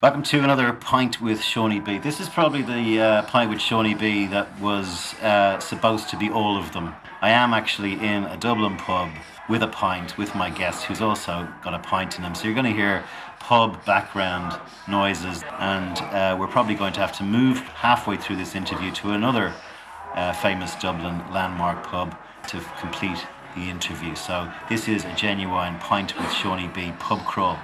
Welcome 0.00 0.22
to 0.22 0.44
another 0.44 0.72
pint 0.74 1.20
with 1.20 1.40
Seaniebee. 1.40 2.00
This 2.04 2.20
is 2.20 2.28
probably 2.28 2.62
the 2.62 3.00
uh, 3.00 3.22
pint 3.22 3.50
with 3.50 3.58
Seaniebee 3.58 4.30
that 4.30 4.60
was 4.60 5.14
uh, 5.14 5.58
supposed 5.58 6.08
to 6.10 6.16
be 6.16 6.30
all 6.30 6.56
of 6.56 6.72
them. 6.72 6.94
I 7.20 7.30
am 7.30 7.52
actually 7.52 7.94
in 7.94 8.22
a 8.22 8.36
Dublin 8.36 8.76
pub 8.76 9.10
with 9.48 9.64
a 9.64 9.66
pint 9.66 10.16
with 10.16 10.36
my 10.36 10.50
guest 10.50 10.84
who's 10.84 11.00
also 11.00 11.48
got 11.64 11.74
a 11.74 11.80
pint 11.80 12.16
in 12.16 12.22
him. 12.22 12.36
So 12.36 12.44
you're 12.44 12.54
going 12.54 12.72
to 12.72 12.80
hear 12.80 13.02
pub 13.40 13.84
background 13.84 14.56
noises, 14.86 15.42
and 15.58 15.98
uh, 15.98 16.36
we're 16.38 16.46
probably 16.46 16.76
going 16.76 16.92
to 16.92 17.00
have 17.00 17.16
to 17.18 17.24
move 17.24 17.58
halfway 17.58 18.16
through 18.16 18.36
this 18.36 18.54
interview 18.54 18.92
to 18.92 19.10
another 19.10 19.52
uh, 20.14 20.32
famous 20.32 20.76
Dublin 20.76 21.18
landmark 21.32 21.82
pub 21.82 22.16
to 22.46 22.60
complete 22.78 23.18
the 23.58 23.70
interview. 23.70 24.14
So 24.14 24.50
this 24.68 24.88
is 24.88 25.04
a 25.04 25.14
genuine 25.14 25.78
pint 25.78 26.16
with 26.16 26.26
Seaniebee 26.26 26.98
pub 26.98 27.24
crawl. 27.24 27.58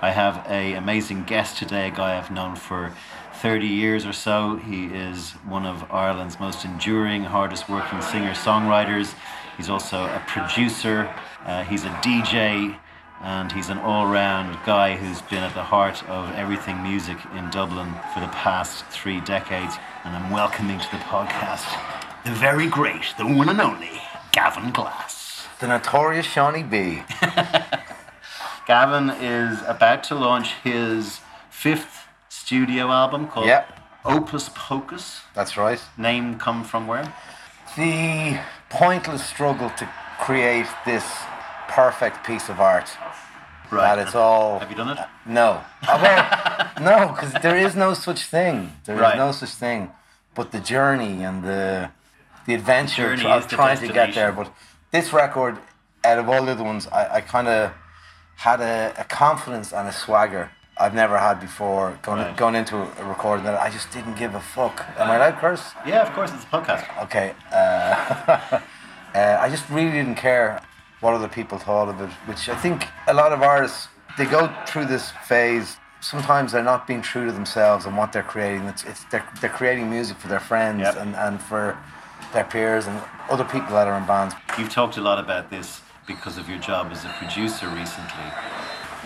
I 0.00 0.10
have 0.10 0.46
a 0.48 0.74
amazing 0.74 1.24
guest 1.24 1.58
today, 1.58 1.88
a 1.88 1.90
guy 1.90 2.18
I've 2.18 2.30
known 2.30 2.54
for 2.56 2.92
30 3.34 3.66
years 3.66 4.04
or 4.04 4.12
so. 4.12 4.56
He 4.56 4.86
is 4.86 5.32
one 5.46 5.64
of 5.64 5.90
Ireland's 5.90 6.38
most 6.38 6.64
enduring, 6.64 7.24
hardest 7.24 7.68
working 7.68 8.02
singer 8.02 8.32
songwriters. 8.32 9.14
He's 9.56 9.68
also 9.68 10.04
a 10.04 10.22
producer, 10.26 11.12
uh, 11.44 11.64
he's 11.64 11.84
a 11.84 11.90
DJ, 12.00 12.78
and 13.22 13.50
he's 13.50 13.68
an 13.68 13.78
all 13.78 14.06
round 14.06 14.56
guy 14.64 14.96
who's 14.96 15.22
been 15.22 15.42
at 15.42 15.54
the 15.54 15.64
heart 15.64 16.08
of 16.08 16.32
everything 16.34 16.82
music 16.82 17.18
in 17.36 17.50
Dublin 17.50 17.92
for 18.14 18.20
the 18.20 18.28
past 18.28 18.84
three 18.86 19.20
decades. 19.22 19.76
And 20.04 20.14
I'm 20.14 20.30
welcoming 20.30 20.78
to 20.78 20.90
the 20.92 20.98
podcast 20.98 21.66
the 22.24 22.34
very 22.34 22.68
great, 22.68 23.14
the 23.16 23.26
one 23.26 23.48
and 23.48 23.60
only 23.60 24.02
Gavin 24.32 24.70
Glass. 24.70 25.17
The 25.60 25.66
notorious 25.68 26.26
Seaniebee. 26.26 27.02
Gavin 28.66 29.10
is 29.10 29.60
about 29.66 30.04
to 30.04 30.14
launch 30.14 30.52
his 30.62 31.20
fifth 31.50 32.04
studio 32.28 32.90
album 32.90 33.26
called 33.28 33.46
Yep. 33.46 33.80
Opus 34.04 34.50
Pocus. 34.54 35.22
That's 35.34 35.56
right. 35.56 35.80
Name 35.96 36.38
come 36.38 36.62
from 36.64 36.86
where? 36.86 37.12
The 37.76 38.38
pointless 38.70 39.24
struggle 39.24 39.70
to 39.70 39.88
create 40.20 40.66
this 40.86 41.04
perfect 41.68 42.24
piece 42.24 42.48
of 42.48 42.60
art. 42.60 42.90
Right. 43.70 43.96
That 43.96 43.98
it's 44.06 44.14
all. 44.14 44.60
Have 44.60 44.70
you 44.70 44.76
done 44.76 44.96
it? 44.96 44.98
No. 45.26 45.60
Oh, 45.88 46.00
well, 46.02 46.70
no, 46.80 47.12
because 47.12 47.32
there 47.42 47.56
is 47.56 47.74
no 47.74 47.94
such 47.94 48.24
thing. 48.24 48.72
There 48.84 48.94
is 48.94 49.00
Right. 49.00 49.16
no 49.16 49.32
such 49.32 49.50
thing. 49.50 49.90
But 50.34 50.52
the 50.52 50.60
journey 50.60 51.22
and 51.24 51.42
the 51.42 51.90
the 52.46 52.54
adventure 52.54 53.14
Journey 53.16 53.30
of 53.30 53.46
trying 53.48 53.78
to 53.78 53.92
get 53.92 54.14
there. 54.14 54.32
But 54.32 54.50
this 54.90 55.12
record, 55.12 55.58
out 56.04 56.18
of 56.18 56.28
all 56.28 56.44
the 56.44 56.52
other 56.52 56.64
ones, 56.64 56.86
I, 56.88 57.16
I 57.16 57.20
kind 57.20 57.48
of 57.48 57.72
had 58.36 58.60
a, 58.60 58.94
a 58.98 59.04
confidence 59.04 59.72
and 59.72 59.88
a 59.88 59.92
swagger 59.92 60.50
I've 60.80 60.94
never 60.94 61.18
had 61.18 61.40
before 61.40 61.98
going 62.02 62.20
Right. 62.20 62.36
going 62.36 62.54
into 62.54 62.76
a 62.76 63.04
recording 63.04 63.44
that 63.46 63.60
I 63.60 63.68
just 63.68 63.90
didn't 63.90 64.14
give 64.16 64.34
a 64.34 64.40
fuck. 64.40 64.86
Am 64.96 65.10
I 65.10 65.16
allowed 65.16 65.38
curse? 65.38 65.72
Yeah, 65.84 66.02
of 66.06 66.12
course, 66.14 66.30
it's 66.32 66.44
a 66.44 66.46
podcast. 66.46 66.84
Okay. 67.04 67.34
Uh, 67.52 67.56
uh, 69.14 69.38
I 69.40 69.48
just 69.48 69.68
really 69.70 69.90
didn't 69.90 70.14
care 70.14 70.60
what 71.00 71.14
other 71.14 71.28
people 71.28 71.58
thought 71.58 71.88
of 71.88 72.00
it, 72.00 72.10
which 72.26 72.48
I 72.48 72.54
think 72.56 72.86
a 73.08 73.14
lot 73.14 73.32
of 73.32 73.42
artists 73.42 73.88
they 74.16 74.24
go 74.26 74.52
through 74.66 74.86
this 74.86 75.10
phase. 75.26 75.76
Sometimes 76.00 76.52
they're 76.52 76.62
not 76.62 76.86
being 76.86 77.02
true 77.02 77.26
to 77.26 77.32
themselves 77.32 77.84
and 77.86 77.96
what 77.96 78.12
they're 78.12 78.22
creating. 78.22 78.62
It's, 78.68 78.84
it's 78.84 79.02
they're, 79.10 79.26
they're 79.40 79.50
creating 79.50 79.90
music 79.90 80.16
for 80.18 80.28
their 80.28 80.38
friends 80.40 80.80
Yep. 80.82 80.96
and, 80.96 81.16
and 81.16 81.40
for 81.42 81.76
their 82.32 82.44
peers 82.44 82.86
and 82.86 83.00
other 83.30 83.44
people 83.44 83.70
that 83.74 83.86
are 83.88 83.96
in 83.96 84.06
bands. 84.06 84.34
You've 84.58 84.70
talked 84.70 84.96
a 84.96 85.00
lot 85.00 85.18
about 85.18 85.50
this 85.50 85.80
because 86.06 86.38
of 86.38 86.48
your 86.48 86.58
job 86.58 86.90
as 86.90 87.04
a 87.04 87.08
producer 87.18 87.68
recently. 87.68 88.24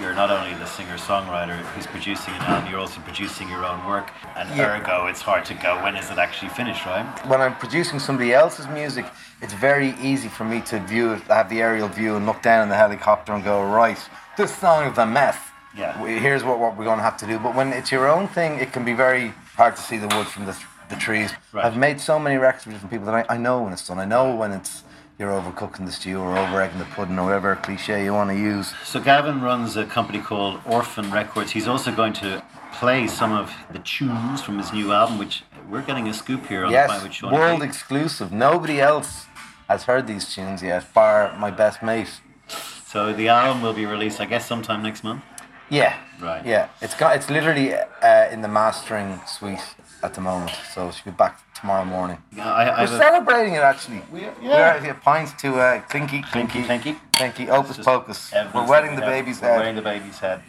You're 0.01 0.15
not 0.15 0.31
only 0.31 0.55
the 0.55 0.65
singer 0.65 0.97
songwriter 0.97 1.57
who's 1.75 1.87
producing 1.87 2.33
an 2.35 2.41
album, 2.43 2.71
you're 2.71 2.81
also 2.81 3.01
producing 3.03 3.49
your 3.51 3.65
own 3.65 3.85
work. 3.87 4.11
And 4.37 4.49
Yeah. 4.57 4.79
ergo, 4.79 5.07
it's 5.07 5.21
hard 5.21 5.45
to 5.47 5.55
go, 5.55 5.83
when 5.83 5.97
is 5.97 6.11
it 6.11 6.19
actually 6.19 6.49
finished, 6.49 6.87
right? 6.87 7.05
When 7.27 7.43
I'm 7.43 7.55
producing 7.57 7.99
somebody 7.99 8.33
else's 8.33 8.69
music, 8.69 9.05
it's 9.43 9.53
very 9.53 9.91
easy 10.01 10.28
for 10.28 10.45
me 10.45 10.62
to 10.62 10.78
view 10.81 11.12
it, 11.12 11.22
have 11.25 11.51
the 11.51 11.61
aerial 11.61 11.89
view, 11.89 12.17
and 12.17 12.25
look 12.25 12.41
down 12.41 12.62
in 12.62 12.69
the 12.71 12.77
helicopter 12.77 13.34
and 13.34 13.45
go, 13.45 13.62
right, 13.62 13.99
this 14.39 14.56
song 14.56 14.91
is 14.91 14.97
a 14.97 15.05
mess. 15.05 15.37
Yeah. 15.77 15.93
Here's 16.06 16.45
what, 16.45 16.59
what 16.59 16.77
we're 16.77 16.84
going 16.84 16.99
to 16.99 17.05
have 17.05 17.19
to 17.19 17.27
do. 17.27 17.39
But 17.39 17.55
when 17.55 17.72
it's 17.72 17.93
your 17.93 18.09
own 18.09 18.28
thing, 18.28 18.61
it 18.61 18.72
can 18.72 18.84
be 18.84 18.95
very 18.95 19.34
hard 19.56 19.77
to 19.77 19.83
see 19.83 19.99
the 19.99 20.09
wood 20.09 20.27
from 20.27 20.47
the, 20.47 20.56
the 20.92 20.98
trees. 21.00 21.32
Right. 21.53 21.64
I've 21.64 21.76
made 21.76 22.00
so 22.00 22.19
many 22.19 22.36
records 22.36 22.66
with 22.66 22.75
different 22.75 22.92
people 22.92 23.06
that 23.06 23.30
I, 23.30 23.34
I 23.34 23.38
know 23.38 23.62
when 23.62 23.72
it's 23.72 23.86
done. 23.86 23.98
I 23.98 24.04
know 24.04 24.34
when 24.34 24.53
it's 24.53 24.84
you're 25.19 25.30
overcooking 25.30 25.86
the 25.86 25.92
stew 25.92 26.19
or 26.19 26.36
over 26.36 26.60
egging 26.60 26.78
the 26.78 26.84
pudding 26.86 27.19
or 27.19 27.25
whatever 27.26 27.54
cliche 27.56 28.03
you 28.04 28.12
want 28.12 28.30
to 28.30 28.36
use. 28.36 28.72
So 28.84 29.00
Gavin 29.00 29.41
runs 29.41 29.76
a 29.76 29.84
company 29.84 30.20
called 30.20 30.60
Orphan 30.66 31.10
Records. 31.10 31.53
He's 31.53 31.69
also 31.69 31.92
going 31.92 32.12
to 32.14 32.42
play 32.72 33.06
some 33.06 33.32
of 33.32 33.53
the 33.70 33.78
tunes 33.80 34.42
from 34.42 34.58
his 34.58 34.72
new 34.72 34.91
album, 34.92 35.19
which 35.19 35.42
we're 35.69 35.82
getting 35.82 36.08
a 36.08 36.14
scoop 36.14 36.47
here 36.47 36.64
on 36.64 36.72
the 36.72 36.78
Yes, 36.78 37.14
Sean. 37.14 37.32
world 37.32 37.62
exclusive. 37.62 38.32
Nobody 38.32 38.80
else 38.80 39.26
has 39.69 39.84
heard 39.84 40.06
these 40.06 40.34
tunes 40.34 40.62
yet, 40.62 40.92
bar 40.92 41.36
my 41.38 41.50
best 41.50 41.82
mate. 41.82 42.20
So 42.86 43.12
the 43.12 43.28
album 43.28 43.62
will 43.62 43.72
be 43.74 43.86
released, 43.86 44.20
I 44.20 44.24
guess, 44.26 44.47
sometime 44.47 44.82
next 44.82 45.04
month. 45.04 45.22
Yeah. 45.70 45.97
Right. 46.20 46.44
Yeah. 46.44 46.69
It's 46.80 46.94
got. 46.94 47.16
It's 47.16 47.30
literally 47.30 47.74
uh, 47.74 48.28
in 48.30 48.42
the 48.42 48.48
mastering 48.48 49.20
suite 49.26 49.60
at 50.03 50.15
the 50.15 50.21
moment, 50.21 50.51
so 50.75 50.89
it 50.89 50.95
should 50.95 51.05
be 51.05 51.11
back 51.13 51.41
tomorrow 51.55 51.85
morning. 51.85 52.19
I, 52.37 52.41
I 52.41 52.81
We're 52.83 52.87
celebrating 52.99 53.55
it 53.55 53.63
actually. 53.63 54.03
We 54.13 54.25
are- 54.25 54.35
yeah. 54.43 54.81
here, 54.81 54.95
pints 54.95 55.33
to 55.43 55.55
uh, 55.55 55.81
Clinky, 55.83 56.23
Clinky, 56.23 56.63
Clinky, 56.65 56.97
Clinky. 57.13 57.49
Opus 57.49 57.79
Pocus. 57.79 58.33
We're 58.33 58.45
that 58.53 58.69
wetting 58.69 58.91
we 58.91 58.97
the 58.97 59.03
baby's 59.03 59.41
we're 59.41 59.49
head. 59.49 59.59
Wearing 59.59 59.77
the 59.77 59.83
baby's 59.83 60.19
head. 60.19 60.43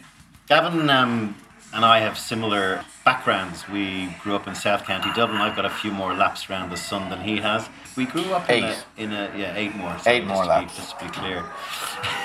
Gavin 0.48 0.90
um, 0.90 1.36
and 1.72 1.84
I 1.84 2.00
have 2.00 2.18
similar 2.18 2.84
backgrounds. 3.04 3.68
We 3.68 4.08
grew 4.22 4.34
up 4.34 4.46
in 4.46 4.54
South 4.54 4.84
County 4.84 5.10
Dublin. 5.14 5.40
I've 5.40 5.56
got 5.56 5.64
a 5.64 5.70
few 5.70 5.90
more 5.90 6.14
laps 6.14 6.48
around 6.50 6.70
the 6.70 6.76
sun 6.76 7.10
than 7.10 7.20
he 7.20 7.38
has. 7.38 7.68
We 7.96 8.06
grew 8.06 8.32
up 8.32 8.48
in 8.50 8.64
Eight. 8.64 8.84
a, 8.98 9.02
in 9.02 9.12
a 9.12 9.32
yeah 9.36 9.56
eight 9.56 9.74
more. 9.76 9.96
Eight 10.06 10.24
more 10.24 10.44
laps. 10.44 10.72
Be, 10.72 10.80
just 10.80 10.98
to 10.98 11.04
be 11.04 11.10
clear, 11.10 11.44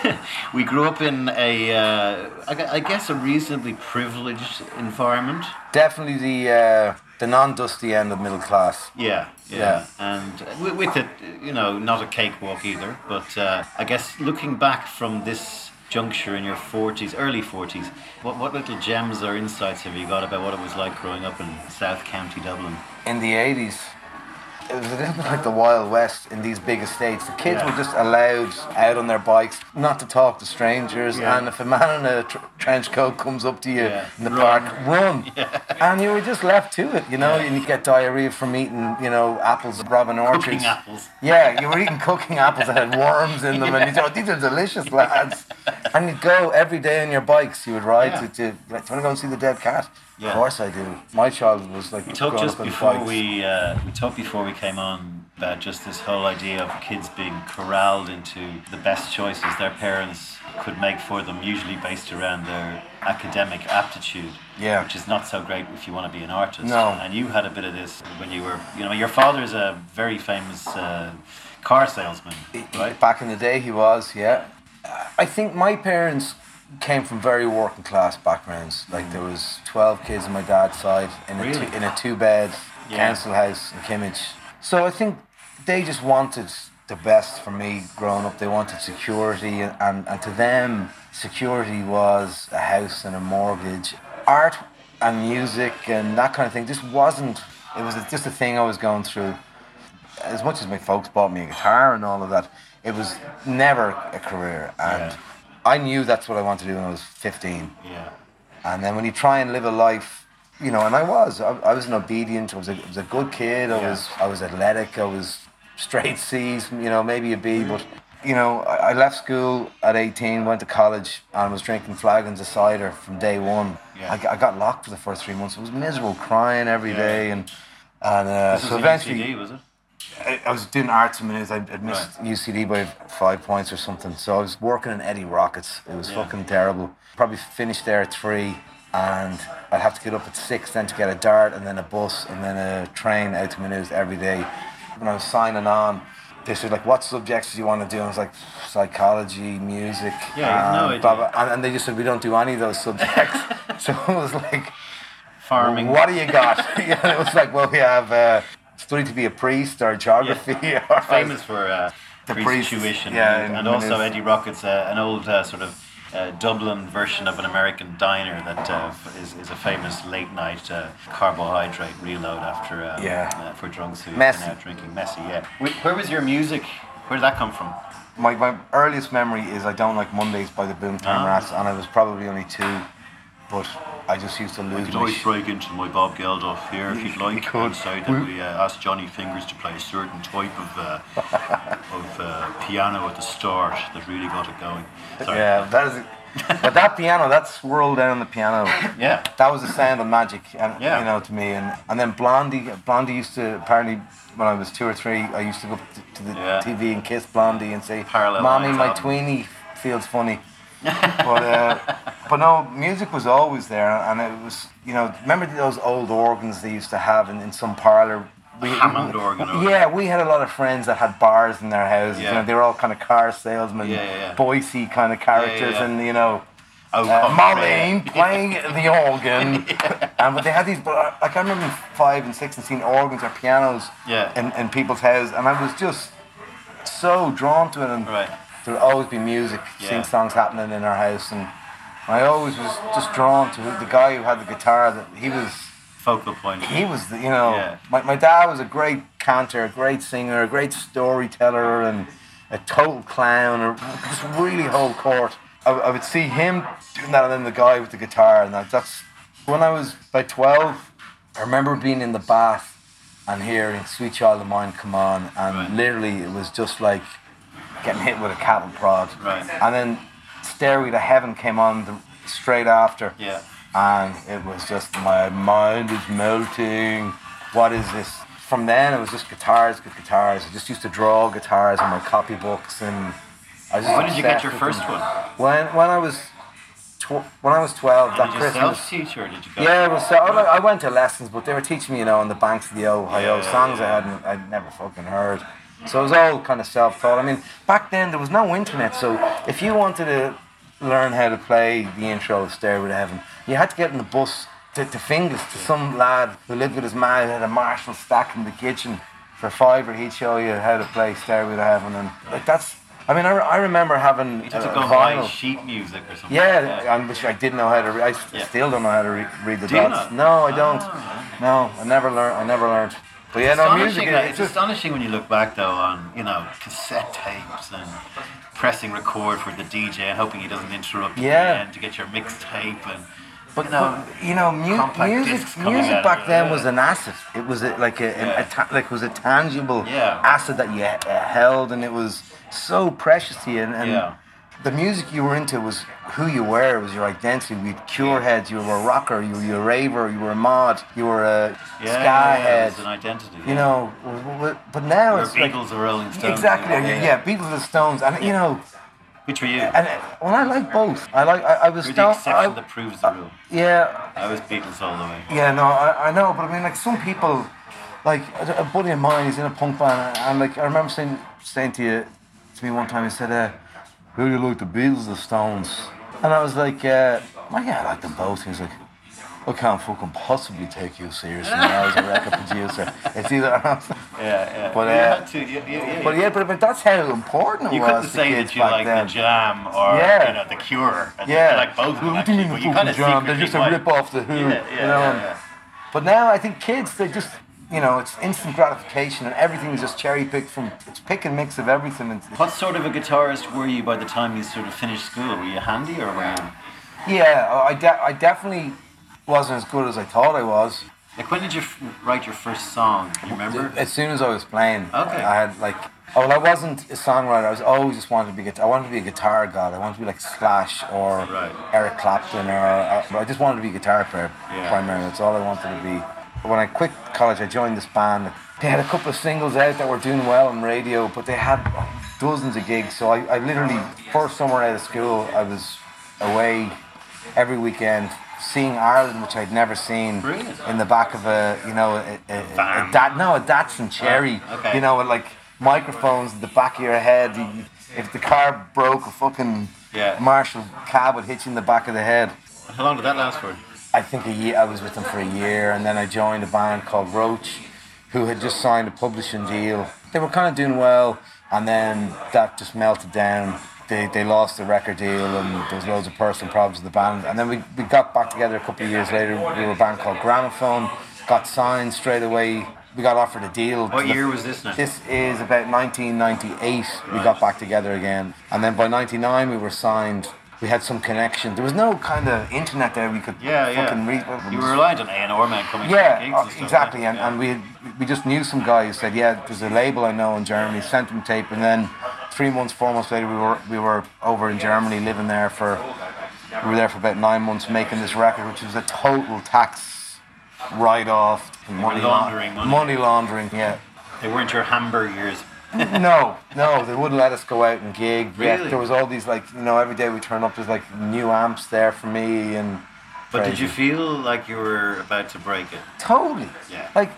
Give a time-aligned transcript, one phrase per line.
[0.54, 5.46] we grew up in a uh, I I guess a reasonably privileged environment.
[5.72, 8.91] Definitely the uh, the non-dusty end of middle class.
[8.96, 9.85] Yeah, yeah, Yeah.
[10.00, 11.07] and with, with it,
[11.44, 12.97] you know, not a cakewalk either.
[13.07, 17.88] But uh, I guess looking back from this juncture in your forties, early forties,
[18.22, 21.25] what what little gems or insights have you got about what it was like growing
[21.25, 22.75] up in South County Dublin?
[23.06, 23.78] in the 80s,
[24.69, 27.25] it was a little bit like the Wild West in these big estates.
[27.25, 27.66] The kids Yeah.
[27.69, 31.18] were just allowed out on their bikes, not to talk to strangers.
[31.18, 31.38] Yeah.
[31.38, 34.06] And if a man in a tr- trench coat comes up to you Yeah.
[34.18, 34.40] in the Run.
[34.63, 35.31] park, run.
[35.81, 37.35] And you were just left to it, you know.
[37.35, 40.46] And you get diarrhea from eating, you know, apples Robin Orchards.
[40.46, 41.07] Cooking apples.
[41.22, 44.28] Yeah, you were eating cooking apples that had worms in them, and you thought these
[44.30, 45.46] are delicious, lads.
[45.94, 47.66] And you'd go every day on your bikes.
[47.66, 48.44] You would ride to, to.
[48.69, 49.90] Like, do you want to go and see the dead cat?
[50.19, 50.30] Yeah.
[50.30, 50.85] Of course I do.
[51.13, 54.78] My child was like We talked just before we uh, we talked before we came
[54.78, 58.41] on about just this whole idea of kids being corralled into
[58.72, 64.34] the best choices their parents could make for them, usually based around their academic aptitude.
[64.59, 64.84] Yeah.
[64.84, 66.68] Which is not so great if you want to be an artist.
[66.68, 66.89] No.
[67.01, 69.54] And you had a bit of this when you were, you know, your father is
[69.54, 71.13] a very famous uh,
[71.63, 72.36] car salesman,
[72.75, 73.00] right?
[73.00, 74.45] Back in the day, he was, yeah.
[75.18, 76.36] I think my parents
[76.80, 78.86] came from very working class backgrounds.
[78.92, 82.16] Like there was twelve kids on my dad's side in a two, in a two
[82.16, 82.51] bed
[82.89, 82.98] Yeah.
[82.98, 84.21] council house in Kimmage.
[84.62, 85.18] So I think
[85.66, 86.48] they just wanted
[86.88, 88.39] the best for me growing up.
[88.39, 93.95] They wanted security, and, and, and to them, security was a house and a mortgage.
[94.27, 94.56] Art
[95.01, 97.39] and music and that kind of thing just wasn't.
[97.77, 99.33] It was just a thing I was going through
[100.24, 102.51] as much as my folks bought me a guitar and all of that,
[102.83, 103.15] it was
[103.45, 104.74] never a career.
[104.80, 105.18] And Yeah.
[105.74, 107.71] I knew that's what I wanted to do when I was 15.
[107.86, 108.10] Yeah.
[108.63, 110.10] And then when you try and live a life,
[110.66, 112.98] you know, and I was, I, I was an obedient, I was a, I was
[112.98, 113.89] a good kid, I Yeah.
[113.92, 115.25] was, I was athletic, I was
[115.77, 117.86] straight C's, you know, maybe a B, but
[118.25, 122.39] you know, I, I left school at 18, went to college, and was drinking flagons
[122.42, 123.77] of cider from day one.
[123.98, 124.12] Yeah.
[124.13, 125.57] I, I got locked for the first three months.
[125.57, 126.98] I was miserable, crying every Yeah.
[127.07, 127.42] day, and
[128.01, 129.36] and uh, This so eventually.
[129.36, 129.60] Was it?
[130.25, 131.51] I, I was doing arts and Maynooth.
[131.51, 134.13] I would missed UCD by five points or something.
[134.16, 135.81] So I was working in Eddie Rockets.
[135.89, 136.24] It was Yeah.
[136.24, 136.92] fucking terrible.
[137.16, 138.57] Probably finished there at three,
[138.94, 139.39] and
[139.71, 141.83] I'd have to get up at six then to get a dart and then a
[141.83, 144.45] bus and then a train out to Maynooth every day.
[144.98, 146.01] When I was signing on,
[146.45, 148.33] they said like, "What subjects do you want to do?" And I was like,
[148.68, 151.01] "Psychology, music." Yeah, no um, idea.
[151.01, 151.31] blah, blah.
[151.36, 153.38] And, and they just said, "We don't do any of those subjects."
[153.80, 154.72] so it was like.
[155.42, 155.88] Farming.
[155.88, 156.57] What do you got?
[156.77, 158.42] yeah, it was like, well, we have uh,
[158.80, 160.54] study to be a priest or geography.
[160.90, 161.92] or famous for uh,
[162.28, 164.00] The priest tuition, yeah, and, and also.
[164.00, 165.72] Eddie Rocket's uh, an old uh, sort of
[166.14, 170.72] uh, Dublin version of an American diner that uh, is, is a famous late night
[170.72, 173.30] uh, carbohydrate reload after uh, Yeah.
[173.36, 174.44] uh, for drunks who Messy.
[174.44, 175.22] are now drinking messy.
[175.22, 175.46] Yeah,
[175.84, 176.64] where was your music?
[177.08, 177.74] Where did that come from?
[178.18, 181.25] My, my earliest memory is I Don't Like Mondays by the Boomtown Ah.
[181.25, 182.82] Rats, and I was probably only two,
[183.50, 183.68] but
[184.07, 187.04] I just used to lose could my always break into my Bob Geldof here if
[187.04, 187.66] you'd like You could.
[187.68, 191.00] and say that we uh, asked Johnny Fingers to play a certain type of uh,
[191.94, 194.86] of uh, piano at the start that really got it going.
[195.24, 195.38] Sorry.
[195.38, 196.04] Yeah, that is.
[196.62, 198.66] but that piano, that swirl down the piano,
[199.00, 199.24] Yeah.
[199.38, 201.00] that was the sound of magic, and Yeah.
[201.00, 201.54] you know, to me.
[201.54, 203.96] And and then Blondie, Blondie used to apparently
[204.36, 206.62] when I was two or three, I used to go to, to the Yeah.
[206.63, 209.04] TV and kiss Blondie and say, Parallel "Mommy, my album.
[209.04, 210.40] tweenie feels funny."
[210.84, 211.80] But uh,
[212.30, 216.62] but no, music was always there, and it was you know remember those old organs
[216.62, 218.28] they used to have in, in some parlor.
[218.62, 221.88] We, Hammond organ Yeah, we had a lot of friends that had bars in their
[221.88, 222.22] houses.
[222.22, 224.36] You know, they were all kind of car salesmen, Yeah, yeah, yeah.
[224.36, 225.86] Boycie kind of characters, yeah.
[225.86, 226.42] and you know.
[226.92, 229.64] Oh, Uh, Marlene playing the organ,
[230.20, 230.80] and but they had these.
[230.80, 234.34] But I- like I remember five and six and seeing organs or pianos Yeah.
[234.40, 236.12] in, in people's houses, and I was just
[236.84, 237.90] so drawn to it.
[237.90, 238.30] And Right.
[238.69, 239.89] There would always be music, Yeah.
[239.89, 241.48] sing songs happening in our house, and
[242.07, 244.92] I always was just drawn to the guy who had the guitar.
[244.92, 245.51] That he was,
[245.98, 246.63] Focal point.
[246.63, 247.77] he was, the, you know, Yeah.
[247.89, 252.07] my, my dad was a great cantor, a great singer, a great storyteller, and
[252.51, 253.75] a total clown, or
[254.07, 255.36] just really whole court.
[255.65, 256.63] I, I would see him
[256.95, 259.01] doing that, and then the guy with the guitar, and that, that's
[259.45, 260.92] when I was about twelve.
[261.36, 262.75] I remember being in the bath
[263.27, 265.72] and hearing "Sweet Child of Mine" come on, and Right.
[265.72, 267.01] literally it was just like
[267.84, 269.10] getting hit with a cattle prod.
[269.24, 269.48] Right.
[269.62, 269.98] And then
[270.44, 271.96] Stairway to Heaven came on the,
[272.28, 273.14] straight after.
[273.20, 273.42] Yeah.
[273.76, 277.12] And it was just my mind is melting.
[277.54, 278.10] What is this?
[278.48, 280.44] From then it was just guitars, good guitars.
[280.48, 283.14] I just used to draw guitars in my copybooks and
[283.72, 284.92] I just When did you get your first them.
[284.92, 285.02] one?
[285.38, 286.20] When when I was
[287.00, 288.80] tw- when I was twelve, that Did you Christmas.
[288.80, 289.62] self-teach or did you go?
[289.62, 290.18] Yeah, it was so.
[290.20, 292.34] Oh, I I went to lessons, but they were teaching me, you know, on the
[292.36, 293.86] banks of the Ohio, Yeah, songs yeah.
[293.86, 295.46] I hadn't, I'd never fucking heard.
[295.88, 297.20] So it was all kind of self-taught.
[297.20, 299.18] I mean, back then there was no internet, so
[299.48, 300.36] if you wanted to
[300.81, 303.98] learn how to play the intro of Stairway to Heaven, you had to get in
[303.98, 304.46] the bus
[304.76, 307.94] to, to Finglas to some lad who lived with his man who had a Marshall
[307.94, 309.00] stack in the kitchen
[309.40, 309.94] for fiver.
[309.94, 312.75] He'd show you how to play Stairway to Heaven, and like that's.
[313.08, 316.04] I mean, I, re- I remember having You had a, to go buy sheet music
[316.08, 316.36] or something.
[316.36, 318.14] Yeah, I wish I didn't know how to read.
[318.14, 318.46] I Yeah.
[318.46, 320.12] still don't know how to re- read the Do you dots.
[320.12, 320.14] not?
[320.14, 320.80] No, I don't.
[320.84, 322.38] Ah, No, I never learned.
[322.38, 322.96] I never learned.
[323.33, 324.03] But yeah, no music.
[324.07, 327.88] astonishing, It's it's astonishing when you look back though on you know cassette tapes and
[328.55, 331.53] pressing record for the DJ and hoping he doesn't interrupt Yeah.
[331.53, 333.03] the end to get your mixtape and
[333.55, 335.57] but you know but, you know, mu- music.
[335.57, 336.51] Music back then yeah.
[336.51, 337.15] was an asset.
[337.36, 338.41] It was a, like a, an- Yeah.
[338.41, 340.21] a ta- like was a tangible Yeah.
[340.24, 342.21] asset that you uh, held, and it was
[342.51, 343.62] so precious to you.
[343.63, 343.91] And, and.
[344.63, 346.78] The music you were into was who you were.
[346.78, 347.56] It was your identity.
[347.56, 348.51] We had cure heads.
[348.51, 349.22] You were a rocker.
[349.22, 350.10] You were a raver.
[350.12, 350.82] You were a mod.
[350.96, 352.74] You were a yeah, ska yeah, head.
[352.80, 353.38] an identity.
[353.48, 356.34] You know, w- w- but now Or it's like or Rolling Stones.
[356.39, 358.60] exactly yeah, yeah, Beatles and Stones, and you know,
[359.25, 359.62] Which were you?
[359.62, 361.08] and uh, well, I like both.
[361.13, 363.32] I like I, I was You're the exception I- that proves the rule.
[363.50, 365.22] yeah, I was Beatles all the way.
[365.32, 367.46] yeah, no, I, I know, but I mean, like some people,
[368.04, 371.18] like a, buddy of mine, he's in a punk band, and like I remember saying
[371.44, 372.06] saying to you
[372.58, 373.51] to me one time, he said, uh,
[374.16, 375.82] "Who do you like, the Beatles the Stones?"
[376.24, 377.20] And I was like, uh,
[377.51, 378.72] "Well, yeah, I like them both." He was like.
[379.48, 382.94] I can't fucking possibly take you seriously now as a record producer.
[383.16, 383.82] It's either, Yeah,
[384.20, 384.72] yeah.
[384.74, 385.62] But, uh, had to, you,
[386.04, 387.89] but yeah, but, but that's how important it you was.
[387.89, 389.08] You couldn't say that you like then.
[389.08, 390.28] the Jam or Yeah.
[390.28, 391.13] you know the Cure.
[391.18, 392.13] And Yeah, like both of them.
[392.13, 393.25] You Actually, but you kind of Jam?
[393.25, 394.36] They're just a rip off the Who.
[394.36, 395.00] Yeah, yeah, you know?
[395.00, 395.38] yeah, yeah.
[395.94, 397.30] But now I think kids they just
[397.72, 401.36] you know it's instant gratification and everything is just cherry picked from it's pick and
[401.36, 402.12] mix of everything.
[402.12, 405.06] It's, What sort of a guitarist were you by the time you sort of finished
[405.06, 405.36] school?
[405.38, 406.36] Were you handy or were
[407.08, 407.16] you?
[407.16, 408.74] Yeah, I, de- I definitely
[409.28, 410.84] wasn't as good as I thought I was.
[411.18, 413.12] Like, when did you f- write your first song?
[413.24, 413.72] You remember?
[413.78, 415.24] As soon as I was playing, Okay.
[415.24, 415.76] I had like,
[416.16, 417.46] oh, well, I wasn't a songwriter.
[417.46, 418.62] I was always just wanted to be.
[418.62, 419.74] I wanted to be a guitar god.
[419.74, 421.52] I wanted to be like Slash or Right.
[421.74, 422.52] Eric Clapton, or,
[423.16, 424.70] or I just wanted to be a guitar player Yeah.
[424.70, 425.06] primarily.
[425.08, 426.19] That's all I wanted to be.
[426.43, 428.31] When I quit college, I joined this band.
[428.62, 431.34] They had a couple of singles out that were doing well on radio, but they
[431.34, 431.60] had
[432.19, 432.96] dozens of gigs.
[432.96, 433.79] So I, I literally
[434.12, 435.77] first summer out of school, I was
[436.22, 436.72] away
[437.36, 438.10] every weekend
[438.41, 440.60] seeing Ireland, which I'd never seen Brilliant.
[440.67, 442.89] in the back of a you know a, a, a.
[442.91, 444.41] Dat- no a Datsun oh, Cherry.
[444.50, 444.75] Oh, okay.
[444.75, 445.25] You know with like
[445.60, 447.36] microphones at the back of your head.
[447.36, 447.65] You-
[447.98, 450.19] If the car broke, a fucking Yeah.
[450.22, 452.29] Marshall cab would hit you in the back of the head.
[452.75, 453.58] How long did that last for?
[453.93, 454.58] I think a year.
[454.58, 457.58] I was with them for a year, and then I joined a band called Roach,
[458.12, 459.88] who had just signed a publishing deal.
[460.13, 461.19] They were kind of doing well,
[461.51, 463.60] and then that just melted down.
[463.88, 466.96] They, they lost the record deal, and there was loads of personal problems with the
[466.96, 467.25] band.
[467.25, 469.34] And then we, we got back together a couple of years later.
[469.36, 470.89] We were a band called Gramophone.
[471.27, 472.67] Got signed straight away.
[472.96, 473.88] We got offered a deal.
[473.88, 474.75] What the- year was this now?
[474.75, 476.86] this is about 1998.
[477.12, 480.27] We got back together again, and then by '99 we were signed.
[480.62, 481.56] We had some connection.
[481.56, 483.10] There was no kind of internet there.
[483.10, 484.08] We could Yeah, yeah.
[484.08, 484.25] read.
[484.51, 486.62] You were reliant on A&R men coming Yeah, gigs and stuff.
[486.62, 487.00] exactly.
[487.01, 487.08] right?
[487.10, 487.28] And, Yeah.
[487.28, 487.62] and we
[487.98, 490.82] we just knew some guy who said, yeah, there's a label I know in Germany.
[490.82, 491.89] Sent them tape, and then
[492.32, 495.80] three months, four months later, we were we were over in Germany, living there for.
[496.63, 500.18] We were there for about nine months making this record, which was a total tax
[500.75, 502.70] write-off, money laundering money.
[502.72, 503.50] money laundering.
[503.54, 503.78] Yeah.
[504.22, 505.38] They weren't your hamburgers.
[505.76, 508.34] No, no, they wouldn't let us go out and gig.
[508.38, 508.70] Yeah, Really?
[508.70, 510.56] there was all these like you know every day we turn up.
[510.56, 512.80] There's like new amps there for me and.
[513.32, 515.80] But did you feel like you were about to break it?
[516.00, 516.50] Totally.
[516.72, 516.90] Yeah.
[516.96, 517.12] Like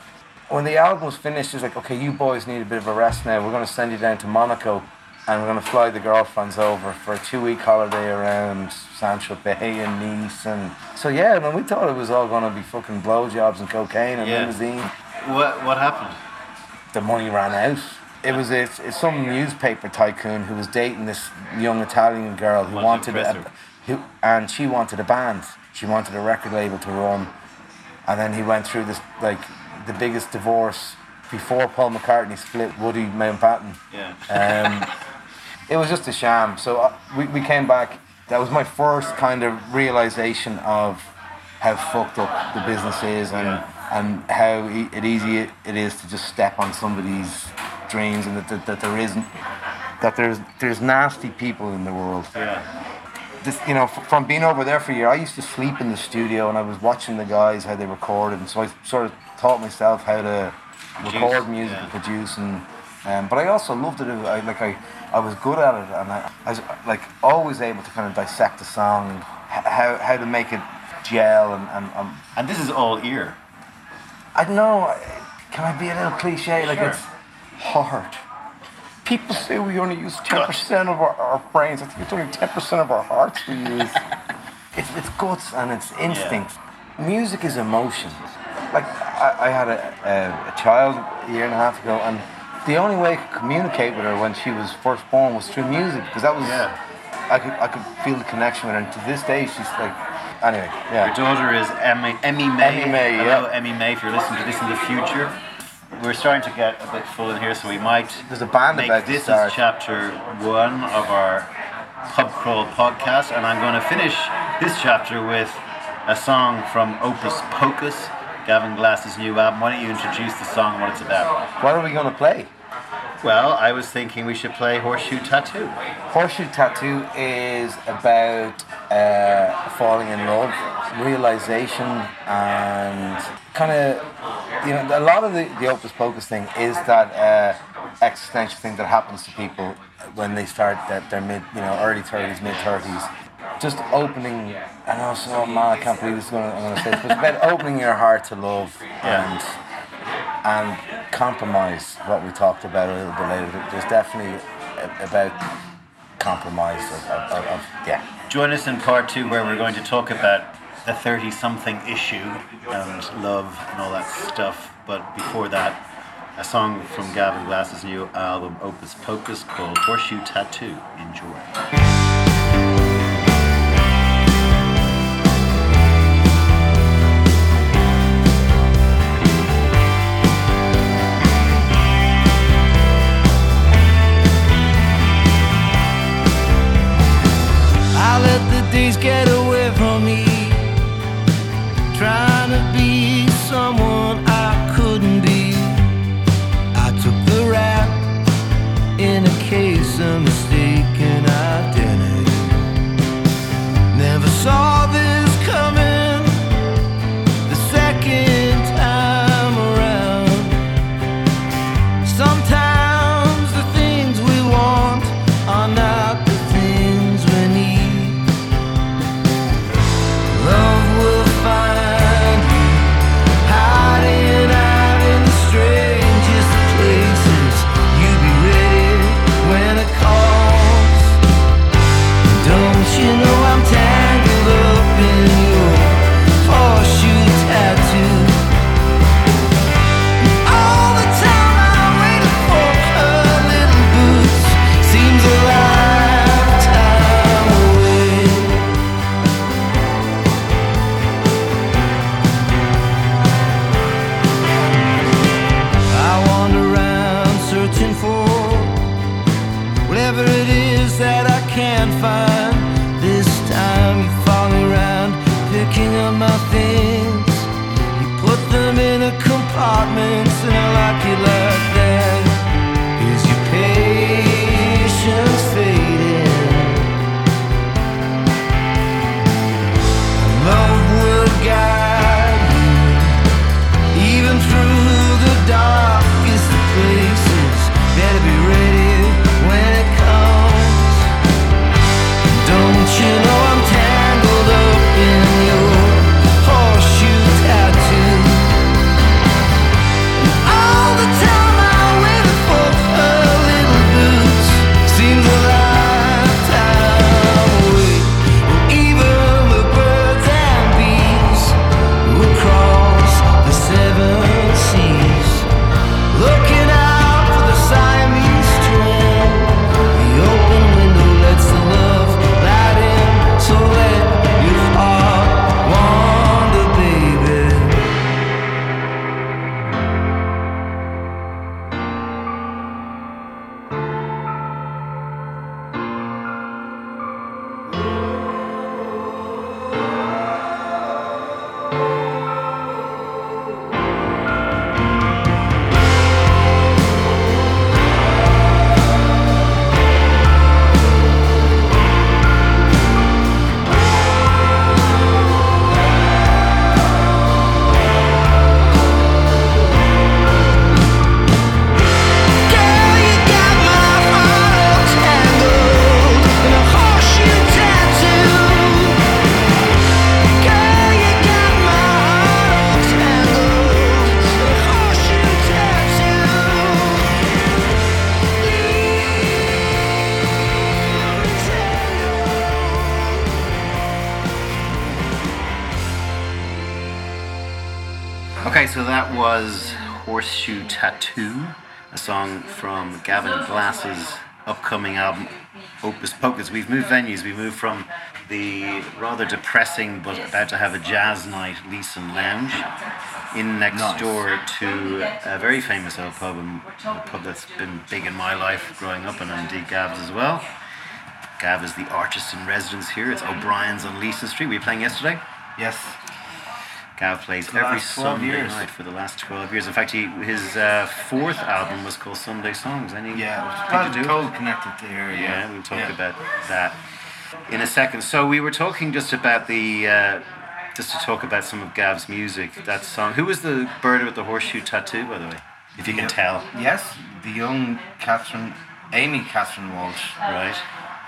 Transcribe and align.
when 0.49 0.65
the 0.65 0.75
album 0.75 1.05
was 1.05 1.15
finished, 1.15 1.53
it's 1.53 1.63
like, 1.63 1.77
okay, 1.77 1.97
you 1.97 2.11
boys 2.11 2.45
need 2.47 2.61
a 2.61 2.65
bit 2.65 2.79
of 2.79 2.87
a 2.87 2.93
rest 2.93 3.25
now. 3.25 3.41
We're 3.41 3.53
going 3.53 3.65
to 3.65 3.71
send 3.71 3.93
you 3.93 3.97
down 3.97 4.17
to 4.17 4.27
Monaco, 4.27 4.83
and 5.25 5.41
we're 5.41 5.47
going 5.47 5.63
to 5.63 5.69
fly 5.71 5.89
the 5.89 6.01
girlfriends 6.01 6.57
over 6.57 6.91
for 6.91 7.13
a 7.13 7.17
two-week 7.19 7.59
holiday 7.59 8.09
around 8.09 8.73
Sancho 8.73 9.35
Bay 9.35 9.55
and 9.79 10.01
Nice, 10.21 10.45
and 10.45 10.73
so 10.97 11.07
yeah. 11.07 11.35
I 11.35 11.39
mean, 11.39 11.55
we 11.55 11.61
thought 11.63 11.87
it 11.87 11.95
was 11.95 12.09
all 12.11 12.27
going 12.27 12.43
to 12.43 12.49
be 12.49 12.61
fucking 12.61 13.01
blowjobs 13.03 13.61
and 13.61 13.69
cocaine 13.69 14.19
and 14.19 14.29
Yeah. 14.29 14.39
limousine. 14.41 14.79
What 15.33 15.63
What 15.63 15.77
happened? 15.77 16.13
the 16.91 16.99
money 16.99 17.29
ran 17.29 17.53
out. 17.53 17.81
It 18.23 18.33
was 18.35 18.51
a, 18.51 18.63
it's 18.63 18.99
some 18.99 19.25
newspaper 19.25 19.89
tycoon 19.89 20.43
who 20.43 20.55
was 20.55 20.67
dating 20.67 21.05
this 21.05 21.29
young 21.57 21.81
Italian 21.81 22.35
girl 22.35 22.63
who 22.65 22.75
Wanted 22.75 23.15
a, 23.17 23.51
who, 23.87 23.99
and 24.21 24.49
she 24.49 24.67
wanted 24.67 24.99
a 24.99 25.03
band. 25.03 25.43
She 25.73 25.85
wanted 25.87 26.15
a 26.15 26.19
record 26.19 26.53
label 26.53 26.77
to 26.79 26.89
run, 26.91 27.27
and 28.07 28.19
then 28.19 28.33
he 28.33 28.43
went 28.43 28.67
through 28.67 28.85
this 28.85 28.99
like 29.21 29.39
the 29.87 29.93
biggest 29.93 30.31
divorce 30.31 30.95
before 31.31 31.67
Paul 31.67 31.91
McCartney 31.91 32.37
split 32.37 32.77
Woody 32.77 33.05
Mountbatten. 33.05 33.75
Yeah. 33.93 34.13
Um, 34.29 34.91
it 35.69 35.77
was 35.77 35.89
just 35.89 36.07
a 36.07 36.11
sham. 36.11 36.57
So 36.57 36.77
uh, 36.77 36.93
we, 37.17 37.25
we 37.27 37.41
came 37.41 37.65
back. 37.67 37.99
That 38.27 38.39
was 38.39 38.51
my 38.51 38.63
first 38.63 39.15
kind 39.15 39.41
of 39.43 39.73
realization 39.73 40.59
of 40.59 41.01
how 41.59 41.75
fucked 41.75 42.19
up 42.19 42.53
the 42.53 42.61
business 42.61 43.01
is 43.03 43.31
and 43.31 43.47
Yeah. 43.47 43.97
and 43.99 44.23
how 44.29 44.67
e- 44.69 44.89
it 44.95 45.05
easy 45.05 45.37
it, 45.37 45.49
it 45.65 45.75
is 45.75 45.99
to 46.01 46.07
just 46.09 46.27
step 46.27 46.59
on 46.59 46.73
somebody's 46.73 47.45
dreams 47.91 48.25
and 48.27 48.37
that, 48.37 48.47
that, 48.49 48.65
that 48.65 48.81
there 48.81 48.97
isn't 48.97 49.25
that 50.01 50.15
there's 50.15 50.39
there's 50.59 50.81
nasty 50.81 51.29
people 51.29 51.73
in 51.73 51.83
the 51.83 51.93
world 51.93 52.25
yeah. 52.35 52.61
this, 53.43 53.59
you 53.67 53.73
know, 53.73 53.83
f- 53.83 54.07
from 54.07 54.25
being 54.25 54.43
over 54.43 54.63
there 54.63 54.79
for 54.79 54.91
a 54.91 54.95
year, 54.95 55.07
I 55.07 55.15
used 55.15 55.35
to 55.35 55.41
sleep 55.41 55.81
in 55.81 55.89
the 55.89 55.97
studio 55.97 56.49
and 56.49 56.57
I 56.57 56.61
was 56.61 56.81
watching 56.81 57.17
the 57.17 57.25
guys 57.25 57.63
how 57.65 57.75
they 57.75 57.85
recorded, 57.85 58.39
and 58.39 58.49
so 58.49 58.61
I 58.61 58.69
sort 58.83 59.05
of 59.07 59.13
taught 59.37 59.59
myself 59.61 60.03
how 60.03 60.21
to 60.21 60.53
record 61.03 61.49
music 61.49 61.75
yeah. 61.77 61.83
and 61.83 61.91
produce, 61.91 62.37
and 62.37 62.61
um, 63.05 63.27
but 63.27 63.37
I 63.37 63.47
also 63.47 63.73
loved 63.75 63.99
it. 64.01 64.07
I 64.07 64.41
like 64.45 64.61
I, 64.61 64.77
I 65.11 65.19
was 65.19 65.33
good 65.35 65.57
at 65.57 65.73
it, 65.75 65.89
and 65.99 66.11
I, 66.11 66.31
I 66.45 66.49
was 66.51 66.61
like 66.85 67.01
always 67.23 67.61
able 67.61 67.81
to 67.83 67.89
kind 67.91 68.07
of 68.07 68.15
dissect 68.15 68.59
the 68.59 68.65
song 68.65 69.09
and 69.11 69.19
how 69.23 69.97
how 69.97 70.17
to 70.17 70.25
make 70.25 70.53
it 70.53 70.61
gel, 71.03 71.53
and 71.53 71.67
and 71.69 71.85
um, 71.95 72.15
And 72.37 72.47
this 72.47 72.59
is 72.59 72.69
all 72.69 73.03
ear. 73.03 73.35
I 74.35 74.45
don't 74.45 74.55
know. 74.55 74.93
Can 75.51 75.65
I 75.65 75.77
be 75.77 75.89
a 75.89 75.95
little 75.95 76.17
cliche? 76.19 76.65
Like 76.65 76.79
Sure. 76.79 76.89
it's 76.89 77.01
hard. 77.61 78.11
People 79.05 79.35
say 79.35 79.59
we 79.59 79.77
only 79.79 79.95
use 79.95 80.17
ten 80.17 80.45
percent 80.45 80.89
of 80.89 80.99
our, 81.01 81.15
our 81.15 81.43
brains. 81.51 81.81
I 81.81 81.85
think 81.85 82.01
it's 82.01 82.13
only 82.13 82.31
ten 82.31 82.49
percent 82.49 82.81
of 82.81 82.91
our 82.91 83.03
hearts 83.03 83.39
we 83.47 83.55
use. 83.55 83.89
it's 84.77 84.89
it's 84.95 85.09
guts 85.17 85.53
and 85.53 85.71
it's 85.71 85.91
instinct. 85.99 86.53
Music 86.99 87.43
is 87.43 87.57
emotion. 87.57 88.11
Like 88.73 88.85
I, 88.85 89.47
I 89.47 89.49
had 89.49 89.67
a, 89.67 89.79
a, 90.05 90.53
a 90.53 90.61
child 90.61 90.95
a 90.95 91.33
year 91.33 91.45
and 91.45 91.53
a 91.53 91.57
half 91.57 91.81
ago, 91.83 91.95
and 92.03 92.19
the 92.67 92.77
only 92.77 92.95
way 92.95 93.13
I 93.13 93.15
could 93.17 93.39
communicate 93.39 93.95
with 93.95 94.05
her 94.05 94.19
when 94.19 94.33
she 94.33 94.51
was 94.51 94.71
first 94.83 95.03
born 95.09 95.33
was 95.35 95.47
through 95.49 95.67
music 95.67 96.03
because 96.05 96.21
that 96.21 96.35
was 96.35 96.47
Yeah. 96.47 96.69
I 97.29 97.39
could 97.39 97.51
I 97.63 97.67
could 97.67 97.85
feel 98.03 98.17
the 98.17 98.25
connection 98.25 98.67
with 98.67 98.75
her. 98.75 98.81
And 98.83 98.91
to 98.93 98.99
this 99.07 99.23
day, 99.23 99.45
she's 99.47 99.71
like 99.81 99.95
anyway. 100.43 100.69
Yeah. 100.91 101.07
Your 101.07 101.15
daughter 101.15 101.49
is 101.55 101.67
Emmy, 101.81 102.13
Emmy 102.23 102.47
May. 102.47 102.81
Emmy 102.81 102.91
May, 102.91 103.11
Hello, 103.17 103.47
yeah. 103.47 103.55
Emmy 103.57 103.73
May, 103.73 103.93
if 103.93 104.03
you're 104.03 104.11
listening 104.11 104.39
to 104.39 104.45
this 104.45 104.59
in 104.61 104.69
the 104.69 104.79
future. 104.85 105.31
We're 105.99 106.13
starting 106.13 106.41
to 106.49 106.55
get 106.55 106.81
a 106.81 106.91
bit 106.91 107.05
full 107.05 107.29
in 107.31 107.39
here, 107.39 107.53
so 107.53 107.69
we 107.69 107.77
might 107.77 108.09
There's 108.27 108.41
a 108.41 108.47
band 108.47 108.77
make 108.77 108.87
about 108.87 109.05
to 109.05 109.11
this 109.11 109.23
is 109.23 109.53
chapter 109.53 110.09
one 110.39 110.83
of 110.85 111.05
our 111.11 111.41
Pub 112.15 112.31
Crawl 112.31 112.65
podcast, 112.67 113.31
and 113.31 113.45
I'm 113.45 113.61
going 113.61 113.75
to 113.75 113.87
finish 113.87 114.15
this 114.59 114.81
chapter 114.81 115.23
with 115.25 115.53
a 116.07 116.15
song 116.15 116.63
from 116.71 116.97
Opus 117.03 117.39
Pocus, 117.51 118.07
Gavin 118.47 118.75
Glass's 118.75 119.17
new 119.19 119.37
album. 119.37 119.61
Why 119.61 119.73
don't 119.73 119.83
you 119.83 119.91
introduce 119.91 120.33
the 120.39 120.45
song 120.45 120.73
and 120.75 120.81
what 120.81 120.91
it's 120.91 121.01
about? 121.01 121.63
What 121.63 121.75
are 121.75 121.83
we 121.83 121.91
gonna 121.91 122.11
play? 122.11 122.47
Well, 123.23 123.53
I 123.53 123.71
was 123.71 123.87
thinking 123.87 124.25
we 124.25 124.33
should 124.33 124.53
play 124.53 124.79
Horseshoe 124.79 125.19
Tattoo. 125.19 125.67
Horseshoe 126.09 126.49
Tattoo 126.49 127.05
is 127.15 127.75
about 127.85 128.65
uh, 128.91 129.69
falling 129.77 130.07
in 130.07 130.25
love, 130.25 130.51
realization, 131.05 131.85
and 132.25 133.23
kind 133.53 133.71
of, 133.71 133.97
you 134.65 134.73
know, 134.73 134.87
a 134.97 134.99
lot 134.99 135.23
of 135.23 135.33
the, 135.33 135.49
the 135.59 135.67
Opus 135.67 135.91
Pocus 135.91 136.27
thing 136.27 136.43
is 136.57 136.75
that 136.85 137.11
uh, 137.13 137.57
existential 138.03 138.57
thing 138.59 138.75
that 138.77 138.87
happens 138.87 139.23
to 139.23 139.31
people 139.31 139.73
when 140.15 140.35
they 140.35 140.45
start 140.45 140.77
their, 140.89 141.01
their 141.09 141.21
mid, 141.21 141.41
you 141.55 141.61
know, 141.61 141.77
early 141.81 142.01
30s, 142.01 142.41
mid 142.41 142.53
30s. 142.55 143.15
Just 143.59 143.77
opening, 143.91 144.55
I 144.87 144.97
know, 144.97 145.13
so 145.13 145.45
man, 145.45 145.57
I 145.57 145.77
can't 145.77 145.99
believe 145.99 146.15
this 146.15 146.27
is 146.27 146.33
I'm 146.33 146.51
going 146.61 146.75
to 146.75 146.83
say 146.83 146.91
this, 146.91 147.01
but 147.01 147.11
it's 147.11 147.19
about 147.19 147.51
opening 147.51 147.79
your 147.79 147.93
heart 147.93 148.23
to 148.25 148.35
love 148.35 148.75
Yeah. 148.81 149.33
and 149.33 149.41
and 150.43 151.11
compromise 151.11 151.95
what 152.07 152.23
we 152.25 152.31
talked 152.31 152.65
about 152.65 152.89
a 152.89 152.93
little 152.93 153.11
bit 153.13 153.27
later. 153.29 153.67
There's 153.71 153.85
definitely 153.85 154.33
about 154.99 155.31
compromise 156.17 156.81
of, 156.91 157.03
of, 157.11 157.31
of, 157.31 157.45
of 157.45 157.65
yeah. 157.85 158.03
Join 158.29 158.51
us 158.51 158.65
in 158.65 158.77
part 158.79 159.07
two, 159.09 159.29
where 159.29 159.43
we're 159.43 159.57
going 159.57 159.75
to 159.75 159.83
talk 159.83 160.09
about 160.09 160.55
the 160.85 160.93
30 160.93 161.29
something 161.31 161.75
issue 161.87 162.15
and 162.15 163.23
love 163.23 163.57
and 163.71 163.81
all 163.81 163.91
that 163.91 164.07
stuff. 164.33 164.73
But 164.87 165.15
before 165.15 165.47
that, 165.49 165.87
a 166.37 166.43
song 166.43 166.81
from 166.83 167.13
Gavin 167.13 167.45
Glass's 167.45 167.83
new 167.83 168.05
album, 168.13 168.57
Opus 168.61 168.95
Pocus, 168.95 169.43
called 169.43 169.77
Horseshoe 169.77 170.23
Tattoo. 170.25 170.77
Enjoy. 170.97 172.01
Days 188.71 188.95
get 188.95 189.27
away 189.27 189.51
trying 190.01 190.25
to 190.25 190.30
a 199.25 199.39
case 199.39 199.99
of 199.99 200.21
mistaken 200.21 201.25
identity. 201.25 202.37
Never 203.97 204.27
saw 204.27 204.80
Gavin 393.03 393.31
Glass's 393.47 394.13
upcoming 394.45 394.95
album 394.95 395.27
Opus 395.83 396.13
Pocus. 396.13 396.51
We've 396.51 396.69
moved 396.69 396.87
venues. 396.87 397.23
We 397.23 397.33
moved 397.33 397.55
from 397.55 397.85
the 398.29 398.81
rather 398.99 399.25
depressing 399.25 400.01
but 400.03 400.17
about 400.29 400.49
to 400.49 400.57
have 400.57 400.73
a 400.73 400.79
jazz 400.79 401.25
night 401.27 401.57
Leeson 401.69 402.13
Lounge 402.15 402.53
in 403.35 403.59
next 403.59 403.79
Nice. 403.79 403.99
door 404.01 404.39
to 404.59 405.03
a 405.25 405.37
very 405.39 405.61
famous 405.61 405.97
old 405.99 406.13
pub, 406.13 406.37
and 406.37 406.61
a 406.85 407.03
pub 407.07 407.23
that's 407.23 407.45
been 407.57 407.81
big 407.89 408.05
in 408.05 408.13
my 408.13 408.33
life 408.35 408.75
growing 408.79 409.05
up, 409.05 409.19
and 409.21 409.31
indeed 409.31 409.69
Gav's 409.69 409.99
as 409.99 410.11
well. 410.11 410.43
Gav 411.39 411.63
is 411.63 411.73
the 411.73 411.85
artist 411.89 412.33
in 412.33 412.45
residence 412.45 412.89
here. 412.89 413.11
It's 413.11 413.23
O'Brien's 413.23 413.83
on 413.83 413.99
Leeson 413.99 414.27
Street. 414.27 414.45
Were 414.47 414.53
you 414.53 414.59
playing 414.59 414.81
yesterday? 414.81 415.19
Yes. 415.57 415.75
Gav 417.01 417.19
plays 417.21 417.49
every 417.55 417.79
Sunday 417.79 418.27
years. 418.27 418.51
night 418.51 418.69
for 418.69 418.83
the 418.83 418.91
last 418.91 419.17
12 419.17 419.51
years. 419.51 419.65
In 419.65 419.73
fact, 419.73 419.89
he, 419.89 420.05
his 420.23 420.55
uh, 420.55 420.85
fourth 421.09 421.39
album 421.39 421.83
was 421.83 421.97
called 421.97 422.15
Sunday 422.17 422.53
Songs. 422.53 422.93
Any 422.93 423.19
Yeah. 423.19 423.89
to 423.91 423.99
do? 423.99 424.07
Cold 424.07 424.31
connected 424.35 424.77
to 424.81 424.85
here. 424.87 425.09
Yeah. 425.09 425.21
Yeah, 425.21 425.51
we'll 425.51 425.63
talk 425.63 425.79
Yeah. 425.79 425.91
about 425.95 426.13
that 426.47 426.75
in 427.49 427.59
a 427.59 427.65
second. 427.65 428.03
So 428.03 428.27
we 428.27 428.39
were 428.39 428.51
talking 428.51 428.93
just 428.93 429.13
about 429.13 429.47
the, 429.47 429.87
uh, 429.87 430.19
just 430.75 430.91
to 430.91 430.99
talk 430.99 431.23
about 431.23 431.43
some 431.43 431.63
of 431.63 431.73
Gav's 431.73 432.07
music. 432.07 432.53
That 432.65 432.83
song. 432.85 433.13
Who 433.13 433.25
was 433.25 433.41
the 433.41 433.67
bird 433.81 434.03
with 434.05 434.13
the 434.13 434.23
horseshoe 434.25 434.61
tattoo, 434.61 435.05
by 435.07 435.17
the 435.17 435.25
way? 435.25 435.37
If 435.79 435.87
you 435.87 435.95
can 435.95 436.07
tell, 436.07 436.43
Yes, 436.59 436.83
the 437.23 437.31
young 437.31 437.79
Catherine, 437.99 438.53
Amy 438.93 439.21
Catherine 439.21 439.75
Walsh, 439.75 440.11
right? 440.19 440.55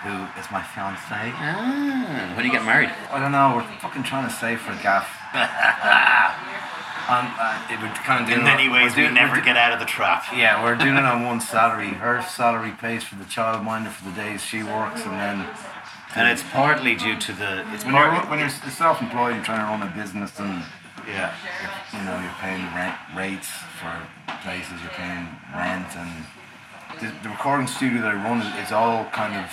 who 0.02 0.26
is 0.42 0.50
my 0.52 0.60
fiancée. 0.62 1.32
Ah, 1.38 2.34
when 2.34 2.40
do 2.40 2.46
you 2.46 2.52
get 2.52 2.66
married? 2.66 2.90
I 3.12 3.20
don't 3.20 3.32
know. 3.32 3.54
We're 3.56 3.78
fucking 3.80 4.04
trying 4.04 4.28
to 4.28 4.34
save 4.34 4.60
for 4.60 4.74
gaff. 4.82 5.08
um, 7.10 7.26
uh, 7.40 7.68
it 7.70 7.82
would 7.82 7.94
kind 8.06 8.24
of 8.24 8.30
do. 8.30 8.36
In 8.36 8.44
many 8.44 8.70
ways, 8.70 8.96
we 8.96 9.10
never 9.10 9.42
get 9.42 9.58
out 9.58 9.72
of 9.74 9.80
the 9.80 9.86
trap. 9.86 10.24
Yeah, 10.36 10.64
we're 10.64 10.76
doing 10.76 10.96
it 10.98 11.04
on 11.06 11.24
one 11.26 11.42
salary. 11.56 11.90
Her 11.90 12.22
salary 12.22 12.72
pays 12.80 13.04
for 13.04 13.16
the 13.16 13.26
childminder 13.26 13.90
for 13.92 14.06
the 14.10 14.16
days 14.16 14.44
she 14.44 14.64
works, 14.64 15.02
and 15.06 15.14
then 15.14 15.48
And 16.16 16.28
it's 16.30 16.44
partly 16.44 16.96
due 16.96 17.18
to 17.20 17.32
the. 17.34 17.66
It's 17.74 17.84
when 17.86 17.96
you're, 17.96 18.22
when 18.30 18.40
you're 18.40 18.50
self-employed, 18.50 19.36
you're 19.36 19.44
trying 19.44 19.60
to 19.66 19.66
run 19.72 19.82
a 19.84 19.92
business, 19.96 20.40
and 20.40 20.64
Yeah. 21.08 21.34
you 21.94 22.00
know 22.06 22.16
you're 22.22 22.38
paying 22.40 22.64
rent 22.74 22.96
rates 23.18 23.50
for 23.82 23.92
places, 24.44 24.80
you're 24.82 24.92
paying 24.96 25.28
rent, 25.56 25.90
and 25.98 26.12
the, 27.02 27.08
the 27.24 27.30
recording 27.30 27.68
studio 27.68 28.02
that 28.02 28.12
I 28.16 28.24
run 28.24 28.40
is, 28.42 28.68
is 28.68 28.72
all 28.72 29.06
kind 29.12 29.36
of 29.36 29.50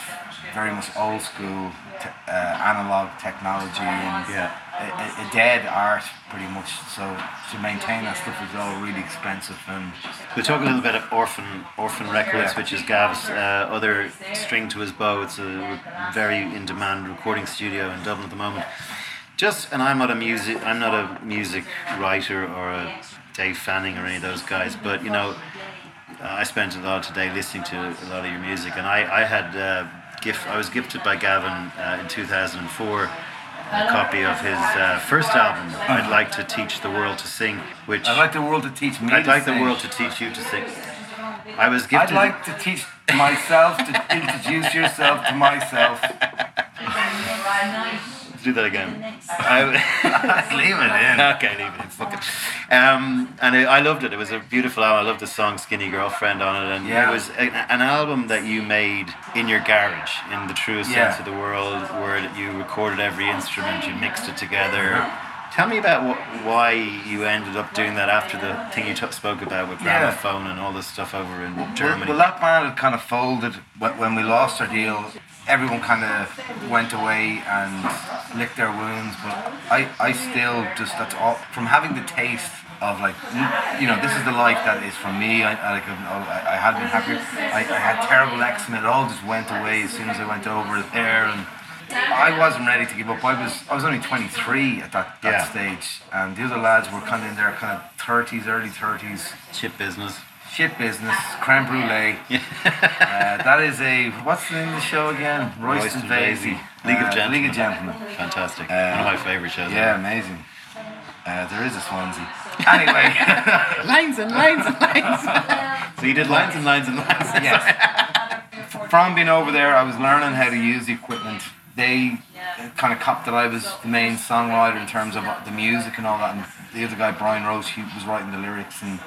very 0.54 0.70
much 0.72 0.86
old 0.96 1.20
school, 1.22 1.72
te- 2.00 2.08
uh, 2.28 2.70
analog 2.70 3.08
technology, 3.18 3.82
and 3.82 4.28
Yeah. 4.28 4.50
A, 4.80 5.26
a, 5.26 5.30
dead 5.32 5.66
art 5.66 6.04
pretty 6.30 6.46
much. 6.46 6.70
So 6.96 7.02
to 7.50 7.58
maintain 7.60 8.04
that 8.04 8.16
stuff 8.16 8.38
is 8.48 8.54
all 8.56 8.80
really 8.82 9.00
expensive, 9.00 9.58
and 9.68 9.92
We'll 10.34 10.44
talk 10.44 10.60
a 10.60 10.64
little 10.64 10.80
bit 10.80 10.94
of 10.94 11.04
Orphan 11.12 11.64
Orphan 11.76 12.08
Records, 12.10 12.52
Yeah. 12.52 12.56
which 12.56 12.72
is 12.72 12.82
Gav's 12.82 13.28
uh, 13.28 13.68
other 13.76 14.10
string 14.34 14.68
to 14.70 14.78
his 14.80 14.92
bow. 14.92 15.22
It's 15.22 15.38
a 15.38 15.80
very 16.14 16.38
in 16.38 16.66
demand 16.66 17.08
recording 17.08 17.46
studio 17.46 17.90
in 17.90 18.02
Dublin 18.02 18.24
at 18.24 18.30
the 18.30 18.36
moment. 18.36 18.66
just 19.36 19.72
and 19.72 19.82
I'm 19.82 19.98
not 19.98 20.10
a 20.10 20.14
music 20.14 20.56
I'm 20.66 20.78
not 20.86 20.94
a 20.94 21.24
music 21.24 21.64
writer 21.98 22.40
or 22.44 22.70
a 22.70 23.00
Dave 23.34 23.56
Fanning 23.58 23.96
or 23.98 24.04
any 24.06 24.16
of 24.16 24.22
those 24.22 24.42
guys, 24.42 24.76
but 24.76 25.02
you 25.04 25.10
know, 25.10 25.34
I 26.22 26.44
spent 26.44 26.76
a 26.76 26.80
lot 26.80 26.96
of 27.00 27.06
today 27.06 27.32
listening 27.32 27.64
to 27.64 27.76
a 27.76 28.06
lot 28.12 28.24
of 28.24 28.30
your 28.30 28.40
music, 28.40 28.72
and 28.76 28.86
I 28.86 29.00
I 29.20 29.24
had 29.24 29.46
uh, 29.56 29.86
gift 30.20 30.46
I 30.46 30.56
was 30.56 30.68
gifted 30.68 31.02
by 31.02 31.16
Gavin 31.16 31.58
uh, 31.78 32.00
in 32.02 32.08
2004 32.08 33.10
a 33.72 33.86
copy 33.88 34.24
of 34.24 34.40
his 34.40 34.58
uh, 34.58 34.98
first 34.98 35.30
album. 35.30 35.72
I'd 35.88 36.10
like 36.10 36.32
to 36.32 36.44
teach 36.44 36.80
the 36.80 36.90
world 36.90 37.18
to 37.18 37.26
sing, 37.26 37.58
which 37.86 38.08
I'd 38.08 38.18
like 38.18 38.32
the 38.32 38.42
world 38.42 38.64
to 38.64 38.70
teach 38.70 39.00
me. 39.00 39.12
I'd 39.12 39.24
to 39.24 39.30
like 39.30 39.44
the 39.44 39.52
world 39.52 39.78
to 39.80 39.88
teach 39.88 40.20
you 40.20 40.30
to 40.30 40.40
sing. 40.42 40.64
I 41.56 41.68
was 41.68 41.84
I'd 41.84 41.90
gifted. 41.90 42.16
like 42.16 42.44
to 42.44 42.56
teach 42.58 42.84
myself 43.14 43.78
to 43.78 44.04
introduce 44.10 44.74
yourself 44.74 45.26
to 45.26 45.34
myself. 45.34 46.02
do 48.44 48.52
that 48.54 48.64
again. 48.64 48.90
I, 49.28 49.64
Leave 50.56 50.76
it 50.76 50.92
in. 51.04 51.20
okay, 51.36 51.56
leave 51.64 51.72
it 51.74 51.84
in. 51.84 51.90
Fuck 51.90 52.12
it. 52.14 52.72
Um, 52.74 53.36
and 53.42 53.54
I, 53.56 53.64
I 53.64 53.80
loved 53.80 54.04
it. 54.04 54.12
It 54.12 54.16
was 54.18 54.30
a 54.30 54.38
beautiful 54.40 54.82
album. 54.84 55.06
I 55.06 55.08
loved 55.08 55.20
the 55.20 55.26
song 55.26 55.58
"Skinny 55.58 55.90
Girlfriend" 55.90 56.42
on 56.42 56.54
it, 56.66 56.76
and 56.76 56.86
Yeah. 56.88 57.08
it 57.08 57.12
was 57.12 57.28
a, 57.30 57.50
an 57.72 57.80
album 57.82 58.28
that 58.28 58.44
you 58.44 58.62
made 58.62 59.06
in 59.34 59.48
your 59.48 59.60
garage, 59.60 60.12
in 60.32 60.46
the 60.48 60.54
truest 60.54 60.90
Yeah. 60.90 61.10
sense 61.12 61.18
of 61.20 61.32
the 61.32 61.38
word. 61.38 61.82
Where 62.00 62.18
you 62.36 62.50
recorded 62.58 63.00
every 63.00 63.28
instrument, 63.28 63.86
you 63.86 63.94
mixed 63.94 64.28
it 64.28 64.36
together. 64.36 65.04
Tell 65.52 65.66
me 65.66 65.78
about 65.78 66.00
wh- 66.06 66.46
why 66.46 66.70
you 66.72 67.24
ended 67.24 67.56
up 67.56 67.74
doing 67.74 67.94
that 67.96 68.08
after 68.08 68.38
the 68.38 68.54
thing 68.72 68.86
you 68.86 68.94
t- 68.94 69.10
spoke 69.10 69.42
about 69.42 69.68
with 69.68 69.80
Yeah. 69.82 69.98
gramophone 69.98 70.46
and 70.46 70.60
all 70.60 70.72
this 70.72 70.86
stuff 70.86 71.12
over 71.12 71.44
in 71.44 71.54
Germany. 71.74 72.08
well, 72.08 72.18
that 72.18 72.40
band 72.40 72.68
had 72.68 72.76
kind 72.76 72.94
of 72.94 73.02
folded 73.02 73.54
when 73.98 74.14
we 74.14 74.22
lost 74.22 74.60
our 74.60 74.68
deal. 74.68 75.10
Everyone 75.50 75.80
kind 75.80 76.04
of 76.04 76.70
went 76.70 76.92
away 76.92 77.42
and 77.46 77.74
licked 78.38 78.56
their 78.56 78.70
wounds, 78.70 79.16
but 79.24 79.34
I, 79.68 79.88
I 79.98 80.12
still 80.12 80.62
just 80.78 80.94
that's 80.96 81.14
all 81.16 81.34
from 81.52 81.66
having 81.66 81.94
the 81.98 82.06
taste 82.06 82.52
of 82.80 83.00
like 83.00 83.16
you 83.82 83.86
know 83.90 83.98
this 84.00 84.14
is 84.16 84.22
the 84.24 84.30
life 84.30 84.62
that 84.62 84.78
is 84.86 84.94
for 84.94 85.12
me. 85.12 85.42
I, 85.42 85.52
I 85.52 85.82
I, 85.82 86.54
I 86.54 86.56
had 86.56 86.78
been 86.78 86.86
happy. 86.86 87.18
I, 87.58 87.60
I 87.66 87.80
had 87.82 88.06
terrible 88.06 88.40
eczema. 88.40 88.78
It 88.78 88.86
all 88.86 89.08
just 89.08 89.26
went 89.26 89.50
away 89.50 89.82
as 89.82 89.90
soon 89.90 90.08
as 90.08 90.18
I 90.22 90.26
went 90.26 90.46
over 90.46 90.86
there, 90.94 91.26
and 91.26 91.42
I 91.90 92.38
wasn't 92.38 92.66
ready 92.66 92.86
to 92.86 92.94
give 92.96 93.10
up. 93.10 93.24
I 93.24 93.34
was 93.42 93.52
I 93.68 93.74
was 93.74 93.84
only 93.84 93.98
23 93.98 94.82
at 94.82 94.92
that, 94.92 95.18
that 95.22 95.30
Yeah. 95.34 95.50
stage, 95.50 96.00
and 96.12 96.36
the 96.36 96.44
other 96.44 96.58
lads 96.58 96.86
were 96.92 97.00
kind 97.00 97.24
of 97.24 97.30
in 97.30 97.36
their 97.36 97.52
kind 97.58 97.74
of 97.74 97.82
30s, 97.98 98.46
early 98.46 98.70
30s 98.70 99.34
Chip 99.52 99.76
business. 99.76 100.14
Shit 100.52 100.76
business, 100.78 101.16
creme 101.40 101.66
brulee. 101.66 102.18
uh, 102.30 103.36
that 103.42 103.60
is 103.62 103.80
a 103.80 104.10
what's 104.24 104.48
the 104.48 104.54
name 104.56 104.68
of 104.68 104.74
the 104.74 104.80
show 104.80 105.08
again? 105.10 105.52
Royston 105.60 106.02
Vasey, 106.02 106.58
League 106.84 106.96
of 106.98 107.08
Uh, 107.08 107.10
Gentlemen. 107.12 107.32
League 107.42 107.50
of 107.50 107.56
Gentlemen. 107.56 107.94
Fantastic. 108.16 108.70
Uh, 108.70 108.74
One 108.74 109.00
of 109.00 109.06
my 109.06 109.16
favourite 109.16 109.52
shows. 109.52 109.72
Yeah, 109.72 109.98
amazing. 109.98 110.38
Uh, 111.26 111.46
there 111.48 111.64
is 111.66 111.76
a 111.76 111.80
Swansea. 111.80 112.26
Anyway, 112.66 113.06
Lines 113.86 114.18
and 114.18 114.30
lines 114.32 114.64
and 114.66 114.80
lines. 114.80 115.20
so 116.00 116.06
you 116.06 116.14
did 116.14 116.28
lines 116.28 116.54
and 116.56 116.64
lines 116.64 116.88
and 116.88 116.96
lines. 116.96 117.28
yes. 117.44 117.62
From 118.90 119.14
being 119.14 119.28
over 119.28 119.52
there, 119.52 119.74
I 119.76 119.82
was 119.82 119.96
learning 119.98 120.32
how 120.34 120.48
to 120.50 120.56
use 120.56 120.86
the 120.86 120.94
equipment. 120.94 121.42
They 121.76 122.18
kind 122.76 122.92
of 122.92 122.98
copped 123.00 123.26
that 123.26 123.34
I 123.34 123.46
was 123.46 123.64
the 123.82 123.88
main 123.88 124.16
songwriter 124.16 124.80
in 124.80 124.86
terms 124.88 125.14
of 125.14 125.22
the 125.44 125.50
music 125.52 125.98
and 125.98 126.06
all 126.06 126.18
that, 126.18 126.34
and 126.34 126.44
the 126.74 126.84
other 126.84 126.96
guy, 126.96 127.12
Brian 127.12 127.44
Rose, 127.44 127.68
he 127.68 127.82
was 127.82 128.04
writing 128.06 128.32
the 128.32 128.38
lyrics 128.38 128.82
and. 128.82 128.98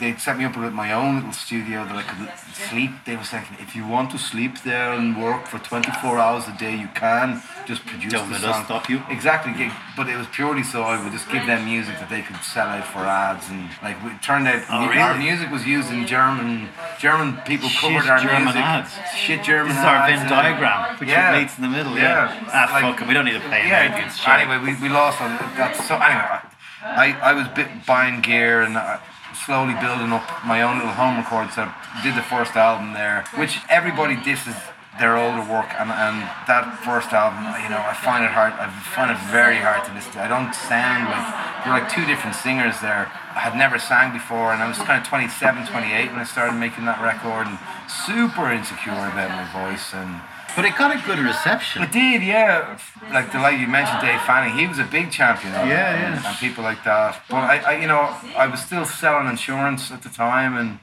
They 0.00 0.16
set 0.16 0.38
me 0.38 0.44
up 0.46 0.56
with 0.56 0.72
my 0.72 0.92
own 0.94 1.16
little 1.16 1.32
studio 1.32 1.84
that 1.84 1.94
I 1.94 2.02
could 2.02 2.28
sleep. 2.54 2.90
They 3.04 3.16
were 3.16 3.22
saying, 3.24 3.44
if 3.58 3.76
you 3.76 3.86
want 3.86 4.10
to 4.12 4.18
sleep 4.18 4.62
there 4.64 4.92
and 4.94 5.20
work 5.22 5.46
for 5.46 5.58
24 5.58 6.18
hours 6.18 6.48
a 6.48 6.56
day, 6.56 6.74
you 6.74 6.88
can. 6.94 7.42
Just 7.66 7.84
produce 7.84 8.10
Don't 8.12 8.28
the 8.32 8.38
let 8.38 8.44
us 8.44 8.56
song." 8.56 8.64
stop 8.64 8.88
you. 8.88 9.02
Exactly, 9.10 9.70
but 9.98 10.08
it 10.08 10.16
was 10.16 10.26
purely 10.28 10.62
so 10.62 10.82
I 10.82 10.96
would 11.02 11.12
just 11.12 11.28
give 11.30 11.44
them 11.46 11.66
music 11.66 11.98
that 12.00 12.08
they 12.08 12.22
could 12.22 12.40
sell 12.42 12.66
out 12.66 12.86
for 12.86 13.00
ads, 13.00 13.48
and 13.50 13.68
like 13.82 13.96
it 14.02 14.22
turned 14.22 14.48
out 14.48 14.62
Oh, 14.70 14.86
mu- 14.86 14.98
our 14.98 15.16
music 15.18 15.50
was 15.50 15.66
used 15.66 15.92
in 15.92 16.06
German. 16.06 16.70
German 16.98 17.36
people 17.44 17.68
Shit 17.68 17.80
covered 17.92 18.08
our 18.10 18.18
German 18.18 18.44
music. 18.44 18.62
ads. 18.62 18.90
Shit 19.14 19.42
German 19.44 19.68
This 19.68 19.78
is 19.78 19.84
our 19.84 20.06
Venn 20.08 20.28
diagram. 20.28 20.96
Put 20.96 21.08
Yeah. 21.08 21.32
mates 21.32 21.58
in 21.58 21.62
the 21.62 21.68
middle. 21.68 21.94
Yeah. 21.96 22.32
Yeah. 22.32 22.50
Ah, 22.54 22.68
Like- 22.72 22.82
fuck 22.82 23.02
it. 23.02 23.06
We 23.08 23.12
don't 23.14 23.26
need 23.26 23.34
to 23.42 23.48
pay 23.52 23.68
yeah. 23.68 23.84
Americans. 23.84 24.18
Anyway, 24.26 24.58
we, 24.64 24.74
we 24.80 24.88
lost 24.88 25.20
on 25.20 25.36
that. 25.58 25.76
So 25.76 25.94
anyway, 25.94 26.40
I, 26.82 27.06
I 27.20 27.32
was 27.34 27.46
bit 27.48 27.68
buying 27.86 28.22
gear 28.22 28.62
and 28.62 28.76
uh, 28.78 28.96
slowly 29.44 29.74
building 29.74 30.12
up 30.12 30.24
my 30.44 30.62
own 30.62 30.78
little 30.78 30.92
home 30.92 31.16
record. 31.16 31.52
So 31.52 31.62
I 31.64 32.02
did 32.02 32.14
the 32.14 32.22
first 32.22 32.56
album 32.56 32.92
there, 32.92 33.24
which 33.36 33.58
everybody 33.68 34.16
disses 34.22 34.54
their 35.00 35.16
older 35.16 35.40
work, 35.40 35.72
and, 35.80 35.88
and 35.88 36.20
that 36.44 36.76
first 36.84 37.10
album, 37.16 37.48
you 37.64 37.72
know, 37.72 37.80
I 37.80 37.96
find 37.96 38.20
it 38.22 38.30
hard. 38.30 38.52
I 38.52 38.68
find 38.92 39.08
it 39.08 39.16
very 39.32 39.56
hard 39.56 39.82
to 39.88 39.90
listen 39.96 40.12
to. 40.12 40.20
I 40.20 40.28
don't 40.28 40.52
sound 40.52 41.08
like 41.08 41.24
we're 41.64 41.72
like 41.72 41.88
two 41.88 42.04
different 42.04 42.36
singers 42.36 42.76
there. 42.84 43.08
I 43.32 43.40
had 43.40 43.56
never 43.56 43.80
sang 43.80 44.12
before, 44.12 44.52
and 44.52 44.60
I 44.62 44.68
was 44.68 44.76
kind 44.76 45.00
of 45.00 45.08
27, 45.08 45.66
28 45.66 46.12
when 46.12 46.20
I 46.20 46.28
started 46.28 46.60
making 46.60 46.84
that 46.84 47.00
record, 47.00 47.48
and 47.48 47.56
super 47.88 48.52
insecure 48.52 48.92
about 48.92 49.32
my 49.32 49.48
voice 49.50 49.90
and. 49.96 50.20
But 50.56 50.64
it 50.64 50.76
got 50.76 50.90
a 50.90 50.98
good 51.06 51.20
reception. 51.22 51.82
It 51.82 51.92
did, 51.92 52.22
yeah. 52.26 52.76
Like 53.12 53.30
the 53.30 53.38
like 53.38 53.58
you 53.60 53.68
mentioned, 53.68 54.02
Dave 54.02 54.20
Fanning, 54.22 54.58
he 54.58 54.66
was 54.66 54.80
a 54.80 54.84
big 54.84 55.10
champion. 55.12 55.54
It, 55.54 55.70
Yeah, 55.70 55.94
and, 55.94 56.20
yeah. 56.20 56.28
and 56.28 56.36
people 56.38 56.64
like 56.64 56.82
that. 56.84 57.22
But 57.30 57.46
I, 57.46 57.56
I, 57.58 57.72
you 57.80 57.86
know, 57.86 58.10
I 58.36 58.48
was 58.48 58.60
still 58.60 58.84
selling 58.84 59.28
insurance 59.28 59.92
at 59.92 60.02
the 60.02 60.08
time 60.08 60.56
and 60.56 60.80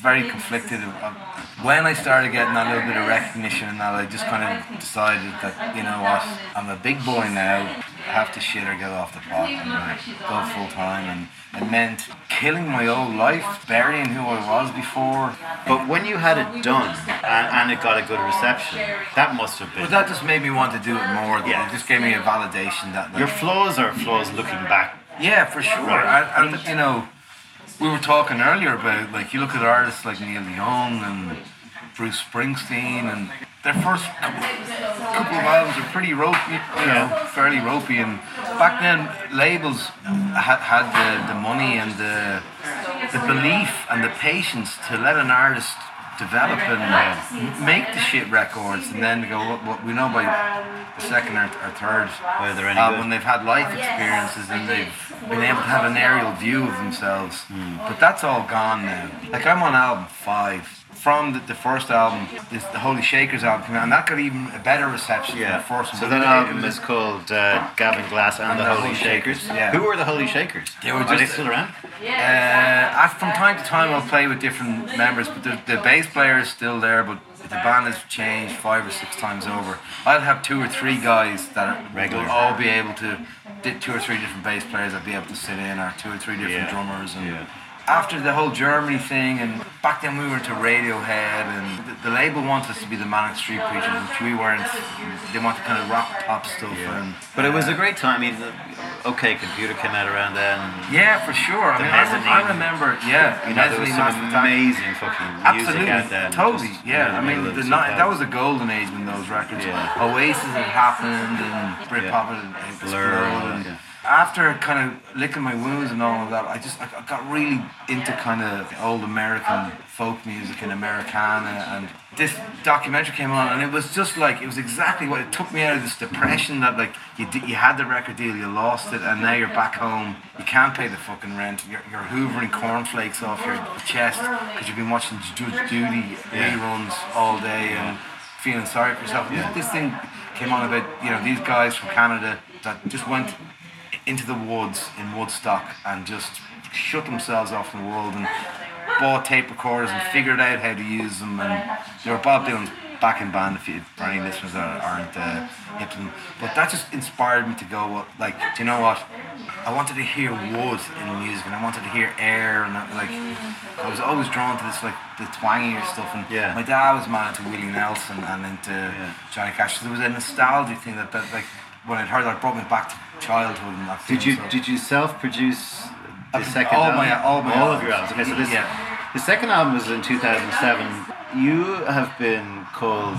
very 0.00 0.28
conflicted. 0.28 0.80
When 1.62 1.86
I 1.86 1.94
started 1.94 2.32
getting 2.32 2.54
that 2.54 2.68
little 2.68 2.86
bit 2.86 2.96
of 2.96 3.08
recognition 3.08 3.68
and 3.68 3.80
that, 3.80 3.94
I 3.94 4.06
just 4.06 4.26
kind 4.26 4.44
of 4.44 4.80
decided 4.80 5.32
that 5.42 5.76
you 5.76 5.82
know 5.82 6.02
what, 6.04 6.22
I'm 6.54 6.68
a 6.68 6.80
big 6.80 7.04
boy 7.04 7.28
now. 7.32 7.64
I 8.06 8.12
have 8.12 8.32
to 8.34 8.40
shit 8.40 8.62
or 8.62 8.76
get 8.76 8.90
off 8.90 9.14
the 9.14 9.20
pot 9.20 9.50
and 9.50 9.72
uh, 9.72 9.98
go 10.30 10.36
full 10.54 10.68
time. 10.70 11.04
And 11.10 11.28
it 11.60 11.70
meant 11.70 12.08
killing 12.28 12.68
my 12.68 12.86
old 12.86 13.16
life, 13.16 13.64
burying 13.66 14.10
who 14.10 14.20
I 14.20 14.38
was 14.46 14.70
before. 14.70 15.34
But 15.66 15.88
when 15.88 16.04
you 16.04 16.16
had 16.16 16.38
it 16.38 16.62
done 16.62 16.94
and, 17.08 17.46
and 17.50 17.72
it 17.72 17.82
got 17.82 17.98
a 17.98 18.06
good 18.06 18.20
reception, 18.20 18.78
that 19.16 19.34
must 19.34 19.58
have 19.58 19.72
been. 19.74 19.84
But 19.84 19.90
that 19.90 20.06
just 20.08 20.22
made 20.24 20.42
me 20.42 20.50
want 20.50 20.72
to 20.72 20.78
do 20.78 20.94
it 20.94 21.06
more. 21.18 21.42
Yeah. 21.42 21.66
It 21.66 21.72
just 21.72 21.88
gave 21.88 22.00
me 22.00 22.14
a 22.14 22.20
validation 22.20 22.92
that 22.92 23.10
like, 23.10 23.18
Your 23.18 23.28
flaws 23.28 23.78
are 23.78 23.92
flaws 23.92 24.30
looking 24.32 24.62
back. 24.70 25.02
Yeah, 25.18 25.46
for 25.46 25.62
sure. 25.62 25.86
Right. 25.86 26.30
And, 26.36 26.54
and 26.54 26.68
you 26.68 26.76
know, 26.76 27.08
we 27.80 27.88
were 27.88 27.98
talking 27.98 28.40
earlier 28.40 28.74
about 28.74 29.12
like 29.12 29.34
you 29.34 29.40
look 29.40 29.54
at 29.54 29.62
artists 29.62 30.04
like 30.04 30.20
Neil 30.20 30.42
Young 30.42 31.02
and 31.02 31.36
Bruce 31.96 32.20
Springsteen, 32.20 33.08
and 33.12 33.30
their 33.64 33.74
first 33.74 34.04
couple, 34.20 34.44
of 34.44 35.44
albums 35.48 35.76
are 35.76 35.90
pretty 35.92 36.12
ropey, 36.12 36.60
you 36.80 36.86
know, 36.86 37.08
fairly 37.32 37.58
ropey. 37.58 37.98
And 37.98 38.20
back 38.60 38.80
then, 38.80 39.08
labels 39.36 39.80
had 40.36 40.60
had 40.60 40.86
the, 40.92 41.32
the 41.32 41.40
money 41.40 41.78
and 41.78 41.92
the 41.96 42.42
the 43.12 43.20
belief 43.26 43.72
and 43.90 44.02
the 44.02 44.12
patience 44.20 44.76
to 44.88 44.98
let 44.98 45.16
an 45.16 45.30
artist 45.30 45.76
develop 46.18 46.58
and 46.58 46.82
uh, 46.82 47.64
make 47.64 47.86
the 47.92 48.00
shit 48.00 48.30
records, 48.30 48.90
and 48.90 49.02
then 49.02 49.28
go. 49.28 49.38
What, 49.38 49.64
what 49.64 49.84
we 49.84 49.92
know 49.92 50.08
by 50.08 50.24
the 50.96 51.02
second 51.02 51.36
or, 51.36 51.44
or 51.44 51.70
third 51.76 52.08
Whether 52.40 52.66
any 52.68 52.78
uh, 52.78 52.90
good. 52.90 53.00
when 53.00 53.10
they've 53.10 53.22
had 53.22 53.44
life 53.44 53.72
experiences 53.72 54.50
and 54.50 54.68
they've 54.68 54.92
been 55.28 55.42
able 55.42 55.60
to 55.60 55.70
have 55.70 55.84
an 55.84 55.96
aerial 55.96 56.32
view 56.32 56.64
of 56.64 56.74
themselves. 56.76 57.42
Hmm. 57.44 57.76
But 57.78 58.00
that's 58.00 58.24
all 58.24 58.46
gone 58.48 58.84
now. 58.84 59.10
Like 59.30 59.46
I'm 59.46 59.62
on 59.62 59.74
album 59.74 60.06
five. 60.06 60.85
From 61.06 61.34
the, 61.34 61.38
the 61.46 61.54
first 61.54 61.88
album, 61.92 62.26
this, 62.50 62.64
the 62.64 62.80
Holy 62.80 63.00
Shakers 63.00 63.44
album 63.44 63.64
came 63.68 63.76
out, 63.76 63.84
and 63.84 63.92
that 63.92 64.08
got 64.08 64.18
even 64.18 64.48
a 64.52 64.58
better 64.58 64.88
reception 64.88 65.38
than 65.38 65.52
the 65.52 65.62
first 65.62 65.92
one. 65.92 66.00
So 66.02 66.08
But 66.10 66.18
that 66.18 66.24
album 66.26 66.64
is 66.64 66.80
called 66.80 67.30
uh, 67.30 67.70
Gavin 67.76 68.08
Glass 68.10 68.40
and, 68.40 68.58
the, 68.58 68.64
Holy 68.64 68.92
Shakers. 68.92 69.46
yeah. 69.46 69.70
Who 69.70 69.84
were 69.86 69.96
the 69.96 70.04
Holy 70.04 70.26
Shakers? 70.26 70.66
They 70.82 70.90
were 70.90 70.98
are 71.06 71.16
they 71.16 71.26
still 71.26 71.46
around? 71.46 71.68
Uh, 72.02 73.04
I- 73.04 73.14
from 73.20 73.30
time 73.34 73.56
to 73.56 73.62
time, 73.62 73.90
I'll 73.94 74.08
play 74.08 74.26
with 74.26 74.40
different 74.40 74.96
members, 74.98 75.28
but 75.28 75.44
the, 75.44 75.60
the 75.66 75.80
bass 75.80 76.08
player 76.08 76.38
is 76.40 76.48
still 76.50 76.80
there. 76.80 77.04
But 77.04 77.20
the 77.38 77.60
band 77.62 77.86
has 77.86 78.02
changed 78.08 78.56
five 78.56 78.84
or 78.84 78.90
six 78.90 79.14
times 79.14 79.46
over. 79.46 79.78
I'll 80.06 80.20
have 80.30 80.42
two 80.42 80.60
or 80.60 80.66
three 80.66 80.96
guys 80.98 81.48
that 81.50 81.68
are, 81.68 81.94
Regular. 81.94 82.24
will 82.24 82.30
all 82.32 82.58
be 82.58 82.66
able 82.68 82.94
to, 82.94 83.24
two 83.78 83.92
or 83.94 84.00
three 84.00 84.18
different 84.18 84.42
bass 84.42 84.64
players 84.64 84.92
I'll 84.92 85.04
be 85.04 85.14
able 85.14 85.26
to 85.28 85.36
sit 85.36 85.56
in, 85.60 85.78
or 85.78 85.94
two 86.02 86.10
or 86.10 86.18
three 86.18 86.34
different 86.36 86.66
Yeah. 86.66 86.70
drummers. 86.74 87.14
And 87.14 87.26
Yeah. 87.26 87.46
After 87.88 88.20
the 88.20 88.32
whole 88.32 88.50
Germany 88.50 88.98
thing, 88.98 89.38
and 89.38 89.64
back 89.82 90.02
then 90.02 90.18
we 90.18 90.26
were 90.26 90.36
into 90.36 90.50
Radiohead, 90.58 91.46
and 91.46 91.86
the, 91.86 92.10
the 92.10 92.14
label 92.14 92.42
wanted 92.42 92.70
us 92.74 92.82
to 92.82 92.88
be 92.88 92.96
the 92.96 93.06
Manic 93.06 93.36
Street 93.38 93.60
Preachers, 93.70 93.94
which 94.10 94.20
we 94.20 94.34
weren't. 94.34 94.66
They 95.32 95.38
wanted 95.38 95.62
kind 95.62 95.78
of 95.78 95.88
rock 95.90 96.10
pop 96.26 96.46
stuff. 96.46 96.74
And, 96.76 97.14
But 97.36 97.44
it 97.44 97.52
was 97.54 97.68
a 97.68 97.72
uh, 97.72 97.76
great 97.76 97.96
time. 97.96 98.18
I 98.18 98.30
mean, 98.30 98.40
the 98.40 98.50
OK 99.06 99.36
Computer 99.36 99.74
came 99.74 99.92
out 99.94 100.08
around 100.10 100.34
then. 100.34 100.58
yeah, 100.90 101.22
for 101.24 101.32
sure. 101.32 101.70
I 101.70 101.78
mean, 101.78 101.90
I, 101.94 102.02
Mezzanine. 102.02 102.26
I 102.26 102.40
remember, 102.50 102.98
yeah, 103.06 103.38
You 103.48 103.54
know, 103.54 103.70
there 103.70 103.80
was 103.80 103.94
some 103.94 104.34
amazing 104.34 104.94
fucking 104.98 105.30
music 105.54 105.70
Absolutely, 105.70 105.90
out 105.90 106.10
then. 106.10 106.32
totally, 106.32 106.70
yeah. 106.84 107.14
I 107.14 107.22
mean, 107.22 107.54
the 107.54 107.62
that 107.70 108.08
was 108.08 108.20
a 108.20 108.26
golden 108.26 108.70
age 108.70 108.90
when 108.90 109.06
those 109.06 109.28
records. 109.30 109.64
Yeah. 109.64 110.02
Oasis 110.02 110.42
had 110.58 110.66
happened, 110.66 111.38
and 111.38 111.78
Britpop 111.86 112.34
Yeah. 112.34 112.50
had 112.50 112.74
Blur, 112.82 113.14
exploded. 113.14 113.54
and 113.56 113.64
yeah. 113.64 113.85
After 114.06 114.54
kind 114.54 114.92
of 114.92 115.16
licking 115.16 115.42
my 115.42 115.54
wounds 115.54 115.90
and 115.90 116.00
all 116.00 116.24
of 116.24 116.30
that, 116.30 116.46
I 116.46 116.58
just 116.58 116.80
I 116.80 116.86
got 117.08 117.28
really 117.28 117.60
into 117.88 118.12
kind 118.12 118.40
of 118.40 118.72
old 118.80 119.02
American 119.02 119.72
folk 119.88 120.24
music 120.24 120.62
and 120.62 120.70
Americana, 120.70 121.66
and 121.74 121.88
this 122.16 122.36
documentary 122.62 123.16
came 123.16 123.30
on, 123.30 123.48
and 123.48 123.62
it 123.62 123.72
was 123.72 123.92
just 123.94 124.16
like 124.16 124.40
it 124.40 124.46
was 124.46 124.58
exactly 124.58 125.08
what 125.08 125.20
it 125.20 125.32
took 125.32 125.52
me 125.52 125.62
out 125.62 125.76
of 125.76 125.82
this 125.82 125.98
depression 125.98 126.60
that 126.60 126.78
like 126.78 126.94
you 127.18 127.26
d- 127.30 127.42
you 127.46 127.56
had 127.56 127.76
the 127.76 127.84
record 127.84 128.16
deal, 128.16 128.36
you 128.36 128.46
lost 128.46 128.92
it, 128.92 129.00
and 129.02 129.22
now 129.22 129.34
you're 129.34 129.48
back 129.48 129.74
home. 129.74 130.16
You 130.38 130.44
can't 130.44 130.74
pay 130.74 130.86
the 130.86 130.96
fucking 130.96 131.36
rent. 131.36 131.64
You're, 131.68 131.82
you're 131.90 132.06
hoovering 132.06 132.52
cornflakes 132.52 133.22
off 133.22 133.44
your 133.44 133.56
chest 133.86 134.20
because 134.20 134.68
you've 134.68 134.76
been 134.76 134.90
watching 134.90 135.18
Judge 135.34 135.68
Judy 135.68 136.14
reruns 136.30 136.94
all 137.14 137.40
day 137.40 137.74
and 137.74 137.98
feeling 138.40 138.66
sorry 138.66 138.94
for 138.94 139.02
yourself. 139.02 139.28
This 139.54 139.68
thing 139.70 139.92
came 140.36 140.52
on 140.52 140.68
about 140.68 140.86
you 141.02 141.10
know 141.10 141.24
these 141.24 141.40
guys 141.40 141.74
from 141.74 141.88
Canada 141.88 142.38
that 142.62 142.86
just 142.88 143.08
went 143.08 143.34
into 144.06 144.26
the 144.26 144.34
woods 144.34 144.88
in 144.98 145.16
Woodstock 145.18 145.64
and 145.84 146.06
just 146.06 146.40
shut 146.72 147.04
themselves 147.06 147.52
off 147.52 147.70
from 147.70 147.82
the 147.84 147.88
world 147.90 148.14
and 148.14 148.26
bought 149.00 149.24
tape 149.24 149.50
recorders 149.50 149.90
and 149.90 150.02
figured 150.12 150.40
out 150.40 150.60
how 150.60 150.74
to 150.74 150.82
use 150.84 151.18
them 151.18 151.40
and 151.40 151.78
they 152.04 152.10
were 152.10 152.18
Bob 152.18 152.46
Dylan's 152.46 152.70
backing 153.00 153.30
band 153.30 153.56
if 153.56 153.68
you 153.68 153.80
for 153.96 154.04
any 154.04 154.22
listeners 154.22 154.52
that 154.54 154.80
aren't 154.82 155.14
uh, 155.18 155.46
hip 155.76 155.90
to 155.90 155.98
them. 155.98 156.10
But 156.40 156.54
that 156.54 156.70
just 156.70 156.90
inspired 156.94 157.46
me 157.46 157.54
to 157.56 157.64
go 157.66 157.88
what 157.92 158.06
like 158.18 158.38
do 158.56 158.62
you 158.62 158.64
know 158.64 158.80
what? 158.80 159.02
I 159.66 159.74
wanted 159.74 159.96
to 159.96 160.02
hear 160.02 160.30
wood 160.30 160.80
in 161.02 161.06
music 161.26 161.44
and 161.44 161.54
I 161.54 161.62
wanted 161.62 161.82
to 161.82 161.90
hear 161.90 162.14
air 162.18 162.62
and 162.64 162.76
I- 162.78 162.88
like 162.94 163.10
I 163.84 163.90
was 163.90 164.00
always 164.00 164.28
drawn 164.30 164.56
to 164.56 164.64
this 164.64 164.80
like 164.82 164.94
the 165.18 165.24
twangier 165.24 165.84
stuff 165.92 166.08
and 166.14 166.24
Yeah. 166.30 166.54
my 166.54 166.62
dad 166.62 166.94
was 166.96 167.08
man 167.08 167.34
into 167.34 167.42
Willie 167.50 167.66
Nelson 167.72 168.16
and 168.22 168.46
into 168.46 168.72
Johnny 169.32 169.52
Cash. 169.52 169.78
So 169.78 169.84
there 169.84 169.92
was 169.92 170.00
a 170.00 170.08
nostalgia 170.08 170.76
thing 170.76 170.96
that, 170.96 171.12
that 171.12 171.26
like 171.34 171.44
when 171.84 171.98
I'd 171.98 172.08
heard 172.08 172.24
that 172.24 172.40
brought 172.40 172.56
me 172.56 172.64
back 172.70 172.88
to 172.90 172.96
childhood 173.20 173.74
and 173.74 173.88
that 173.88 174.00
Did 174.06 174.24
you 174.24 174.36
so- 174.36 174.48
did 174.48 174.68
you 174.68 174.76
self 174.78 175.18
produce 175.20 175.82
the 176.32 176.44
second 176.44 176.76
all 176.76 176.84
album? 176.84 176.96
my- 176.96 177.22
all 177.22 177.42
my 177.42 177.52
of 177.76 177.82
your 177.82 177.92
albums. 177.92 178.12
Okay, 178.12 178.24
so 178.24 178.34
this 178.36 178.50
Yeah. 178.52 178.66
the 179.14 179.20
second 179.20 179.50
album 179.50 179.74
was 179.74 179.88
in 179.88 180.02
2007. 180.02 180.86
You 181.34 181.64
have 181.86 182.16
been 182.18 182.66
called 182.74 183.18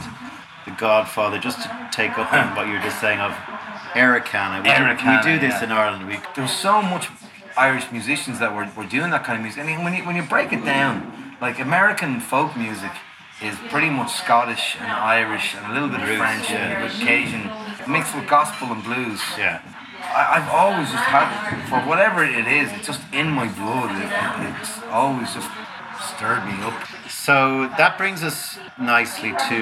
the 0.65 0.71
Godfather, 0.71 1.39
just 1.39 1.61
to 1.63 1.69
take 1.91 2.17
up 2.17 2.31
on 2.33 2.55
what 2.55 2.67
you 2.67 2.73
were 2.73 2.79
just 2.79 2.99
saying 2.99 3.19
of 3.19 3.33
Ericana. 3.93 4.63
We, 4.63 4.69
Ericana, 4.69 5.23
we 5.25 5.31
do 5.33 5.39
this 5.39 5.55
yeah. 5.55 5.63
in 5.65 5.71
Ireland. 5.71 6.07
We 6.07 6.19
there's 6.35 6.51
so 6.51 6.81
much 6.81 7.09
Irish 7.57 7.91
musicians 7.91 8.39
that 8.39 8.55
were, 8.55 8.67
were 8.75 8.85
doing 8.85 9.09
that 9.11 9.23
kind 9.23 9.37
of 9.37 9.43
music. 9.43 9.63
I 9.63 9.65
mean, 9.65 9.83
when 9.83 9.93
you, 9.95 10.03
when 10.05 10.15
you 10.15 10.21
break 10.23 10.53
it 10.53 10.63
down, 10.63 11.35
like 11.41 11.59
American 11.59 12.19
folk 12.19 12.55
music 12.55 12.91
is 13.41 13.55
pretty 13.69 13.89
much 13.89 14.11
Scottish 14.13 14.75
and 14.79 14.91
Irish 14.91 15.55
and 15.55 15.65
a 15.71 15.73
little 15.73 15.89
bit 15.89 16.01
of 16.01 16.07
French 16.17 16.49
yeah. 16.49 16.85
and 17.85 17.91
mixed 17.91 18.15
with 18.15 18.27
gospel 18.27 18.71
and 18.71 18.83
blues. 18.83 19.21
yeah. 19.37 19.61
I, 20.17 20.37
I've 20.37 20.49
always 20.49 20.89
just 20.89 21.03
had, 21.03 21.27
it 21.53 21.61
for 21.69 21.79
whatever 21.87 22.23
it 22.23 22.47
is, 22.47 22.71
it's 22.73 22.87
just 22.87 23.01
in 23.13 23.27
my 23.29 23.47
blood. 23.59 23.91
It, 24.03 24.09
it's 24.61 24.81
always 24.89 25.29
just 25.33 25.49
stirred 26.13 26.43
me 26.45 26.53
up. 26.63 26.73
So 27.09 27.67
that 27.77 27.97
brings 27.97 28.23
us 28.23 28.57
nicely 28.79 29.31
to 29.49 29.57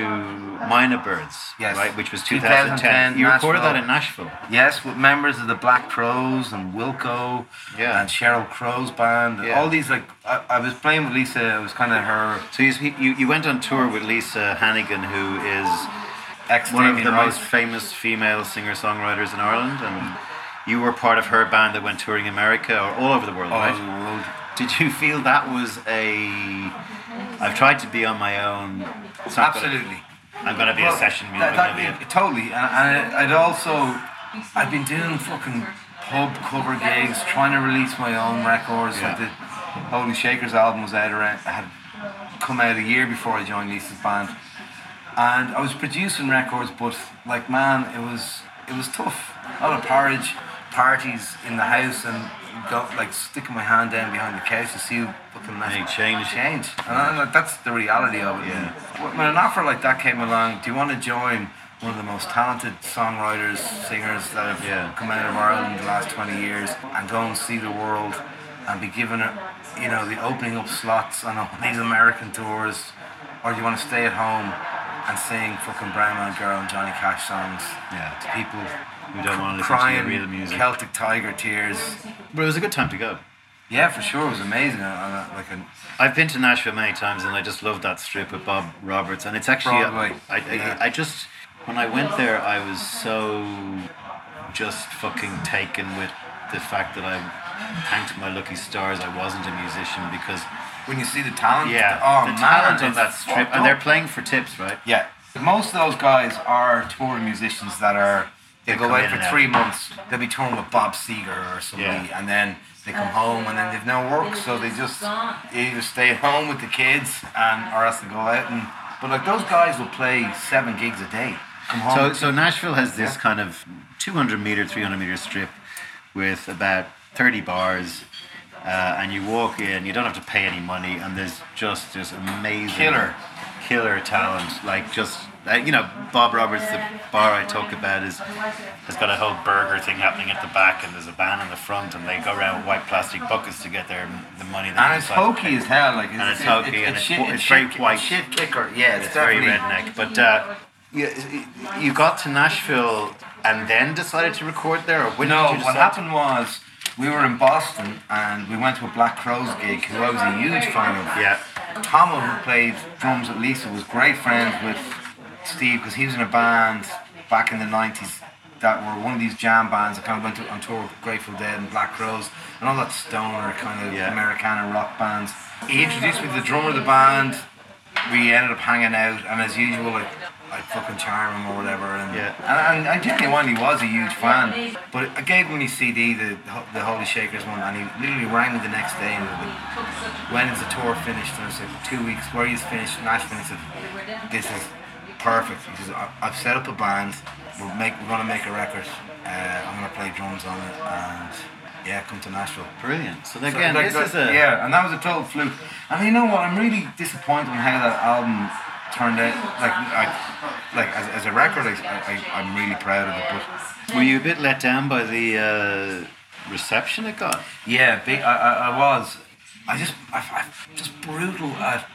Myna 0.72 0.98
Birds, 1.04 1.36
Yes. 1.60 1.76
right? 1.78 1.96
Which 1.98 2.12
was 2.12 2.22
2010. 2.24 3.14
2010, 3.14 3.20
you 3.20 3.28
recorded 3.32 3.62
that 3.64 3.76
in 3.76 3.88
Nashville. 3.88 4.32
Yes, 4.50 4.84
with 4.86 4.96
members 4.98 5.38
of 5.40 5.48
the 5.48 5.56
Black 5.56 5.90
Crowes 5.90 6.52
and 6.54 6.74
Wilco 6.74 7.46
Yeah. 7.78 8.00
and 8.02 8.10
Sheryl 8.10 8.48
Crow's 8.50 8.92
band. 8.92 9.44
Yeah. 9.44 9.60
All 9.60 9.70
these, 9.70 9.90
like, 9.90 10.04
I, 10.26 10.42
I 10.50 10.60
was 10.60 10.74
playing 10.74 11.06
with 11.06 11.14
Lisa, 11.14 11.58
it 11.58 11.62
was 11.62 11.74
kind 11.74 11.92
of 11.94 12.04
her 12.04 12.42
So 12.52 12.64
you, 12.64 12.94
you, 13.00 13.12
you 13.16 13.28
went 13.28 13.46
on 13.48 13.60
tour 13.60 13.88
with 13.90 14.04
Lisa 14.04 14.56
Hannigan, 14.56 15.04
who 15.04 15.26
is 15.40 15.70
ex 16.50 16.72
one 16.74 16.86
of 16.88 17.04
the 17.04 17.12
Rice. 17.12 17.26
most 17.36 17.40
famous 17.40 17.92
female 17.94 18.44
singer-songwriters 18.46 19.34
in 19.34 19.40
Ireland, 19.40 19.80
and 19.82 20.18
you 20.68 20.80
were 20.82 20.92
part 20.92 21.18
of 21.18 21.28
her 21.28 21.46
band 21.46 21.76
that 21.76 21.84
went 21.84 22.00
touring 22.00 22.28
America 22.28 22.74
or 22.78 22.92
all 22.96 23.14
over 23.14 23.26
the 23.26 23.34
world, 23.34 23.52
all 23.52 23.60
right? 23.60 23.74
over 23.74 23.82
the 23.84 23.92
world. 23.92 24.24
Did 24.56 24.80
you 24.80 24.90
feel 24.90 25.22
that 25.24 25.52
was 25.52 25.78
a? 25.88 26.72
I've 27.44 27.56
tried 27.58 27.80
to 27.80 27.88
be 27.88 28.06
on 28.06 28.18
my 28.20 28.44
own. 28.44 28.80
Not 28.80 29.26
gonna- 29.36 29.48
Absolutely. 29.48 30.00
I'm 30.44 30.58
gonna 30.58 30.76
be 30.76 30.84
a 30.84 30.92
session 30.92 31.28
music. 31.32 31.56
That, 31.56 31.56
that, 31.56 31.76
gonna 31.78 31.98
be 31.98 32.04
a- 32.06 32.08
totally. 32.10 32.42
And, 32.54 32.56
and 32.56 33.16
I'd 33.16 33.32
also, 33.32 33.74
I'd 34.56 34.70
been 34.72 34.86
doing 34.86 35.18
fucking 35.18 35.66
pub 36.02 36.36
cover 36.38 36.76
gigs, 36.80 37.22
trying 37.24 37.52
to 37.54 37.60
release 37.60 37.98
my 38.00 38.16
own 38.16 38.46
records. 38.46 39.02
Like 39.02 39.18
Yeah. 39.20 39.32
the 39.74 39.80
Holy 39.92 40.14
Shakers 40.14 40.54
album 40.54 40.84
was 40.84 40.94
out 40.94 41.12
around, 41.12 41.40
had 41.40 41.66
come 42.42 42.60
out 42.62 42.76
a 42.78 42.82
year 42.82 43.08
before 43.08 43.34
I 43.34 43.44
joined 43.44 43.70
Lisa's 43.70 43.98
band. 44.04 44.30
And 45.18 45.56
I 45.56 45.62
was 45.62 45.74
producing 45.74 46.30
records, 46.30 46.70
but 46.78 46.96
like 47.26 47.50
man, 47.50 47.84
it 47.96 48.04
was 48.06 48.42
it 48.68 48.76
was 48.76 48.88
tough. 48.90 49.32
A 49.60 49.68
lot 49.68 49.80
of 49.80 49.86
porridge 49.86 50.34
parties 50.76 51.34
in 51.48 51.56
the 51.56 51.64
house 51.64 52.04
and 52.06 52.20
go 52.70 52.84
like 53.00 53.14
sticking 53.14 53.56
my 53.56 53.64
hand 53.64 53.92
down 53.92 54.12
behind 54.12 54.36
the 54.36 54.44
couch 54.44 54.72
to 54.74 54.80
see 54.80 54.98
who 55.00 55.08
fucking 55.34 55.56
Any 55.64 55.86
change? 55.88 56.28
change. 56.30 56.68
And 56.88 56.96
I'm 56.98 57.18
like, 57.18 57.32
that's 57.32 57.56
the 57.64 57.72
reality 57.72 58.20
of 58.20 58.36
it. 58.44 58.48
Yeah. 58.52 58.76
When 59.16 59.26
an 59.28 59.38
offer 59.38 59.64
like 59.64 59.82
that 59.84 60.00
came 60.00 60.20
along, 60.20 60.60
do 60.64 60.72
you 60.72 60.76
want 60.76 60.92
to 60.92 61.00
join 61.00 61.48
one 61.80 61.92
of 61.92 61.98
the 61.98 62.04
most 62.04 62.28
talented 62.30 62.74
songwriters, 62.82 63.60
singers 63.88 64.28
that 64.36 64.56
have 64.56 64.64
Yeah. 64.68 64.92
come 65.00 65.12
out 65.12 65.26
of 65.26 65.36
Ireland 65.36 65.76
in 65.76 65.80
the 65.80 65.88
last 65.88 66.10
20 66.12 66.36
years 66.42 66.70
and 66.96 67.08
go 67.10 67.22
and 67.24 67.38
see 67.38 67.58
the 67.58 67.72
world 67.72 68.14
and 68.68 68.82
be 68.82 68.88
given 68.88 69.22
it, 69.22 69.32
you 69.80 69.88
know, 69.88 70.04
the 70.06 70.20
opening 70.24 70.58
up 70.58 70.68
slots 70.68 71.24
on 71.24 71.38
all 71.38 71.50
these 71.64 71.78
American 71.80 72.32
tours? 72.34 72.92
Or 73.44 73.52
do 73.52 73.58
you 73.60 73.64
want 73.64 73.78
to 73.80 73.86
stay 73.88 74.06
at 74.06 74.14
home 74.14 74.52
and 75.08 75.16
sing 75.20 75.56
fucking 75.64 75.92
Brown 75.96 76.18
Man 76.18 76.34
Girl 76.40 76.58
and 76.60 76.68
Johnny 76.68 76.92
Cash 77.00 77.28
songs 77.30 77.62
Yeah. 77.94 78.12
to 78.20 78.28
people 78.36 78.64
We 79.14 79.22
don't 79.24 79.40
want 79.40 79.54
to 79.54 79.58
listen 79.58 79.76
crying 79.76 80.04
to 80.06 80.10
your 80.12 80.22
real 80.22 80.28
music. 80.30 80.58
Celtic 80.58 80.92
Tiger 80.94 81.32
tears? 81.34 81.78
But 82.34 82.44
it 82.44 82.46
was 82.46 82.56
a 82.58 82.62
good 82.62 82.72
time 82.72 82.90
to 82.90 82.98
go. 82.98 83.18
Yeah, 83.70 83.90
for 83.90 84.02
sure, 84.02 84.28
it 84.28 84.30
was 84.32 84.40
amazing. 84.40 84.82
I- 84.82 85.26
I- 85.32 85.36
Like 85.36 85.52
an, 85.52 85.66
I've 86.00 86.16
been 86.16 86.28
to 86.30 86.40
Nashville 86.40 86.74
many 86.74 86.94
times, 86.94 87.24
and 87.24 87.36
I 87.36 87.42
just 87.42 87.64
love 87.64 87.82
that 87.82 88.00
strip 88.00 88.32
with 88.32 88.46
Bob 88.46 88.66
Roberts. 88.84 89.26
And 89.26 89.36
it's 89.36 89.50
actually, 89.50 89.78
uh, 89.78 89.90
Broadway, 89.90 90.16
I, 90.30 90.36
I, 90.38 90.54
yeah. 90.54 90.78
I 90.80 90.90
just 90.90 91.28
when 91.66 91.78
I 91.78 91.88
went 91.88 92.16
there, 92.18 92.40
I 92.42 92.60
was 92.68 92.80
so 92.86 93.44
just 94.54 94.88
fucking 94.88 95.32
taken 95.44 95.98
with 95.98 96.12
the 96.54 96.60
fact 96.60 96.96
that 96.96 97.04
I 97.04 97.18
thanked 97.90 98.18
my 98.20 98.30
lucky 98.32 98.56
stars 98.56 99.00
I 99.00 99.16
wasn't 99.18 99.46
a 99.48 99.52
musician 99.64 100.04
because 100.12 100.42
when 100.86 101.00
you 101.00 101.06
see 101.06 101.22
the 101.24 101.32
talent, 101.32 101.72
yeah, 101.72 102.00
oh 102.04 102.32
the 102.32 102.38
talent 102.38 102.84
on 102.84 102.94
that 102.94 103.14
strip, 103.14 103.50
and 103.54 103.66
they're 103.66 103.76
playing 103.76 104.08
for 104.08 104.22
tips, 104.22 104.60
right? 104.60 104.78
Yeah. 104.86 105.08
Most 105.42 105.74
of 105.74 105.80
those 105.82 105.96
guys 105.96 106.38
are 106.46 106.88
touring 106.88 107.26
musicians 107.26 107.80
that 107.80 107.96
are 107.96 108.30
they 108.66 108.74
They 108.74 108.78
go 108.78 108.86
come 108.88 108.94
out 108.96 109.10
for 109.10 109.16
and 109.16 109.24
out. 109.24 109.30
three 109.30 109.48
months. 109.48 109.92
They'll 110.10 110.20
be 110.20 110.28
touring 110.28 110.56
with 110.56 110.70
Bob 110.72 110.94
Seger 110.94 111.56
or 111.58 111.62
somebody, 111.62 112.08
Yeah. 112.10 112.18
and 112.20 112.28
then 112.28 112.56
they 112.86 112.92
come 112.92 113.08
home 113.08 113.46
and 113.48 113.58
then 113.58 113.74
they've 113.74 113.86
no 113.86 114.08
work, 114.10 114.36
so 114.36 114.58
they 114.58 114.70
just 114.70 115.02
either 115.54 115.82
stay 115.82 116.10
at 116.12 116.18
home 116.18 116.48
with 116.48 116.62
the 116.62 116.68
kids 116.68 117.24
and 117.36 117.74
or 117.74 117.86
else 117.86 118.00
they 118.00 118.08
go 118.08 118.18
out 118.20 118.50
and. 118.52 118.64
But 119.02 119.10
like 119.10 119.26
those 119.26 119.44
guys 119.44 119.78
will 119.78 119.88
play 119.88 120.32
seven 120.50 120.78
gigs 120.78 121.02
a 121.02 121.08
day. 121.10 121.36
Come 121.68 121.80
home. 121.82 121.96
So, 121.98 122.14
so 122.14 122.32
Nashville 122.32 122.76
has 122.76 122.96
this 122.96 123.16
Yeah. 123.16 123.22
kind 123.22 123.40
of 123.40 123.66
200 124.00 124.40
meter, 124.40 124.66
300 124.66 124.98
meter 124.98 125.18
strip 125.18 125.50
with 126.14 126.48
about 126.48 126.86
30 127.14 127.42
bars, 127.42 128.04
uh, 128.64 128.68
and 129.00 129.12
you 129.14 129.24
walk 129.24 129.60
in. 129.60 129.86
You 129.86 129.94
don't 129.94 130.06
have 130.06 130.14
to 130.16 130.22
pay 130.22 130.46
any 130.46 130.60
money, 130.60 130.96
and 130.98 131.18
there's 131.18 131.42
just 131.56 131.94
this 131.94 132.12
amazing 132.14 132.70
Killer. 132.78 133.14
killer 133.68 134.00
talent. 134.00 134.64
Like 134.64 134.92
just 134.94 135.20
uh, 135.48 135.56
you 135.56 135.72
know, 135.72 135.88
Bob 136.12 136.34
Roberts, 136.34 136.66
the 136.68 136.82
bar 137.12 137.32
I 137.34 137.46
talk 137.46 137.72
about 137.74 138.04
is 138.04 138.18
has 138.20 138.96
got 138.98 139.10
a 139.10 139.16
whole 139.16 139.36
burger 139.44 139.80
thing 139.84 139.98
happening 139.98 140.30
at 140.32 140.42
the 140.42 140.48
back, 140.54 140.84
and 140.84 140.94
there's 140.94 141.08
a 141.08 141.12
band 141.12 141.42
in 141.42 141.50
the 141.50 141.56
front, 141.56 141.94
and 141.96 142.08
they 142.08 142.20
go 142.24 142.34
around 142.36 142.58
with 142.60 142.68
white 142.68 142.86
plastic 142.88 143.22
buckets 143.22 143.62
to 143.64 143.70
get 143.70 143.88
their 143.88 144.08
the 144.40 144.46
money. 144.46 144.70
that 144.72 144.78
and 144.80 144.94
they 144.94 144.98
it's 144.98 145.08
hokey 145.08 145.56
as 145.56 145.66
hell. 145.66 145.96
Like 145.96 146.12
And 146.12 146.22
it's 146.32 146.42
hokey 146.44 146.84
and 146.86 146.96
it's 146.96 147.06
shit, 147.06 147.20
wh- 147.20 147.34
it's 147.34 147.46
very 147.48 147.70
shit, 147.72 147.80
white. 147.80 148.00
Shit 148.00 148.32
kicker. 148.32 148.72
Yeah, 148.76 148.98
it's, 148.98 149.06
It's 149.08 149.14
very 149.14 149.38
redneck. 149.38 149.96
But 149.96 150.18
uh, 150.18 150.56
you, 150.92 151.10
you 151.82 151.94
got 151.94 152.18
to 152.20 152.30
Nashville 152.30 153.14
and 153.44 153.68
then 153.70 153.94
decided 153.94 154.34
to 154.36 154.46
record 154.46 154.82
there, 154.88 155.04
or 155.06 155.12
when 155.12 155.30
No, 155.30 155.48
did 155.52 155.60
you 155.60 155.66
what 155.66 155.74
decide? 155.74 155.94
happened 155.94 156.14
was 156.14 156.60
we 156.98 157.10
were 157.10 157.26
in 157.26 157.38
Boston 157.38 158.00
and 158.10 158.48
we 158.50 158.56
went 158.58 158.78
to 158.78 158.86
a 158.86 158.92
Black 158.94 159.18
Crowes 159.18 159.50
gig 159.62 159.84
who 159.86 160.02
I 160.02 160.10
was 160.10 160.22
a 160.22 160.38
huge 160.40 160.66
fan 160.74 160.96
of. 160.96 161.06
Yeah, 161.22 161.38
Tomo, 161.84 162.20
who 162.20 162.42
played 162.44 162.76
drums 163.00 163.28
with 163.28 163.38
Lisa, 163.38 163.70
was 163.70 163.84
great 163.84 164.16
friends 164.18 164.56
with 164.64 164.78
Steve 165.48 165.80
because 165.80 165.96
he 165.96 166.06
was 166.06 166.16
in 166.16 166.22
a 166.22 166.26
band 166.28 166.86
back 167.30 167.52
in 167.52 167.60
the 167.60 167.66
90s 167.66 168.22
that 168.62 168.80
were 168.82 169.04
one 169.04 169.14
of 169.14 169.20
these 169.20 169.36
jam 169.36 169.70
bands 169.70 169.98
that 169.98 170.06
kind 170.06 170.18
of 170.18 170.24
went 170.24 170.36
to, 170.38 170.48
on 170.52 170.60
tour 170.62 170.82
with 170.84 170.92
Grateful 171.02 171.34
Dead 171.36 171.60
and 171.60 171.70
Black 171.70 171.92
Crowes 171.94 172.30
and 172.60 172.70
all 172.70 172.76
that 172.78 172.92
stoner 172.92 173.52
kind 173.60 173.86
of 173.88 173.94
Yeah. 173.94 174.12
Americana 174.12 174.72
rock 174.74 174.98
bands. 174.98 175.32
He 175.68 175.84
introduced 175.84 176.22
me 176.22 176.28
to 176.30 176.34
the 176.36 176.42
drummer 176.42 176.70
of 176.70 176.76
the 176.76 176.82
band. 176.82 177.36
We 178.12 178.32
ended 178.34 178.52
up 178.52 178.60
hanging 178.60 178.94
out, 178.94 179.24
and 179.26 179.42
as 179.42 179.58
usual, 179.58 179.92
like 179.92 180.08
I 180.52 180.62
fucking 180.62 180.98
charm 180.98 181.34
him 181.36 181.48
or 181.52 181.56
whatever. 181.58 181.86
And, 181.86 182.16
Yeah. 182.16 182.36
and, 182.46 182.86
and 182.86 182.88
I 182.88 183.00
genuinely 183.00 183.54
was 183.60 183.82
a 183.82 183.86
huge 183.88 184.14
fan. 184.14 184.78
But 184.92 185.10
I 185.18 185.22
gave 185.22 185.48
him 185.48 185.60
his 185.60 185.74
CD, 185.74 186.14
the 186.14 186.38
the 186.74 186.82
Holy 186.82 187.06
Shakers 187.06 187.44
one, 187.46 187.60
and 187.60 187.76
he 187.76 187.84
literally 188.00 188.26
rang 188.30 188.54
me 188.54 188.60
the 188.60 188.70
next 188.72 188.94
day 189.00 189.16
and 189.16 189.24
was 189.26 189.40
like, 189.42 190.32
when 190.32 190.48
is 190.50 190.60
the 190.60 190.70
tour 190.70 190.96
finished? 191.08 191.34
And 191.40 191.48
I 191.48 191.52
said, 191.52 191.70
two 191.84 192.06
weeks. 192.06 192.24
Where 192.34 192.46
is 192.48 192.62
finished? 192.64 193.02
Nashville. 193.04 193.40
He 193.40 193.46
said, 193.52 193.62
this 194.32 194.46
is 194.46 194.64
perfect. 195.20 195.62
He 195.70 195.76
says, 195.84 195.92
"I- 195.92 196.10
I've 196.22 196.36
set 196.36 196.56
up 196.58 196.68
a 196.68 196.72
band. 196.74 197.16
We're 197.60 197.74
make 197.76 197.94
we're 198.02 198.08
gonna 198.10 198.24
make 198.24 198.46
a 198.46 198.52
record. 198.52 198.86
Uh, 199.26 199.30
I'm 199.30 199.76
gonna 199.76 199.90
play 199.96 200.12
drums 200.16 200.46
on 200.46 200.58
it, 200.58 200.76
and 200.82 201.30
yeah, 201.86 202.02
come 202.02 202.20
to 202.22 202.30
Nashville. 202.30 202.68
brilliant. 202.82 203.26
So 203.28 203.40
So, 203.40 203.46
again, 203.48 203.74
like, 203.76 203.86
this 203.86 203.94
that- 203.94 204.08
is 204.08 204.16
a 204.16 204.34
yeah, 204.34 204.64
and 204.66 204.74
that 204.74 204.84
was 204.84 204.94
a 204.94 204.98
total 205.00 205.24
fluke. 205.24 205.54
And 205.90 206.06
you 206.06 206.12
know 206.12 206.26
what? 206.26 206.42
I'm 206.42 206.58
really 206.58 206.88
disappointed 206.98 207.50
in 207.52 207.58
how 207.58 207.80
that 207.88 208.04
album 208.04 208.50
turned 208.94 209.20
out 209.20 209.36
like 209.62 209.72
I, 209.74 210.06
like 210.76 210.90
as, 210.96 211.08
as 211.10 211.26
a 211.26 211.32
record, 211.32 211.66
I, 211.68 211.74
I, 211.74 212.40
I'm 212.40 212.56
really 212.56 212.76
proud 212.76 213.08
of 213.10 213.16
it. 213.16 213.44
But 213.88 213.96
Were 213.96 214.04
you 214.04 214.18
a 214.18 214.20
bit 214.20 214.40
let 214.40 214.60
down 214.60 214.88
by 214.90 215.04
the 215.04 215.38
uh, 215.38 216.52
reception 216.52 217.06
it 217.06 217.18
got? 217.18 217.42
Yeah, 217.66 218.00
big. 218.06 218.20
I, 218.22 218.34
I, 218.36 218.54
I 218.70 218.78
was. 218.78 219.18
I 219.68 219.78
just, 219.78 219.96
I, 220.14 220.46
just 220.76 220.92
brutal 221.02 221.50
at 221.58 221.88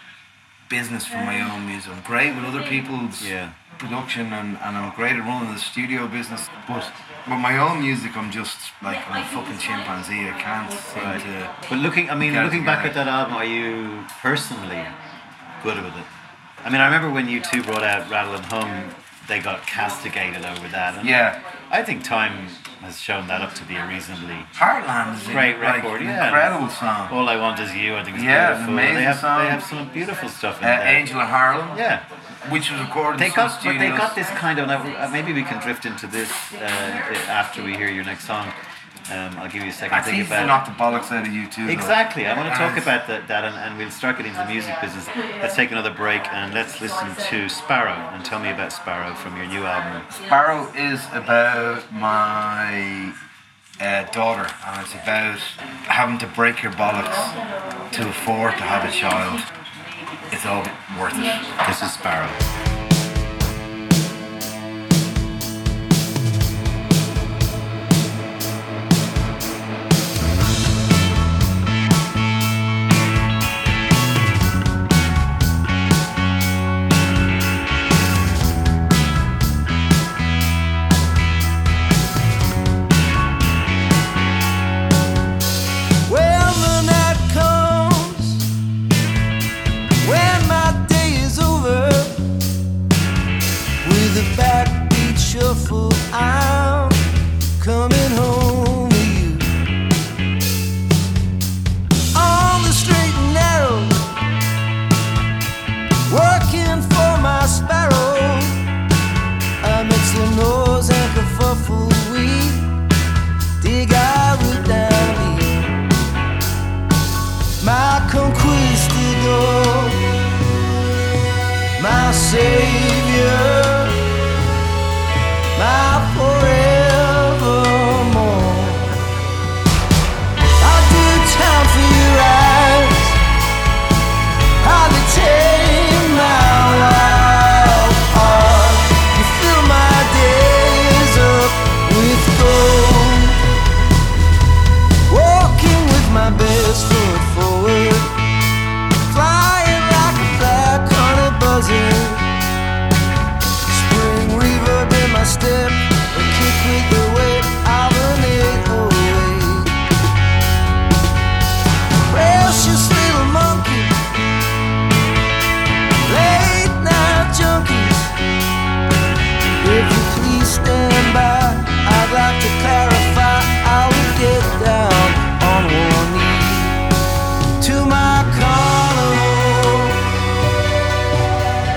business 0.71 1.05
for 1.07 1.19
my 1.19 1.39
own 1.43 1.67
music. 1.67 1.93
I'm 1.93 2.01
great 2.03 2.35
with 2.35 2.45
other 2.45 2.63
people's 2.63 3.21
Yeah. 3.23 3.51
production, 3.79 4.33
and, 4.33 4.57
and 4.65 4.77
I'm 4.79 4.91
great 4.95 5.17
at 5.17 5.25
running 5.31 5.53
the 5.53 5.59
studio 5.61 6.07
business. 6.07 6.49
But 6.67 6.85
with 7.29 7.39
my 7.39 7.59
own 7.59 7.83
music, 7.83 8.17
I'm 8.17 8.31
just 8.31 8.57
like 8.83 8.99
I'm 9.11 9.23
a 9.23 9.27
fucking 9.27 9.59
chimpanzee. 9.59 10.29
I 10.29 10.33
can't 10.41 10.73
seem 10.73 11.03
Right. 11.05 11.21
to. 11.21 11.51
But 11.69 11.79
looking, 11.79 12.09
I 12.11 12.15
mean, 12.15 12.33
looking 12.47 12.65
back 12.65 12.87
at 12.87 12.95
that 12.95 13.09
album, 13.09 13.35
are 13.37 13.45
you 13.45 14.05
personally 14.23 14.83
good 15.63 15.77
with 15.83 15.97
it? 15.97 16.05
I 16.65 16.69
mean, 16.71 16.81
I 16.81 16.85
remember 16.87 17.11
when 17.11 17.27
U2 17.29 17.63
brought 17.65 17.83
out 17.83 18.09
Rattle 18.11 18.35
and 18.35 18.47
Hum, 18.47 18.95
they 19.27 19.41
got 19.41 19.67
castigated 19.67 20.45
over 20.45 20.69
that. 20.69 20.99
And 20.99 21.09
Yeah, 21.09 21.41
I 21.71 21.83
think 21.83 22.05
time 22.05 22.49
has 22.81 23.01
shown 23.01 23.27
that 23.29 23.41
up 23.43 23.53
to 23.55 23.65
be 23.65 23.77
a 23.77 23.87
reasonably 23.87 24.37
Heartland 24.55 25.17
is 25.21 25.27
great 25.29 25.59
like, 25.59 25.83
record. 25.83 26.03
yeah, 26.03 26.27
incredible 26.29 26.69
song. 26.71 27.09
All 27.13 27.29
I 27.29 27.37
want 27.37 27.61
is 27.61 27.75
you. 27.75 27.97
I 27.97 28.03
think 28.05 28.17
it's 28.17 28.25
Yeah, 28.25 28.53
beautiful. 28.53 28.73
amazing 28.75 28.95
they 28.97 29.03
have 29.03 29.19
song. 29.19 29.45
they 29.45 29.51
have 29.51 29.63
some 29.63 29.89
beautiful 29.93 30.29
stuff 30.29 30.59
in 30.61 30.65
Uh, 30.69 30.77
there. 30.79 30.87
Angel 30.97 31.21
of 31.21 31.29
Harlem, 31.29 31.77
Yeah, 31.79 32.01
which 32.49 32.71
was 32.71 32.81
recorded 32.81 33.21
they 33.21 33.29
got 33.31 33.63
but 33.63 33.79
they 33.79 33.89
got 33.91 34.15
this 34.15 34.29
kind 34.31 34.59
of. 34.59 34.69
uh, 34.71 35.09
Maybe 35.13 35.33
we 35.33 35.43
can 35.43 35.61
drift 35.61 35.85
into 35.85 36.07
this 36.07 36.31
uh, 36.55 36.65
after 37.29 37.63
we 37.63 37.77
hear 37.77 37.89
your 37.91 38.05
next 38.05 38.25
song. 38.27 38.47
Um, 39.11 39.37
I'll 39.39 39.51
give 39.51 39.63
you 39.63 39.71
a 39.71 39.73
second. 39.73 39.99
I 39.99 40.03
to 40.03 40.11
think 40.11 40.27
about 40.27 40.47
knock 40.47 40.67
the 40.67 40.73
bollocks 40.73 41.11
out 41.11 41.27
of 41.27 41.33
U2. 41.33 41.67
though. 41.67 41.73
Exactly. 41.73 42.27
I 42.27 42.37
want 42.37 42.49
to 42.49 42.55
talk 42.55 42.79
about 42.81 43.09
that, 43.09 43.27
that 43.27 43.45
and, 43.45 43.57
and 43.57 43.77
we'll 43.77 43.91
start 43.91 44.17
getting 44.17 44.33
into 44.33 44.45
the 44.47 44.53
music 44.53 44.75
business. 44.81 45.07
Let's 45.43 45.57
take 45.57 45.73
another 45.73 45.93
break 45.93 46.23
and 46.33 46.55
let's 46.55 46.81
listen 46.81 47.09
to 47.29 47.49
Sparrow 47.49 47.99
and 48.15 48.25
tell 48.25 48.39
me 48.39 48.51
about 48.51 48.73
Sparrow 48.73 49.15
from 49.15 49.37
your 49.37 49.47
new 49.47 49.65
album. 49.65 50.03
Sparrow 50.11 50.71
is 50.77 51.05
about 51.13 51.93
my 51.93 53.13
uh, 53.81 54.05
daughter, 54.13 54.47
and 54.67 54.81
it's 54.83 54.95
about 54.95 55.39
having 55.89 56.19
to 56.19 56.27
break 56.29 56.63
your 56.63 56.73
bollocks 56.73 57.91
to 57.93 58.09
afford 58.09 58.53
to 58.53 58.63
have 58.63 58.89
a 58.89 58.93
child. 58.93 59.41
It's 60.31 60.47
all 60.47 60.63
worth 61.01 61.15
it. 61.19 61.67
This 61.67 61.83
is 61.83 61.93
Sparrow. 61.93 62.80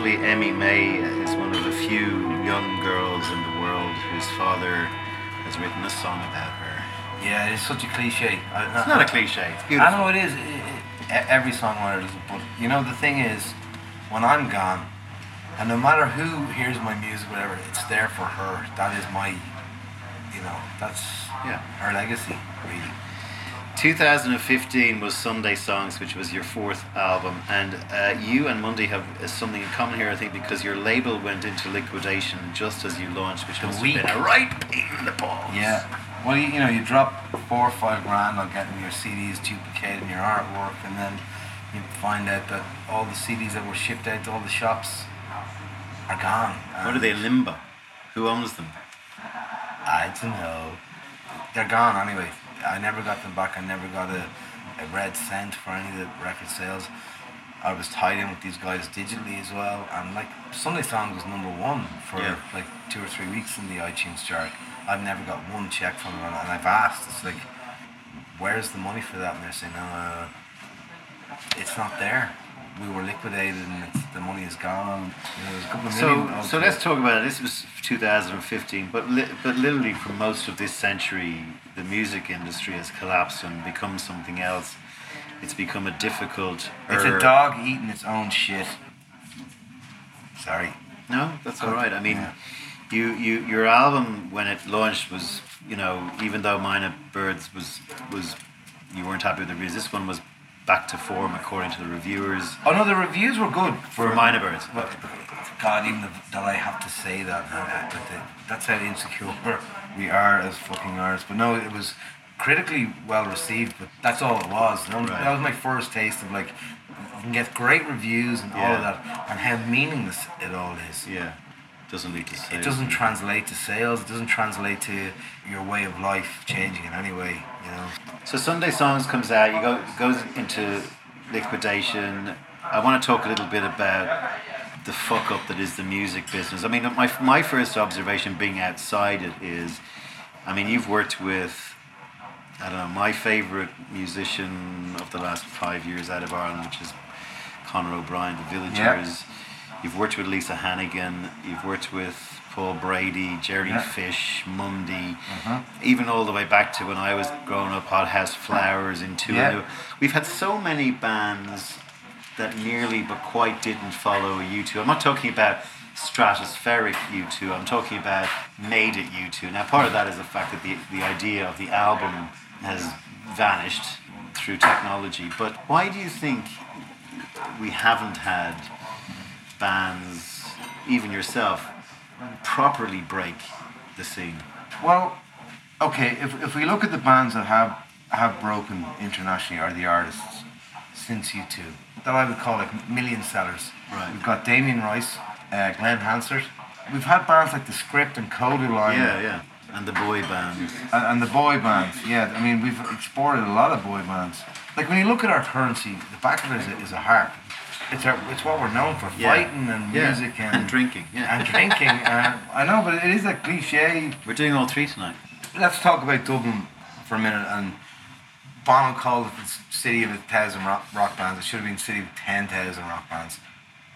lovely 0.00 0.16
Emmy 0.24 0.50
May 0.50 0.96
is 0.96 1.36
one 1.36 1.54
of 1.54 1.62
the 1.62 1.72
few 1.72 2.24
young 2.40 2.80
girls 2.80 3.20
in 3.28 3.36
the 3.36 3.60
world 3.60 3.92
whose 4.08 4.24
father 4.40 4.88
has 5.44 5.60
written 5.60 5.84
a 5.84 5.92
song 5.92 6.16
about 6.32 6.48
her. 6.56 6.76
Yeah, 7.20 7.52
it's 7.52 7.60
such 7.60 7.84
a 7.84 7.90
cliche. 7.92 8.40
I, 8.56 8.64
It's 8.80 8.88
not 8.88 9.02
a 9.02 9.04
cliche. 9.04 9.52
It's 9.52 9.60
beautiful. 9.68 9.92
I 9.92 10.00
know 10.00 10.08
it 10.08 10.16
is. 10.16 10.32
It, 10.32 11.12
it, 11.12 11.28
every 11.28 11.52
songwriter 11.52 12.00
does 12.00 12.16
it, 12.16 12.24
but 12.32 12.40
you 12.56 12.64
know 12.72 12.80
the 12.82 12.96
thing 12.96 13.20
is, 13.20 13.52
when 14.08 14.24
I'm 14.24 14.48
gone, 14.48 14.88
and 15.60 15.68
no 15.68 15.76
matter 15.76 16.06
who 16.08 16.48
hears 16.56 16.80
my 16.80 16.96
music, 16.96 17.28
whatever, 17.28 17.60
it's 17.68 17.84
there 17.92 18.08
for 18.08 18.24
her. 18.24 18.64
That 18.80 18.96
is 18.96 19.04
my, 19.12 19.36
you 20.32 20.40
know, 20.40 20.56
that's 20.80 21.04
Yeah. 21.44 21.60
her 21.84 21.92
legacy, 21.92 22.40
really. 22.64 22.88
2015 23.80 25.00
was 25.00 25.14
Sunday 25.14 25.54
Songs, 25.54 26.00
which 26.00 26.14
was 26.14 26.34
your 26.34 26.42
fourth 26.42 26.84
album, 26.94 27.40
and 27.48 27.74
uh, 27.90 28.14
you 28.20 28.46
and 28.46 28.60
Monday 28.60 28.84
have 28.84 29.02
uh, 29.22 29.26
something 29.26 29.62
in 29.62 29.68
common 29.68 29.98
here, 29.98 30.10
I 30.10 30.16
think, 30.16 30.34
because 30.34 30.62
your 30.62 30.76
label 30.76 31.18
went 31.18 31.46
into 31.46 31.70
liquidation 31.70 32.38
just 32.52 32.84
as 32.84 33.00
you 33.00 33.08
launched, 33.08 33.48
which 33.48 33.56
have 33.56 33.82
been 33.82 34.00
a 34.00 34.20
right 34.20 34.50
pain 34.68 34.84
in 34.98 35.06
the 35.06 35.12
balls. 35.12 35.54
Yeah. 35.54 35.88
Well, 36.26 36.36
you, 36.36 36.48
you 36.48 36.58
know, 36.60 36.68
you 36.68 36.84
drop 36.84 37.24
four 37.48 37.68
or 37.68 37.70
five 37.70 38.02
grand 38.02 38.38
on 38.38 38.52
getting 38.52 38.78
your 38.82 38.90
CDs 38.90 39.42
duplicated 39.42 40.02
and 40.02 40.10
your 40.10 40.20
artwork, 40.20 40.76
and 40.84 40.98
then 40.98 41.18
you 41.72 41.80
find 42.02 42.28
out 42.28 42.50
that 42.50 42.62
all 42.90 43.06
the 43.06 43.16
CDs 43.16 43.54
that 43.54 43.66
were 43.66 43.72
shipped 43.72 44.06
out 44.06 44.22
to 44.24 44.30
all 44.30 44.40
the 44.40 44.48
shops 44.48 45.04
are 46.10 46.20
gone. 46.20 46.52
What 46.84 46.94
are 46.94 47.00
they 47.00 47.12
in 47.12 47.22
limbo? 47.22 47.54
Who 48.12 48.28
owns 48.28 48.52
them? 48.52 48.66
I 49.16 50.12
don't 50.20 50.32
know. 50.32 50.76
They're 51.54 51.66
gone 51.66 51.96
anyway. 52.06 52.28
I 52.66 52.78
never 52.78 53.02
got 53.02 53.22
them 53.22 53.34
back. 53.34 53.56
I 53.58 53.60
never 53.64 53.86
got 53.88 54.10
a, 54.10 54.24
a 54.82 54.86
red 54.94 55.16
cent 55.16 55.54
for 55.54 55.70
any 55.70 55.88
of 55.90 55.98
the 55.98 56.24
record 56.24 56.48
sales. 56.48 56.86
I 57.62 57.74
was 57.74 57.88
tied 57.88 58.18
in 58.18 58.30
with 58.30 58.40
these 58.40 58.56
guys 58.56 58.88
digitally 58.88 59.38
as 59.40 59.52
well, 59.52 59.86
and 59.92 60.14
like 60.14 60.28
Sunday 60.52 60.80
Song 60.82 61.14
was 61.14 61.26
number 61.26 61.50
one 61.60 61.84
for 62.10 62.18
Yeah. 62.18 62.36
like 62.54 62.64
two 62.90 63.02
or 63.02 63.06
three 63.06 63.28
weeks 63.28 63.58
in 63.58 63.68
the 63.68 63.76
iTunes 63.76 64.24
chart. 64.24 64.50
I've 64.88 65.02
never 65.02 65.22
got 65.24 65.38
one 65.52 65.68
check 65.68 65.98
from 65.98 66.12
them, 66.12 66.32
and 66.32 66.48
I've 66.48 66.64
asked. 66.64 67.06
It's 67.08 67.22
like, 67.24 67.36
where's 68.38 68.70
the 68.70 68.78
money 68.78 69.02
for 69.02 69.18
that? 69.18 69.34
And 69.34 69.44
they're 69.44 69.52
saying, 69.52 69.74
no, 69.74 69.82
uh, 69.82 70.28
it's 71.58 71.76
not 71.76 71.98
there. 71.98 72.32
We 72.80 72.88
were 72.94 73.02
liquidated, 73.02 73.56
and 73.56 73.84
it's, 73.84 74.06
the 74.14 74.20
money 74.20 74.42
is 74.44 74.56
gone. 74.56 75.12
You 75.38 75.44
know, 75.44 75.52
there's 75.52 75.64
a 75.64 75.68
couple 75.68 75.88
of 75.88 76.00
million. 76.00 76.42
So, 76.42 76.48
so 76.48 76.58
let's 76.58 76.82
talk 76.82 76.98
about 76.98 77.20
it. 77.20 77.24
This 77.24 77.40
was 77.42 77.66
2015, 77.82 78.88
but 78.90 79.10
li- 79.10 79.28
but 79.42 79.56
literally 79.56 79.92
for 79.92 80.12
most 80.12 80.48
of 80.48 80.56
this 80.56 80.72
century, 80.72 81.44
the 81.76 81.84
music 81.84 82.30
industry 82.30 82.72
has 82.74 82.90
collapsed 82.90 83.44
and 83.44 83.62
become 83.64 83.98
something 83.98 84.40
else. 84.40 84.76
It's 85.42 85.52
become 85.54 85.86
a 85.86 85.96
difficult. 85.98 86.70
It's 86.88 87.04
a 87.04 87.16
er, 87.16 87.18
dog 87.18 87.58
eating 87.66 87.88
its 87.90 88.04
own 88.04 88.30
shit. 88.30 88.66
Sorry. 90.38 90.72
No, 91.10 91.32
that's 91.44 91.62
all 91.62 91.72
right. 91.72 91.92
I 91.92 92.00
mean, 92.00 92.16
Yeah. 92.16 92.32
you, 92.90 93.12
you 93.12 93.40
your 93.40 93.66
album 93.66 94.30
when 94.30 94.46
it 94.46 94.66
launched 94.66 95.10
was 95.10 95.42
you 95.68 95.76
know 95.76 96.10
even 96.22 96.42
though 96.42 96.58
Myna 96.58 96.94
Birds 97.12 97.52
was 97.54 97.80
was 98.12 98.36
you 98.94 99.04
weren't 99.04 99.22
happy 99.22 99.40
with 99.40 99.48
the 99.48 99.54
reviews. 99.54 99.74
This 99.74 99.92
one 99.92 100.06
was 100.06 100.20
back 100.70 100.86
to 100.86 100.96
form 100.96 101.34
according 101.34 101.68
to 101.72 101.80
the 101.82 101.88
reviewers 101.88 102.54
Oh 102.64 102.70
no, 102.70 102.84
the 102.84 102.94
reviews 102.94 103.40
were 103.40 103.50
good 103.50 103.74
for 103.90 104.06
Myna 104.14 104.38
Birds. 104.38 104.66
But 104.72 104.88
God, 105.60 105.84
even 105.88 106.04
if, 106.04 106.30
that 106.30 106.44
I 106.44 106.52
have 106.54 106.78
to 106.84 106.88
say 106.88 107.24
that 107.24 107.42
now, 107.50 107.64
that 107.66 107.90
the, 108.08 108.18
that's 108.48 108.66
how 108.66 108.78
insecure 108.78 109.34
we 109.98 110.08
are 110.08 110.38
as 110.38 110.56
fucking 110.56 110.96
artists. 110.96 111.26
But 111.28 111.38
no, 111.38 111.56
it 111.56 111.72
was 111.72 111.94
critically 112.38 112.94
well 113.08 113.26
received. 113.26 113.74
But 113.80 113.88
that's 114.00 114.22
all 114.22 114.38
it 114.40 114.46
was. 114.48 114.86
That 114.86 115.00
was, 115.00 115.10
Right. 115.10 115.24
that 115.24 115.32
was 115.32 115.40
my 115.40 115.50
first 115.50 115.92
taste 115.92 116.22
of 116.22 116.30
like 116.30 116.50
you 117.16 117.22
can 117.22 117.32
get 117.32 117.52
great 117.52 117.84
reviews 117.88 118.40
and 118.40 118.52
all 118.52 118.72
of 118.78 118.82
that, 118.86 119.26
and 119.28 119.40
how 119.40 119.56
meaningless 119.66 120.20
it 120.40 120.54
all 120.54 120.76
is. 120.88 121.08
Yeah, 121.08 121.32
doesn't 121.90 122.14
lead 122.14 122.26
to 122.28 122.56
It 122.56 122.62
doesn't 122.62 122.88
translate 122.88 123.46
to 123.48 123.54
sales. 123.54 124.02
It 124.02 124.08
doesn't 124.08 124.28
translate 124.28 124.80
to 124.82 125.10
your 125.48 125.62
way 125.62 125.84
of 125.84 125.98
life 125.98 126.44
changing 126.46 126.84
in 126.84 126.92
any 126.92 127.12
way. 127.12 127.42
You 127.64 127.70
know. 127.72 127.88
So 128.24 128.38
Sunday 128.38 128.70
Songs 128.70 129.06
comes 129.06 129.30
out. 129.30 129.54
You 129.54 129.60
go 129.60 129.82
goes 129.98 130.22
into 130.36 130.82
liquidation. 131.32 132.34
I 132.62 132.82
want 132.84 133.02
to 133.02 133.06
talk 133.06 133.26
a 133.26 133.28
little 133.28 133.46
bit 133.46 133.64
about 133.64 134.30
the 134.86 134.92
fuck 134.92 135.30
up 135.30 135.46
that 135.48 135.58
is 135.58 135.76
the 135.76 135.82
music 135.82 136.30
business. 136.30 136.64
I 136.64 136.68
mean, 136.68 136.82
my 136.82 137.12
my 137.20 137.42
first 137.42 137.76
observation 137.76 138.36
being 138.38 138.58
outside 138.60 139.22
it 139.22 139.34
is, 139.42 139.80
I 140.46 140.54
mean, 140.54 140.68
you've 140.68 140.88
worked 140.88 141.20
with. 141.20 141.74
I 142.62 142.68
don't 142.68 142.78
know, 142.78 142.88
my 142.88 143.10
favourite 143.10 143.70
musician 143.90 144.94
of 145.00 145.10
the 145.12 145.16
last 145.16 145.46
five 145.46 145.86
years 145.86 146.10
out 146.10 146.22
of 146.22 146.34
Ireland, 146.34 146.66
which 146.66 146.82
is 146.82 146.92
Conor 147.66 147.94
O'Brien, 147.94 148.36
The 148.36 148.58
Villagers. 148.58 149.24
You've 149.82 149.98
worked 149.98 150.18
with 150.18 150.26
Lisa 150.26 150.54
Hannigan. 150.54 151.30
You've 151.46 151.64
worked 151.64 151.92
with 151.92 152.40
Paul 152.52 152.74
Brady, 152.74 153.38
Jerry 153.40 153.70
Yeah. 153.70 153.80
Fish, 153.80 154.42
Mundy, 154.46 155.16
uh-huh. 155.16 155.62
even 155.82 156.08
all 156.08 156.24
the 156.24 156.32
way 156.32 156.44
back 156.44 156.72
to 156.74 156.84
when 156.84 156.96
I 156.96 157.14
was 157.14 157.28
growing 157.46 157.72
up, 157.72 157.84
Hothouse 157.84 158.34
Flowers, 158.34 159.02
Into 159.02 159.34
Yeah. 159.34 159.64
We've 160.00 160.12
had 160.12 160.26
so 160.26 160.58
many 160.58 160.90
bands 160.90 161.78
that 162.36 162.56
nearly 162.58 163.02
but 163.02 163.22
quite 163.22 163.62
didn't 163.62 163.92
follow 163.92 164.40
a 164.40 164.42
U2. 164.42 164.80
I'm 164.80 164.86
not 164.86 165.00
talking 165.00 165.30
about 165.30 165.58
stratospheric 165.94 166.94
U2, 166.94 167.50
I'm 167.50 167.64
talking 167.64 167.98
about 167.98 168.28
made 168.58 168.96
it 168.96 169.06
U2. 169.06 169.52
Now, 169.52 169.64
part 169.64 169.86
of 169.86 169.92
that 169.92 170.06
is 170.06 170.16
the 170.16 170.24
fact 170.24 170.52
that 170.52 170.62
the, 170.62 170.76
the 170.90 171.02
idea 171.04 171.46
of 171.48 171.58
the 171.58 171.68
album 171.68 172.28
has 172.62 172.92
vanished 173.36 173.84
through 174.34 174.56
technology, 174.56 175.30
but 175.38 175.56
why 175.68 175.88
do 175.88 175.98
you 175.98 176.08
think 176.08 176.44
we 177.60 177.70
haven't 177.70 178.16
had 178.18 178.54
bands, 179.60 180.46
even 180.88 181.12
yourself, 181.12 181.68
properly 182.42 183.00
break 183.00 183.36
the 183.96 184.04
scene? 184.04 184.42
Well, 184.82 185.16
okay. 185.80 186.16
If, 186.20 186.42
if 186.42 186.56
we 186.56 186.64
look 186.64 186.82
at 186.82 186.90
the 186.90 186.98
bands 186.98 187.34
that 187.34 187.46
have 187.46 187.86
have 188.08 188.40
broken 188.40 188.84
internationally, 189.00 189.62
are 189.62 189.72
the 189.72 189.86
artists 189.86 190.42
since 190.94 191.30
U2 191.30 191.62
that 192.04 192.14
I 192.14 192.28
would 192.28 192.38
call 192.38 192.56
like 192.56 192.72
million 192.88 193.22
sellers. 193.22 193.70
Right. 193.92 194.12
We've 194.12 194.22
got 194.22 194.44
Damien 194.44 194.80
Rice, 194.80 195.16
uh, 195.52 195.72
Glen 195.72 195.98
Hansard. 195.98 196.44
We've 196.92 197.04
had 197.04 197.26
bands 197.26 197.52
like 197.52 197.66
The 197.66 197.72
Script 197.72 198.16
and 198.16 198.30
Kodaline. 198.30 198.96
Yeah, 198.96 199.20
yeah. 199.20 199.42
And 199.72 199.86
the 199.86 199.92
boy 199.92 200.22
bands. 200.22 200.72
And, 200.92 201.04
and 201.04 201.22
the 201.22 201.26
boy 201.26 201.58
bands. 201.58 201.96
Yeah, 202.06 202.32
I 202.34 202.42
mean 202.42 202.62
we've 202.62 202.80
exported 202.90 203.44
a 203.44 203.52
lot 203.52 203.70
of 203.70 203.84
boy 203.84 204.00
bands. 204.00 204.40
Like 204.76 204.88
when 204.88 204.98
you 204.98 205.04
look 205.04 205.22
at 205.22 205.30
our 205.30 205.42
currency, 205.42 205.92
the 206.10 206.20
back 206.22 206.44
of 206.44 206.52
it 206.52 206.60
is 206.60 206.66
a, 206.68 206.84
is 206.84 206.92
a 206.92 206.96
harp. 206.96 207.30
It's 207.92 208.06
our, 208.06 208.18
it's 208.30 208.44
what 208.44 208.60
we're 208.60 208.72
known 208.72 208.96
for, 208.96 209.10
Yeah. 209.18 209.30
fighting 209.34 209.68
and 209.68 209.92
Yeah. 209.94 210.06
music 210.12 210.38
and, 210.40 210.56
and 210.56 210.68
drinking. 210.68 211.06
Yeah. 211.12 211.36
and 211.38 211.46
drinking. 211.46 211.88
uh, 211.88 212.38
I 212.54 212.64
know, 212.64 212.82
but 212.84 212.94
it 212.94 213.10
is 213.10 213.24
a 213.24 213.34
cliche 213.34 214.12
We're 214.26 214.34
doing 214.34 214.52
all 214.52 214.66
three 214.66 214.86
tonight. 214.86 215.16
let's 215.58 215.80
talk 215.80 216.02
about 216.02 216.24
Dublin 216.24 216.66
for 217.06 217.16
a 217.16 217.18
minute. 217.18 217.46
And 217.48 217.74
Bono 218.64 218.92
called 218.94 219.26
it 219.26 219.32
the 219.42 219.74
city 219.74 220.04
of 220.04 220.10
a 220.10 220.16
thousand 220.16 220.64
rock, 220.64 220.84
rock 220.94 221.16
bands. 221.16 221.40
It 221.40 221.44
should 221.44 221.60
have 221.60 221.68
been 221.68 221.78
city 221.78 222.00
of 222.00 222.06
ten 222.16 222.46
thousand 222.46 222.84
rock 222.84 223.08
bands. 223.10 223.40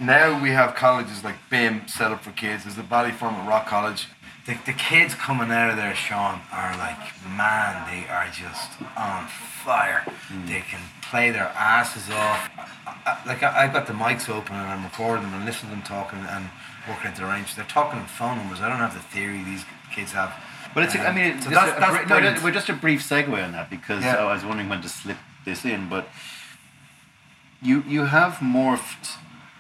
Now 0.01 0.43
we 0.43 0.51
have 0.51 0.75
colleges 0.75 1.23
like 1.23 1.37
BIMM 1.51 1.89
set 1.89 2.11
up 2.11 2.25
for 2.25 2.33
kids. 2.33 2.65
There's 2.65 2.75
the 2.77 2.83
Ballyfermot 2.83 3.47
Rock 3.47 3.67
College. 3.67 4.09
The, 4.47 4.59
the 4.67 4.73
kids 4.73 5.15
coming 5.15 5.51
out 5.53 5.71
of 5.71 5.77
there, 5.77 5.95
Sean, 5.95 6.41
are 6.53 6.77
like, 6.77 6.99
man, 7.27 7.87
they 7.89 8.07
are 8.13 8.27
just 8.27 8.73
on 8.97 9.27
fire. 9.29 10.05
They 10.47 10.61
can 10.69 10.81
play 11.11 11.31
their 11.31 11.49
asses 11.57 12.09
off. 12.11 12.51
I, 12.87 12.93
I, 13.07 13.27
like 13.27 13.43
I, 13.43 13.65
I've 13.65 13.73
got 13.73 13.87
the 13.87 13.93
mics 13.93 14.29
open 14.29 14.55
and 14.55 14.67
I'm 14.67 14.85
recording 14.85 15.25
them 15.25 15.35
and 15.35 15.45
listening 15.45 15.71
to 15.73 15.77
them 15.77 15.85
talking 15.85 16.19
and 16.21 16.49
working 16.89 17.09
at 17.11 17.17
their 17.17 17.27
range. 17.27 17.55
They're 17.55 17.65
talking 17.65 18.01
in 18.01 18.07
phone 18.07 18.39
numbers. 18.39 18.61
I 18.61 18.69
don't 18.69 18.79
have 18.79 18.95
the 18.95 19.01
theory 19.01 19.43
these 19.45 19.65
kids 19.95 20.13
have. 20.13 20.33
But 20.75 20.85
it's, 20.85 20.97
I 20.97 21.07
um, 21.07 21.15
mean, 21.15 21.41
So 21.41 21.51
that's- 21.51 21.77
a, 21.77 21.81
that's 21.81 22.07
bri- 22.07 22.21
no, 22.21 22.35
no, 22.35 22.41
we're 22.43 22.51
just 22.51 22.69
a 22.69 22.73
brief 22.73 23.03
segue 23.03 23.45
on 23.45 23.53
that 23.53 23.71
because 23.71 24.03
Yeah. 24.03 24.17
I 24.17 24.33
was 24.33 24.45
wondering 24.45 24.69
when 24.69 24.83
to 24.83 24.89
slip 24.89 25.19
this 25.45 25.65
in, 25.65 25.89
but 25.89 26.09
you 27.63 27.83
you 27.87 28.05
have 28.07 28.35
morphed 28.35 29.17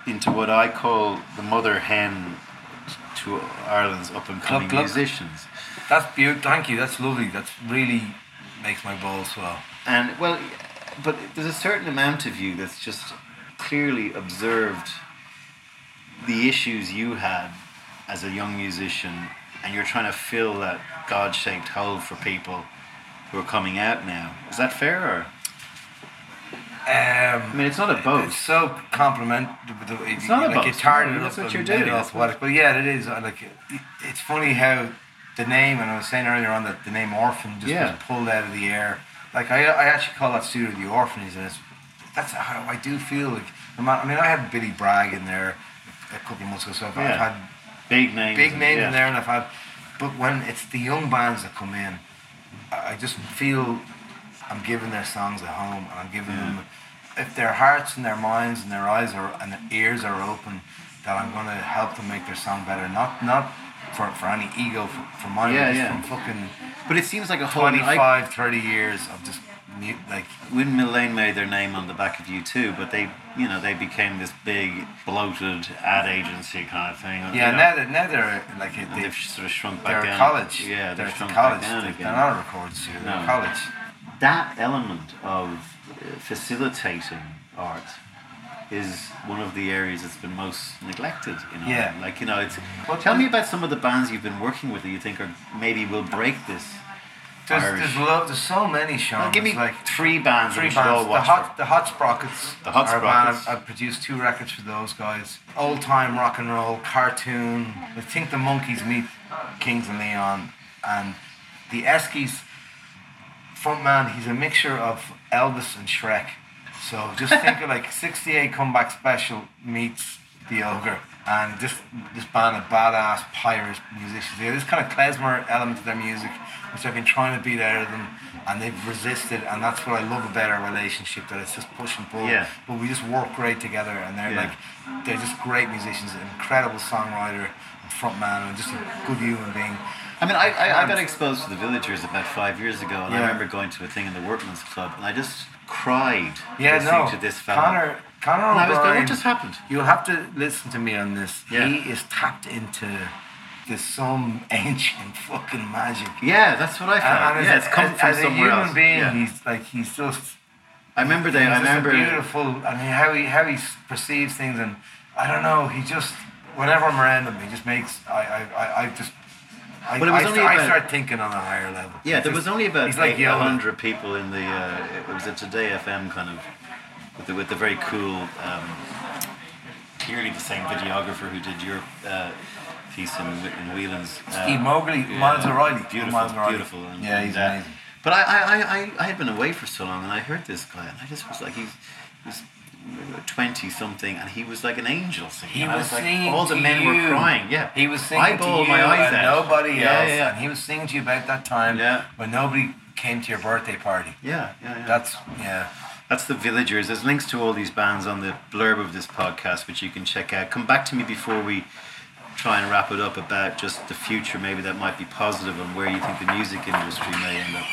into 0.06 0.30
what 0.30 0.50
I 0.50 0.68
call 0.68 1.20
the 1.36 1.42
mother 1.42 1.78
hen 1.78 2.36
to 3.16 3.40
Ireland's 3.66 4.10
up 4.10 4.28
and 4.28 4.42
coming 4.42 4.68
musicians. 4.68 5.46
That's 5.88 6.14
beautiful. 6.14 6.42
Thank 6.42 6.68
you. 6.68 6.76
That's 6.76 6.98
lovely. 7.00 7.28
That's 7.28 7.50
really 7.66 8.02
makes 8.62 8.84
my 8.84 9.00
balls 9.00 9.30
swell. 9.32 9.58
And 9.86 10.18
well, 10.18 10.38
but 11.02 11.16
there's 11.34 11.46
a 11.46 11.52
certain 11.52 11.88
amount 11.88 12.26
of 12.26 12.38
you 12.38 12.54
that's 12.56 12.78
just 12.80 13.14
clearly 13.58 14.12
observed 14.12 14.88
the 16.26 16.48
issues 16.48 16.92
you 16.92 17.14
had 17.14 17.50
as 18.08 18.22
a 18.24 18.30
young 18.30 18.56
musician, 18.56 19.28
and 19.64 19.74
you're 19.74 19.84
trying 19.84 20.04
to 20.10 20.12
fill 20.16 20.58
that 20.60 20.80
God-shaped 21.08 21.68
hole 21.68 21.98
for 21.98 22.16
people 22.16 22.64
who 23.30 23.38
are 23.38 23.44
coming 23.44 23.78
out 23.78 24.06
now. 24.06 24.34
Is 24.50 24.56
that 24.58 24.72
fair? 24.72 25.00
Or 25.00 25.26
I 26.86 27.40
Um, 27.42 27.56
mean, 27.56 27.66
it's 27.66 27.78
not 27.78 27.88
a 27.90 27.94
it's 27.94 28.04
boast. 28.04 28.38
so 28.42 28.78
compliment. 28.92 29.48
It's 30.06 30.28
not 30.28 30.44
a 30.44 30.46
like 30.48 30.54
boast. 30.56 30.66
you 30.66 30.72
tarred 30.74 31.14
No, 31.14 31.22
that's 31.22 31.36
what 31.38 31.52
you're 31.54 31.62
doing. 31.64 31.88
But 31.90 32.46
yeah, 32.50 32.78
it 32.78 32.86
is. 32.86 33.06
uh, 33.08 33.20
Like 33.22 33.38
it's 34.02 34.20
funny 34.20 34.52
how 34.52 34.88
the 35.36 35.46
name, 35.46 35.78
and 35.80 35.90
I 35.90 35.96
was 35.96 36.06
saying 36.06 36.26
earlier 36.26 36.50
on 36.50 36.64
that 36.64 36.84
the 36.84 36.90
name 36.90 37.14
Orphan 37.14 37.54
just 37.58 37.72
Yeah. 37.72 37.92
was 37.92 38.02
pulled 38.02 38.28
out 38.28 38.44
of 38.44 38.52
the 38.52 38.66
air. 38.68 38.98
Like 39.34 39.50
I, 39.50 39.64
I 39.64 39.84
actually 39.84 40.14
call 40.16 40.32
that 40.32 40.44
studio 40.44 40.70
the 40.70 40.88
Orphanage, 40.88 41.34
and 41.36 41.46
it's 41.46 41.58
that's 42.14 42.32
how 42.32 42.60
I 42.68 42.76
do 42.76 42.98
feel. 42.98 43.30
Like 43.30 43.42
no 43.76 43.82
matter- 43.84 44.02
I 44.02 44.08
mean, 44.08 44.18
I 44.18 44.26
had 44.26 44.50
Billy 44.50 44.70
Bragg 44.70 45.12
in 45.12 45.24
there 45.26 45.56
a 46.14 46.18
couple 46.20 46.44
of 46.44 46.50
months 46.50 46.64
ago, 46.64 46.72
so 46.72 46.86
I've, 46.86 46.96
I've 46.98 47.08
Yeah. 47.10 47.30
had 47.30 47.48
Big 47.88 48.14
names. 48.14 48.36
big 48.36 48.52
names 48.56 48.78
yeah. 48.80 48.86
in 48.86 48.92
there, 48.92 49.06
and 49.06 49.16
I've 49.16 49.26
had. 49.26 49.46
But 49.98 50.16
when 50.18 50.42
it's 50.42 50.64
the 50.66 50.78
young 50.78 51.10
bands 51.10 51.42
that 51.42 51.54
come 51.54 51.74
in, 51.74 51.98
I 52.72 52.96
just 52.96 53.16
feel 53.16 53.80
I'm 54.50 54.62
giving 54.64 54.90
their 54.90 55.04
songs 55.04 55.42
a 55.42 55.46
home, 55.46 55.86
and 55.90 55.98
I'm 56.00 56.10
giving 56.12 56.34
Yeah. 56.34 56.44
them. 56.56 56.66
If 57.16 57.34
their 57.36 57.52
hearts 57.54 57.96
and 57.96 58.04
their 58.04 58.16
minds 58.16 58.62
and 58.62 58.72
their 58.72 58.88
eyes 58.88 59.14
are 59.14 59.32
and 59.40 59.52
their 59.52 59.60
ears 59.70 60.04
are 60.04 60.20
open, 60.22 60.62
that 61.04 61.16
I'm 61.20 61.32
gonna 61.32 61.54
help 61.56 61.96
them 61.96 62.08
make 62.08 62.26
their 62.26 62.34
song 62.36 62.64
better. 62.64 62.88
Not 62.88 63.22
not 63.22 63.52
for, 63.94 64.10
for 64.12 64.26
any 64.26 64.48
ego 64.58 64.86
for, 64.86 65.02
for 65.22 65.28
mine, 65.28 65.54
Yeah, 65.54 65.72
yeah. 65.72 65.88
from 65.92 66.02
fucking 66.18 66.48
But 66.88 66.96
it 66.96 67.04
seems 67.04 67.30
like 67.30 67.40
a 67.40 67.46
whole. 67.46 67.64
I, 67.64 67.70
25, 67.70 68.34
30 68.34 68.58
years 68.58 69.00
of 69.12 69.22
just 69.24 69.40
like 70.08 70.24
Windmill 70.54 70.90
Lane 70.92 71.14
made 71.14 71.34
their 71.34 71.46
name 71.46 71.74
on 71.74 71.88
the 71.88 71.94
back 71.94 72.20
of 72.20 72.26
U2, 72.26 72.76
but 72.76 72.92
they, 72.92 73.10
you 73.36 73.48
know, 73.48 73.60
they 73.60 73.74
became 73.74 74.18
this 74.20 74.30
big, 74.44 74.70
bloated 75.04 75.66
ad 75.82 76.06
agency 76.08 76.64
kind 76.64 76.94
of 76.94 77.00
thing. 77.00 77.20
yeah. 77.20 77.32
you 77.34 77.40
know, 77.52 77.58
Now, 77.58 77.74
they're, 77.74 77.88
now 77.88 78.06
they're 78.06 78.42
like 78.58 78.78
and 78.78 78.92
they, 78.94 79.02
they've 79.02 79.12
sort 79.14 79.46
of 79.46 79.50
shrunk 79.50 79.82
back 79.82 80.02
they're 80.02 80.10
down. 80.10 80.18
college. 80.18 80.64
Yeah, 80.64 80.94
they're 80.94 81.06
they've 81.06 81.06
at 81.08 81.16
shrunk 81.16 81.32
college. 81.32 81.60
back 81.60 81.70
down 81.70 81.82
They're, 81.82 81.90
again. 81.90 82.02
they're 82.04 82.12
not 82.16 82.32
a 82.34 82.36
record 82.36 82.72
studio. 82.74 83.00
They're 83.02 83.20
No. 83.20 83.26
college. 83.26 83.58
that 84.20 84.54
element 84.58 85.10
of 85.24 85.48
facilitating 86.18 87.18
art 87.56 87.82
is 88.70 89.08
one 89.26 89.40
of 89.40 89.54
the 89.54 89.70
areas 89.70 90.02
that's 90.02 90.16
been 90.16 90.34
most 90.34 90.82
neglected 90.82 91.36
in 91.54 91.60
Ireland. 91.60 91.68
Yeah. 91.68 91.98
Like, 92.00 92.20
you 92.20 92.26
know, 92.26 92.40
it's. 92.40 92.56
Well, 92.88 93.00
tell 93.00 93.16
me 93.16 93.26
about 93.26 93.46
some 93.46 93.62
of 93.62 93.70
the 93.70 93.76
bands 93.76 94.10
you've 94.10 94.22
been 94.22 94.40
working 94.40 94.70
with 94.72 94.82
that 94.82 94.88
you 94.88 94.98
think 94.98 95.20
are 95.20 95.34
maybe 95.58 95.84
will 95.86 96.02
break 96.02 96.34
this. 96.46 96.64
There's, 97.46 97.62
Irish. 97.62 97.80
there's, 97.80 97.96
lo- 97.96 98.24
there's 98.26 98.38
so 98.38 98.66
many, 98.66 98.96
Sean. 98.96 99.20
Well, 99.20 99.30
give 99.30 99.44
me 99.44 99.54
like 99.54 99.74
three 99.86 100.18
bands 100.18 100.54
three 100.54 100.70
bands. 100.70 101.06
The 101.06 101.20
hot, 101.20 101.56
the 101.58 101.66
hot 101.66 101.88
Sprockets. 101.88 102.54
The 102.64 102.70
Hot. 102.70 102.88
Sprockets. 102.88 103.46
I've, 103.46 103.66
produced 103.66 104.02
two 104.02 104.18
records 104.18 104.50
for 104.52 104.62
those 104.62 104.94
guys. 104.94 105.40
Old 105.56 105.82
time 105.82 106.16
rock 106.16 106.38
and 106.38 106.48
roll, 106.48 106.78
cartoon. 106.78 107.74
I 107.96 108.00
think 108.00 108.30
the 108.30 108.38
Monkeys 108.38 108.82
meet 108.82 109.04
Kings 109.60 109.88
of 109.90 109.96
Leon, 109.96 110.52
and 110.88 111.14
the 111.70 111.82
Eskies 111.82 112.40
frontman. 113.54 114.14
He's 114.14 114.26
a 114.26 114.34
mixture 114.34 114.78
of 114.78 115.12
Elvis 115.30 115.76
and 115.78 115.86
Shrek. 115.86 116.28
So 116.90 117.10
just 117.16 117.32
think 117.42 117.60
of 117.62 117.68
like 117.68 117.90
'68 117.90 118.52
comeback 118.52 118.90
special 118.90 119.42
meets 119.64 120.18
the 120.50 120.62
ogre. 120.62 120.98
And 121.26 121.58
this 121.58 121.72
this 122.14 122.24
band 122.26 122.56
of 122.56 122.64
badass 122.64 123.24
pirate 123.32 123.78
musicians. 123.98 124.38
They 124.38 124.44
have 124.46 124.54
this 124.54 124.64
kind 124.64 124.84
of 124.84 124.92
klezmer 124.92 125.48
element 125.48 125.78
to 125.78 125.84
their 125.84 125.96
music, 125.96 126.30
which 126.72 126.84
I've 126.84 126.92
been 126.92 127.06
trying 127.06 127.38
to 127.38 127.42
beat 127.42 127.60
out 127.60 127.82
of 127.86 127.90
them, 127.90 128.06
and 128.46 128.60
they've 128.60 128.76
resisted. 128.86 129.40
And 129.44 129.62
that's 129.62 129.86
what 129.86 130.02
I 130.02 130.08
love 130.08 130.28
about 130.30 130.50
our 130.50 130.70
relationship 130.70 131.26
that 131.30 131.40
it's 131.40 131.54
just 131.54 131.66
push 131.78 131.96
and 131.96 132.06
pull. 132.10 132.26
Yeah. 132.26 132.46
But 132.68 132.78
we 132.78 132.88
just 132.88 133.02
work 133.08 133.34
great 133.34 133.58
together, 133.60 133.90
and 133.92 134.18
they're 134.18 134.32
Yeah. 134.32 134.52
like 134.52 135.06
they're 135.06 135.16
just 135.16 135.40
great 135.40 135.70
musicians, 135.70 136.12
an 136.14 136.20
incredible 136.36 136.78
songwriter 136.78 137.48
and 137.48 137.90
frontman, 137.90 138.48
and 138.48 138.56
just 138.58 138.68
a 138.68 138.78
good 139.06 139.16
human 139.16 139.50
being. 139.52 139.74
I 140.20 140.26
mean, 140.26 140.36
I, 140.36 140.50
I, 140.52 140.82
I 140.84 140.86
got 140.86 140.98
exposed 140.98 141.42
to 141.44 141.50
the 141.50 141.56
Villagers 141.56 142.04
about 142.04 142.26
five 142.26 142.60
years 142.60 142.82
ago, 142.82 142.94
and 143.04 143.14
I 143.14 143.20
remember 143.20 143.46
going 143.46 143.70
to 143.70 143.84
a 143.84 143.88
thing 143.88 144.06
in 144.06 144.12
the 144.14 144.20
Workman's 144.22 144.62
Club, 144.62 144.92
and 144.96 145.04
I 145.04 145.12
just 145.12 145.46
cried 145.66 146.34
Yeah, 146.58 146.74
listening 146.76 147.04
no. 147.04 147.10
to 147.10 147.16
this 147.16 147.38
fella. 147.38 147.60
Conor, 147.62 147.98
Conor 148.20 148.44
and 148.50 148.60
I 148.60 148.68
was 148.68 148.78
going, 148.78 148.98
what 149.00 149.08
just 149.08 149.22
happened? 149.22 149.54
You'll 149.68 149.84
have 149.84 150.04
to 150.04 150.26
listen 150.36 150.70
to 150.72 150.78
me 150.78 150.94
on 150.96 151.14
this. 151.14 151.44
Yeah. 151.50 151.66
He 151.68 151.90
is 151.90 152.02
tapped 152.04 152.46
into 152.46 152.88
this 153.68 153.82
some 153.82 154.44
ancient 154.50 155.16
fucking 155.16 155.70
magic. 155.72 156.08
Yeah, 156.22 156.56
that's 156.56 156.80
what 156.80 156.88
I 156.90 157.00
found. 157.00 157.38
And 157.38 157.46
yeah, 157.46 157.52
as, 157.54 157.64
it's 157.64 157.74
come 157.74 157.86
as, 157.86 158.00
from 158.00 158.08
as 158.10 158.18
a 158.18 158.22
somewhere 158.22 158.50
human 158.50 158.64
else. 158.66 158.74
being, 158.74 158.98
Yeah. 158.98 159.12
he's 159.12 159.46
like 159.46 159.64
he's 159.64 159.96
just 159.96 160.36
I 160.96 161.02
remember 161.02 161.30
that. 161.32 161.42
I 161.42 161.56
a 161.56 161.58
remember. 161.58 161.90
beautiful 161.90 162.42
and 162.42 162.78
how 162.78 163.12
he 163.14 163.24
how 163.24 163.44
he 163.44 163.56
perceives 163.88 164.34
things 164.34 164.58
and 164.60 164.76
I 165.16 165.26
don't 165.30 165.42
know. 165.42 165.68
He 165.68 165.82
just 165.82 166.14
whenever 166.56 166.84
I'm 166.84 167.00
around 167.00 167.24
him, 167.24 167.36
he 167.42 167.50
just 167.50 167.66
makes 167.66 168.00
I 168.08 168.12
I, 168.56 168.62
I, 168.64 168.82
I 168.84 168.90
just. 168.90 169.12
I, 169.86 169.98
But 169.98 170.08
it 170.08 170.12
was 170.12 170.22
I, 170.22 170.26
only 170.26 170.38
st- 170.38 170.48
I 170.50 170.54
about- 170.54 170.64
start 170.66 170.90
thinking 170.90 171.20
on 171.20 171.30
a 171.32 171.40
higher 171.40 171.70
level. 171.70 171.92
Yeah, 172.04 172.20
there 172.20 172.32
just- 172.32 172.34
was 172.34 172.48
only 172.48 172.66
about 172.66 172.96
like 172.96 173.18
hundred 173.18 173.78
people 173.78 174.14
in 174.16 174.30
the. 174.30 174.44
Uh, 174.44 174.86
it 175.08 175.12
was 175.12 175.26
a 175.26 175.32
Today 175.34 175.70
FM 175.70 176.10
kind 176.10 176.30
of 176.30 176.38
with 177.18 177.26
the 177.26 177.34
with 177.34 177.48
the 177.48 177.54
very 177.54 177.76
cool, 177.76 178.14
um, 178.42 178.64
clearly 179.98 180.30
the 180.30 180.40
same 180.40 180.64
videographer 180.64 181.28
who 181.28 181.40
did 181.40 181.62
your 181.62 181.80
uh, 182.06 182.30
piece 182.94 183.18
in 183.20 183.26
in 183.26 183.74
Whelan's. 183.74 184.20
Uh, 184.28 184.44
Steve 184.44 184.60
Mowgli, 184.60 184.98
yeah, 185.00 185.18
Miles 185.18 185.44
O'Reilly. 185.46 185.82
beautiful, 185.90 186.12
Miles 186.12 186.32
O'Reilly. 186.32 186.50
beautiful. 186.52 186.84
And, 186.86 187.02
Yeah, 187.04 187.22
he's 187.24 187.36
and, 187.36 187.44
uh, 187.44 187.46
amazing. 187.54 187.72
But 188.02 188.12
I, 188.12 188.22
I, 188.22 188.38
I, 188.38 188.56
I, 188.78 188.90
I 188.98 189.02
had 189.04 189.16
been 189.18 189.30
away 189.30 189.52
for 189.52 189.66
so 189.66 189.84
long, 189.84 190.02
and 190.04 190.12
I 190.12 190.18
heard 190.20 190.44
this 190.44 190.64
guy, 190.66 190.86
and 190.86 190.96
I 191.02 191.06
just 191.06 191.26
was 191.28 191.40
like, 191.40 191.54
he's, 191.54 191.70
he's 192.24 192.42
twenty 193.26 193.70
something, 193.70 194.16
and 194.16 194.28
he 194.30 194.44
was 194.44 194.62
like 194.64 194.78
an 194.78 194.86
angel 194.86 195.28
singing. 195.30 195.54
He 195.54 195.64
I 195.64 195.76
was 195.76 195.92
like, 195.92 196.04
all 196.32 196.46
the 196.46 196.56
men 196.56 196.82
you. 196.82 196.88
were 196.88 197.08
crying. 197.08 197.50
Yeah, 197.50 197.70
He 197.74 197.86
was 197.86 198.00
singing 198.02 198.24
I 198.24 198.36
to 198.36 198.44
you 198.44 198.68
my 198.68 198.84
eyes 198.84 199.08
and 199.12 199.16
out. 199.16 199.44
nobody 199.44 199.74
Yeah, 199.74 200.00
else, 200.00 200.08
yeah. 200.10 200.28
and 200.30 200.38
he 200.38 200.48
was 200.48 200.58
singing 200.58 200.86
to 200.88 200.94
you 200.96 201.02
about 201.02 201.26
that 201.26 201.44
time 201.44 201.78
Yeah. 201.78 202.04
when 202.16 202.30
nobody 202.30 202.74
came 202.96 203.20
to 203.22 203.30
your 203.30 203.38
birthday 203.40 203.76
party. 203.76 204.14
Yeah, 204.22 204.52
yeah, 204.62 204.78
yeah. 204.78 204.86
That's 204.86 205.16
yeah. 205.38 205.68
That's 206.08 206.24
the 206.26 206.34
Villagers. 206.34 206.88
There's 206.88 207.02
links 207.04 207.24
to 207.30 207.40
all 207.40 207.52
these 207.54 207.70
bands 207.70 208.06
on 208.06 208.20
the 208.20 208.36
blurb 208.52 208.78
of 208.78 208.92
this 208.92 209.06
podcast, 209.06 209.66
which 209.66 209.80
you 209.82 209.88
can 209.90 210.04
check 210.04 210.32
out. 210.32 210.50
Come 210.50 210.66
back 210.66 210.84
to 210.86 210.94
me 210.94 211.02
before 211.02 211.40
we 211.42 211.64
try 212.36 212.60
and 212.60 212.70
wrap 212.70 212.92
it 212.92 213.00
up 213.00 213.16
about 213.16 213.56
just 213.56 213.88
the 213.88 213.94
future, 213.94 214.38
maybe 214.38 214.60
that 214.62 214.76
might 214.76 214.98
be 214.98 215.06
positive, 215.06 215.58
and 215.58 215.74
where 215.74 215.88
you 215.88 215.98
think 216.00 216.18
the 216.18 216.30
music 216.34 216.66
industry 216.68 217.10
may 217.12 217.36
end 217.40 217.56
up. 217.56 217.64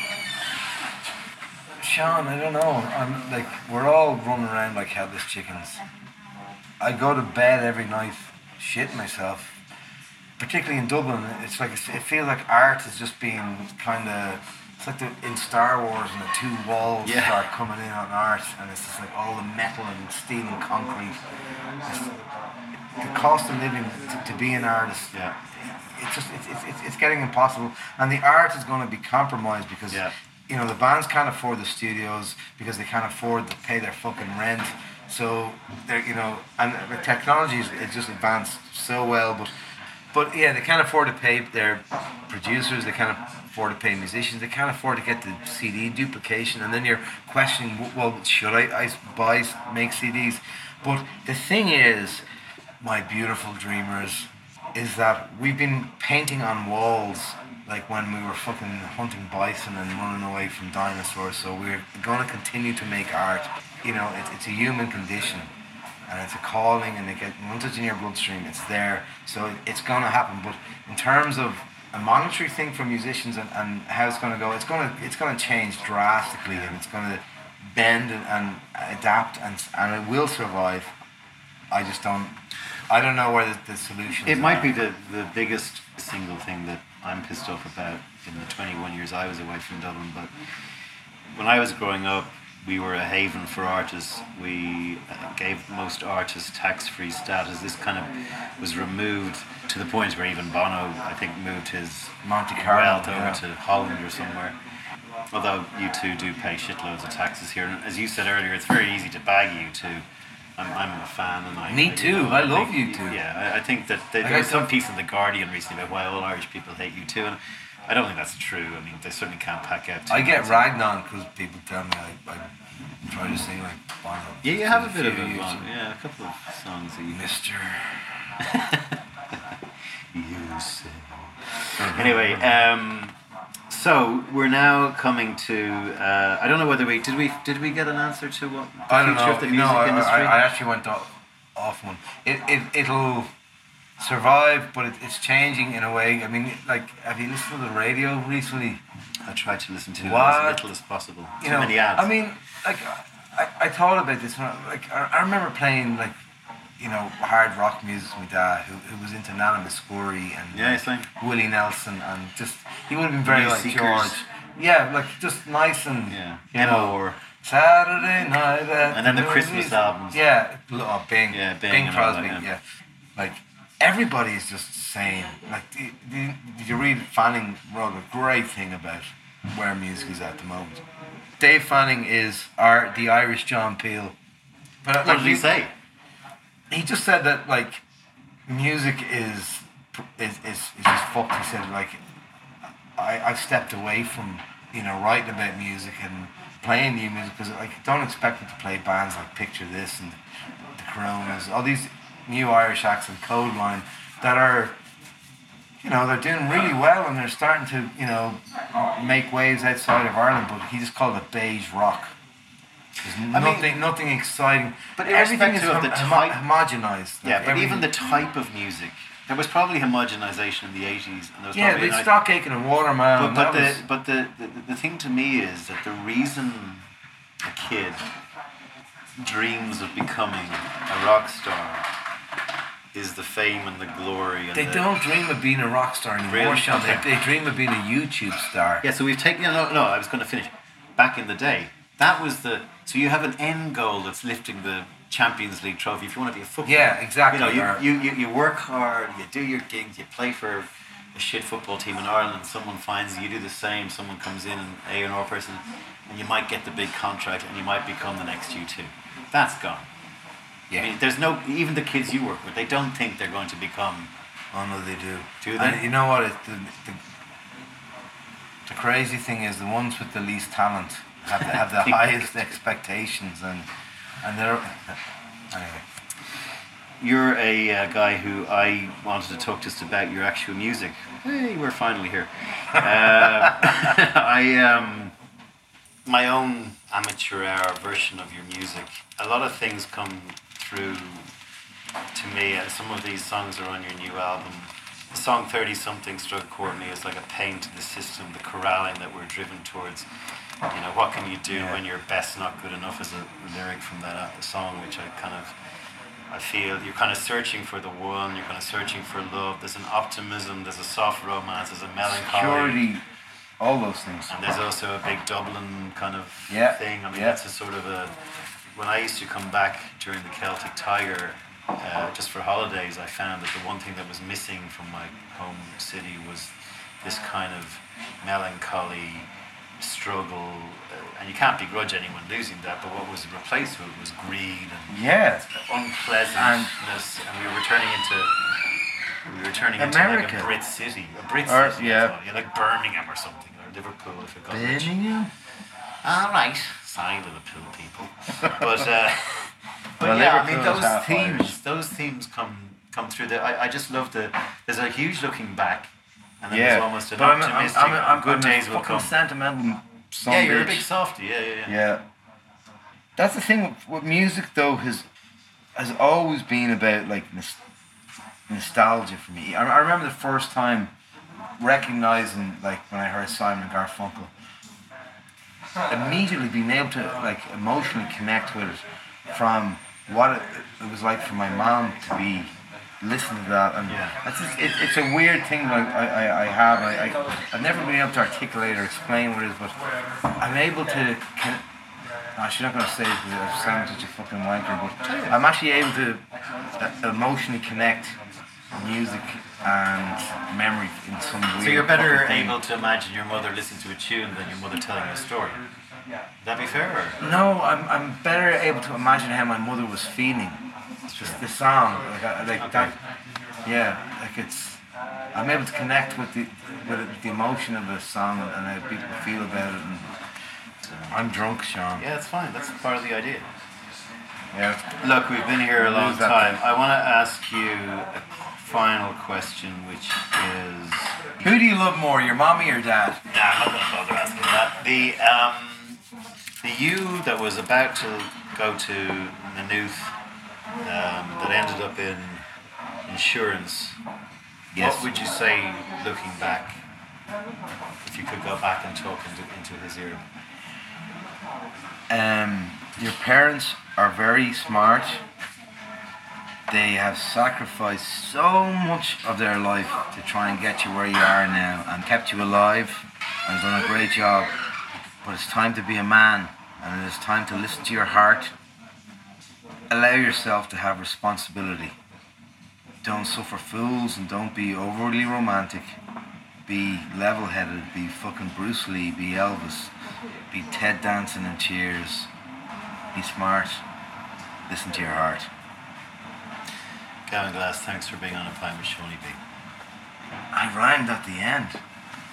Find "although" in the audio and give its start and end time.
105.32-105.64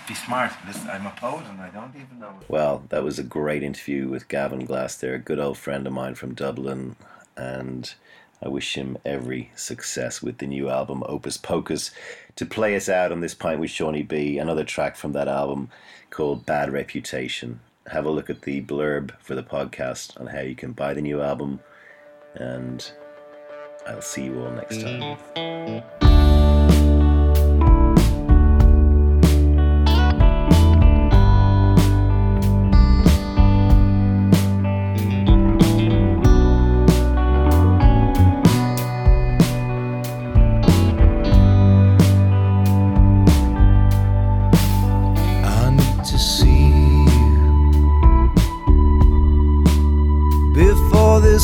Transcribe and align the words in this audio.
Be 0.10 0.16
smart. 0.16 0.52
Listen, 0.66 0.90
I'm 0.90 1.06
a 1.06 1.12
poet 1.12 1.46
and 1.52 1.62
I 1.62 1.70
don't 1.70 1.94
even 1.96 2.20
know 2.20 2.34
it. 2.42 2.50
Well, 2.50 2.82
that 2.90 3.04
was 3.04 3.20
a 3.20 3.24
great 3.24 3.62
interview 3.62 4.10
with 4.10 4.28
Gavin 4.28 4.66
Glass 4.66 4.96
there, 4.96 5.14
a 5.14 5.20
good 5.20 5.40
old 5.40 5.60
friend 5.60 5.86
of 5.86 5.94
mine 5.94 6.16
from 6.16 6.34
Dublin, 6.34 6.96
and 7.38 7.94
I 8.42 8.48
wish 8.48 8.74
him 8.74 8.98
every 9.06 9.52
success 9.56 10.24
with 10.24 10.40
the 10.40 10.48
new 10.48 10.68
album 10.68 11.04
Opus 11.06 11.38
Pocus. 11.38 11.92
To 12.38 12.46
play 12.48 12.76
us 12.76 12.90
out 12.90 13.12
on 13.12 13.22
this 13.22 13.36
pint 13.36 13.60
with 13.60 13.70
Seaniebee, 13.70 14.42
another 14.42 14.64
track 14.64 14.96
from 14.96 15.12
that 15.12 15.28
album 15.28 15.70
called 16.10 16.44
Bad 16.44 16.74
Reputation. 16.74 17.60
Have 17.92 18.08
a 18.08 18.12
look 18.12 18.32
at 18.32 18.42
the 18.42 18.64
blurb 18.64 19.12
for 19.20 19.36
the 19.36 19.44
podcast 19.44 20.20
on 20.20 20.26
how 20.26 20.42
you 20.42 20.56
can 20.56 20.72
buy 20.72 20.96
the 20.96 21.04
new 21.04 21.22
album, 21.22 21.60
and 22.34 22.92
I'll 23.86 24.02
see 24.02 24.24
you 24.24 24.44
all 24.44 24.50
next 24.50 24.82
time. 24.82 25.20
Mm. 25.36 26.09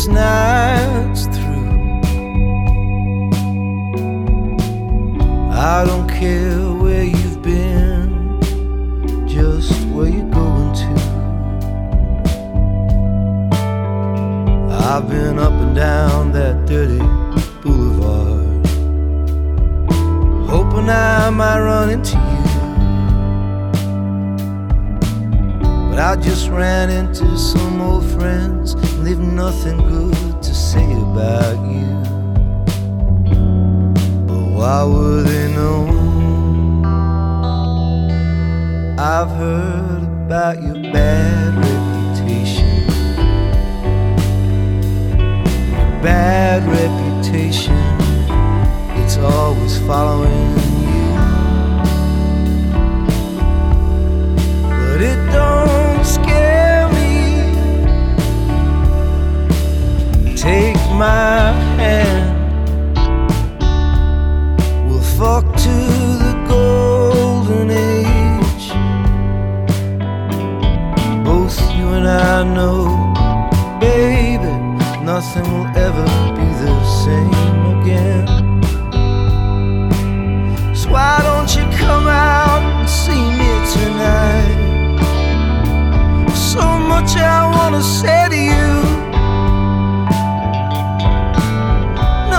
Before 0.08 0.45
ran 26.56 26.90
into 26.90 27.38
some 27.38 27.82
old 27.82 28.06
friends 28.12 28.76
they've 29.04 29.20
nothing 29.20 29.78
good 29.78 30.42
to 30.42 30.54
say 30.56 30.86
about 31.02 31.58
you. 31.70 31.86
But 34.26 34.44
why 34.56 34.84
would 34.84 35.26
they 35.28 35.54
know? 35.54 35.84
I've 38.98 39.32
heard 39.32 40.04
about 40.26 40.64
your 40.64 40.76
bad 40.94 41.56
reputation. 41.68 42.88
Your 45.76 45.92
bad 46.02 46.64
reputation, 46.80 47.76
it's 49.04 49.18
always 49.18 49.78
following 49.80 50.32
you. 50.32 50.66
but 54.96 55.02
it 55.02 55.20
don't 55.34 55.75
my 60.98 61.52
hand, 61.78 62.32
we'll 64.88 65.02
fuck 65.02 65.44
to 65.58 65.76
the 66.24 66.34
golden 66.48 67.70
age. 67.70 68.68
Both 71.26 71.60
you 71.76 71.88
and 71.98 72.08
I 72.08 72.44
know, 72.44 72.88
baby, 73.80 74.54
nothing 75.04 75.44
will 75.52 75.68
ever 75.76 76.06
be 76.38 76.48
the 76.64 76.76
same 77.04 77.62
again. 77.76 78.28
So 80.74 80.90
why 80.92 81.20
don't 81.24 81.54
you 81.58 81.64
come 81.78 82.08
out 82.08 82.64
and 82.64 82.90
see 82.90 83.26
me 83.40 83.52
tonight? 83.76 84.64
So 86.34 86.64
much 86.80 87.18
I 87.18 87.52
wanna 87.54 87.84
say 87.84 88.30
to 88.30 88.38
you. 88.38 88.95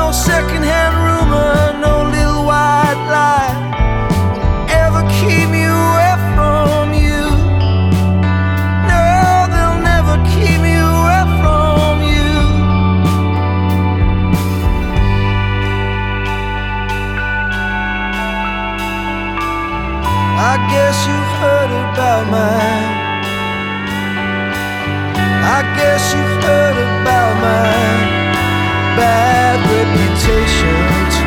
No 0.06 0.12
secondhand 0.12 0.94
rumor, 1.02 1.80
no 1.80 2.04
little 2.08 2.44
white 2.44 3.00
lie 3.10 3.50
ever 4.70 5.02
keep 5.18 5.50
me 5.50 5.64
away 5.64 6.14
from 6.36 6.94
you. 6.94 7.22
No, 8.86 9.02
they'll 9.50 9.82
never 9.82 10.14
keep 10.30 10.58
me 10.62 10.74
away 10.78 11.22
from 11.42 11.94
you. 12.06 12.38
I 20.38 20.54
guess 20.70 20.96
you've 21.08 21.32
heard 21.42 21.72
about 21.82 22.22
mine. 22.30 22.90
I 25.56 25.60
guess 25.76 26.14
you've 26.14 26.44
heard 26.44 26.76
about 26.76 28.15
bad 28.96 29.60
reputation. 29.70 31.25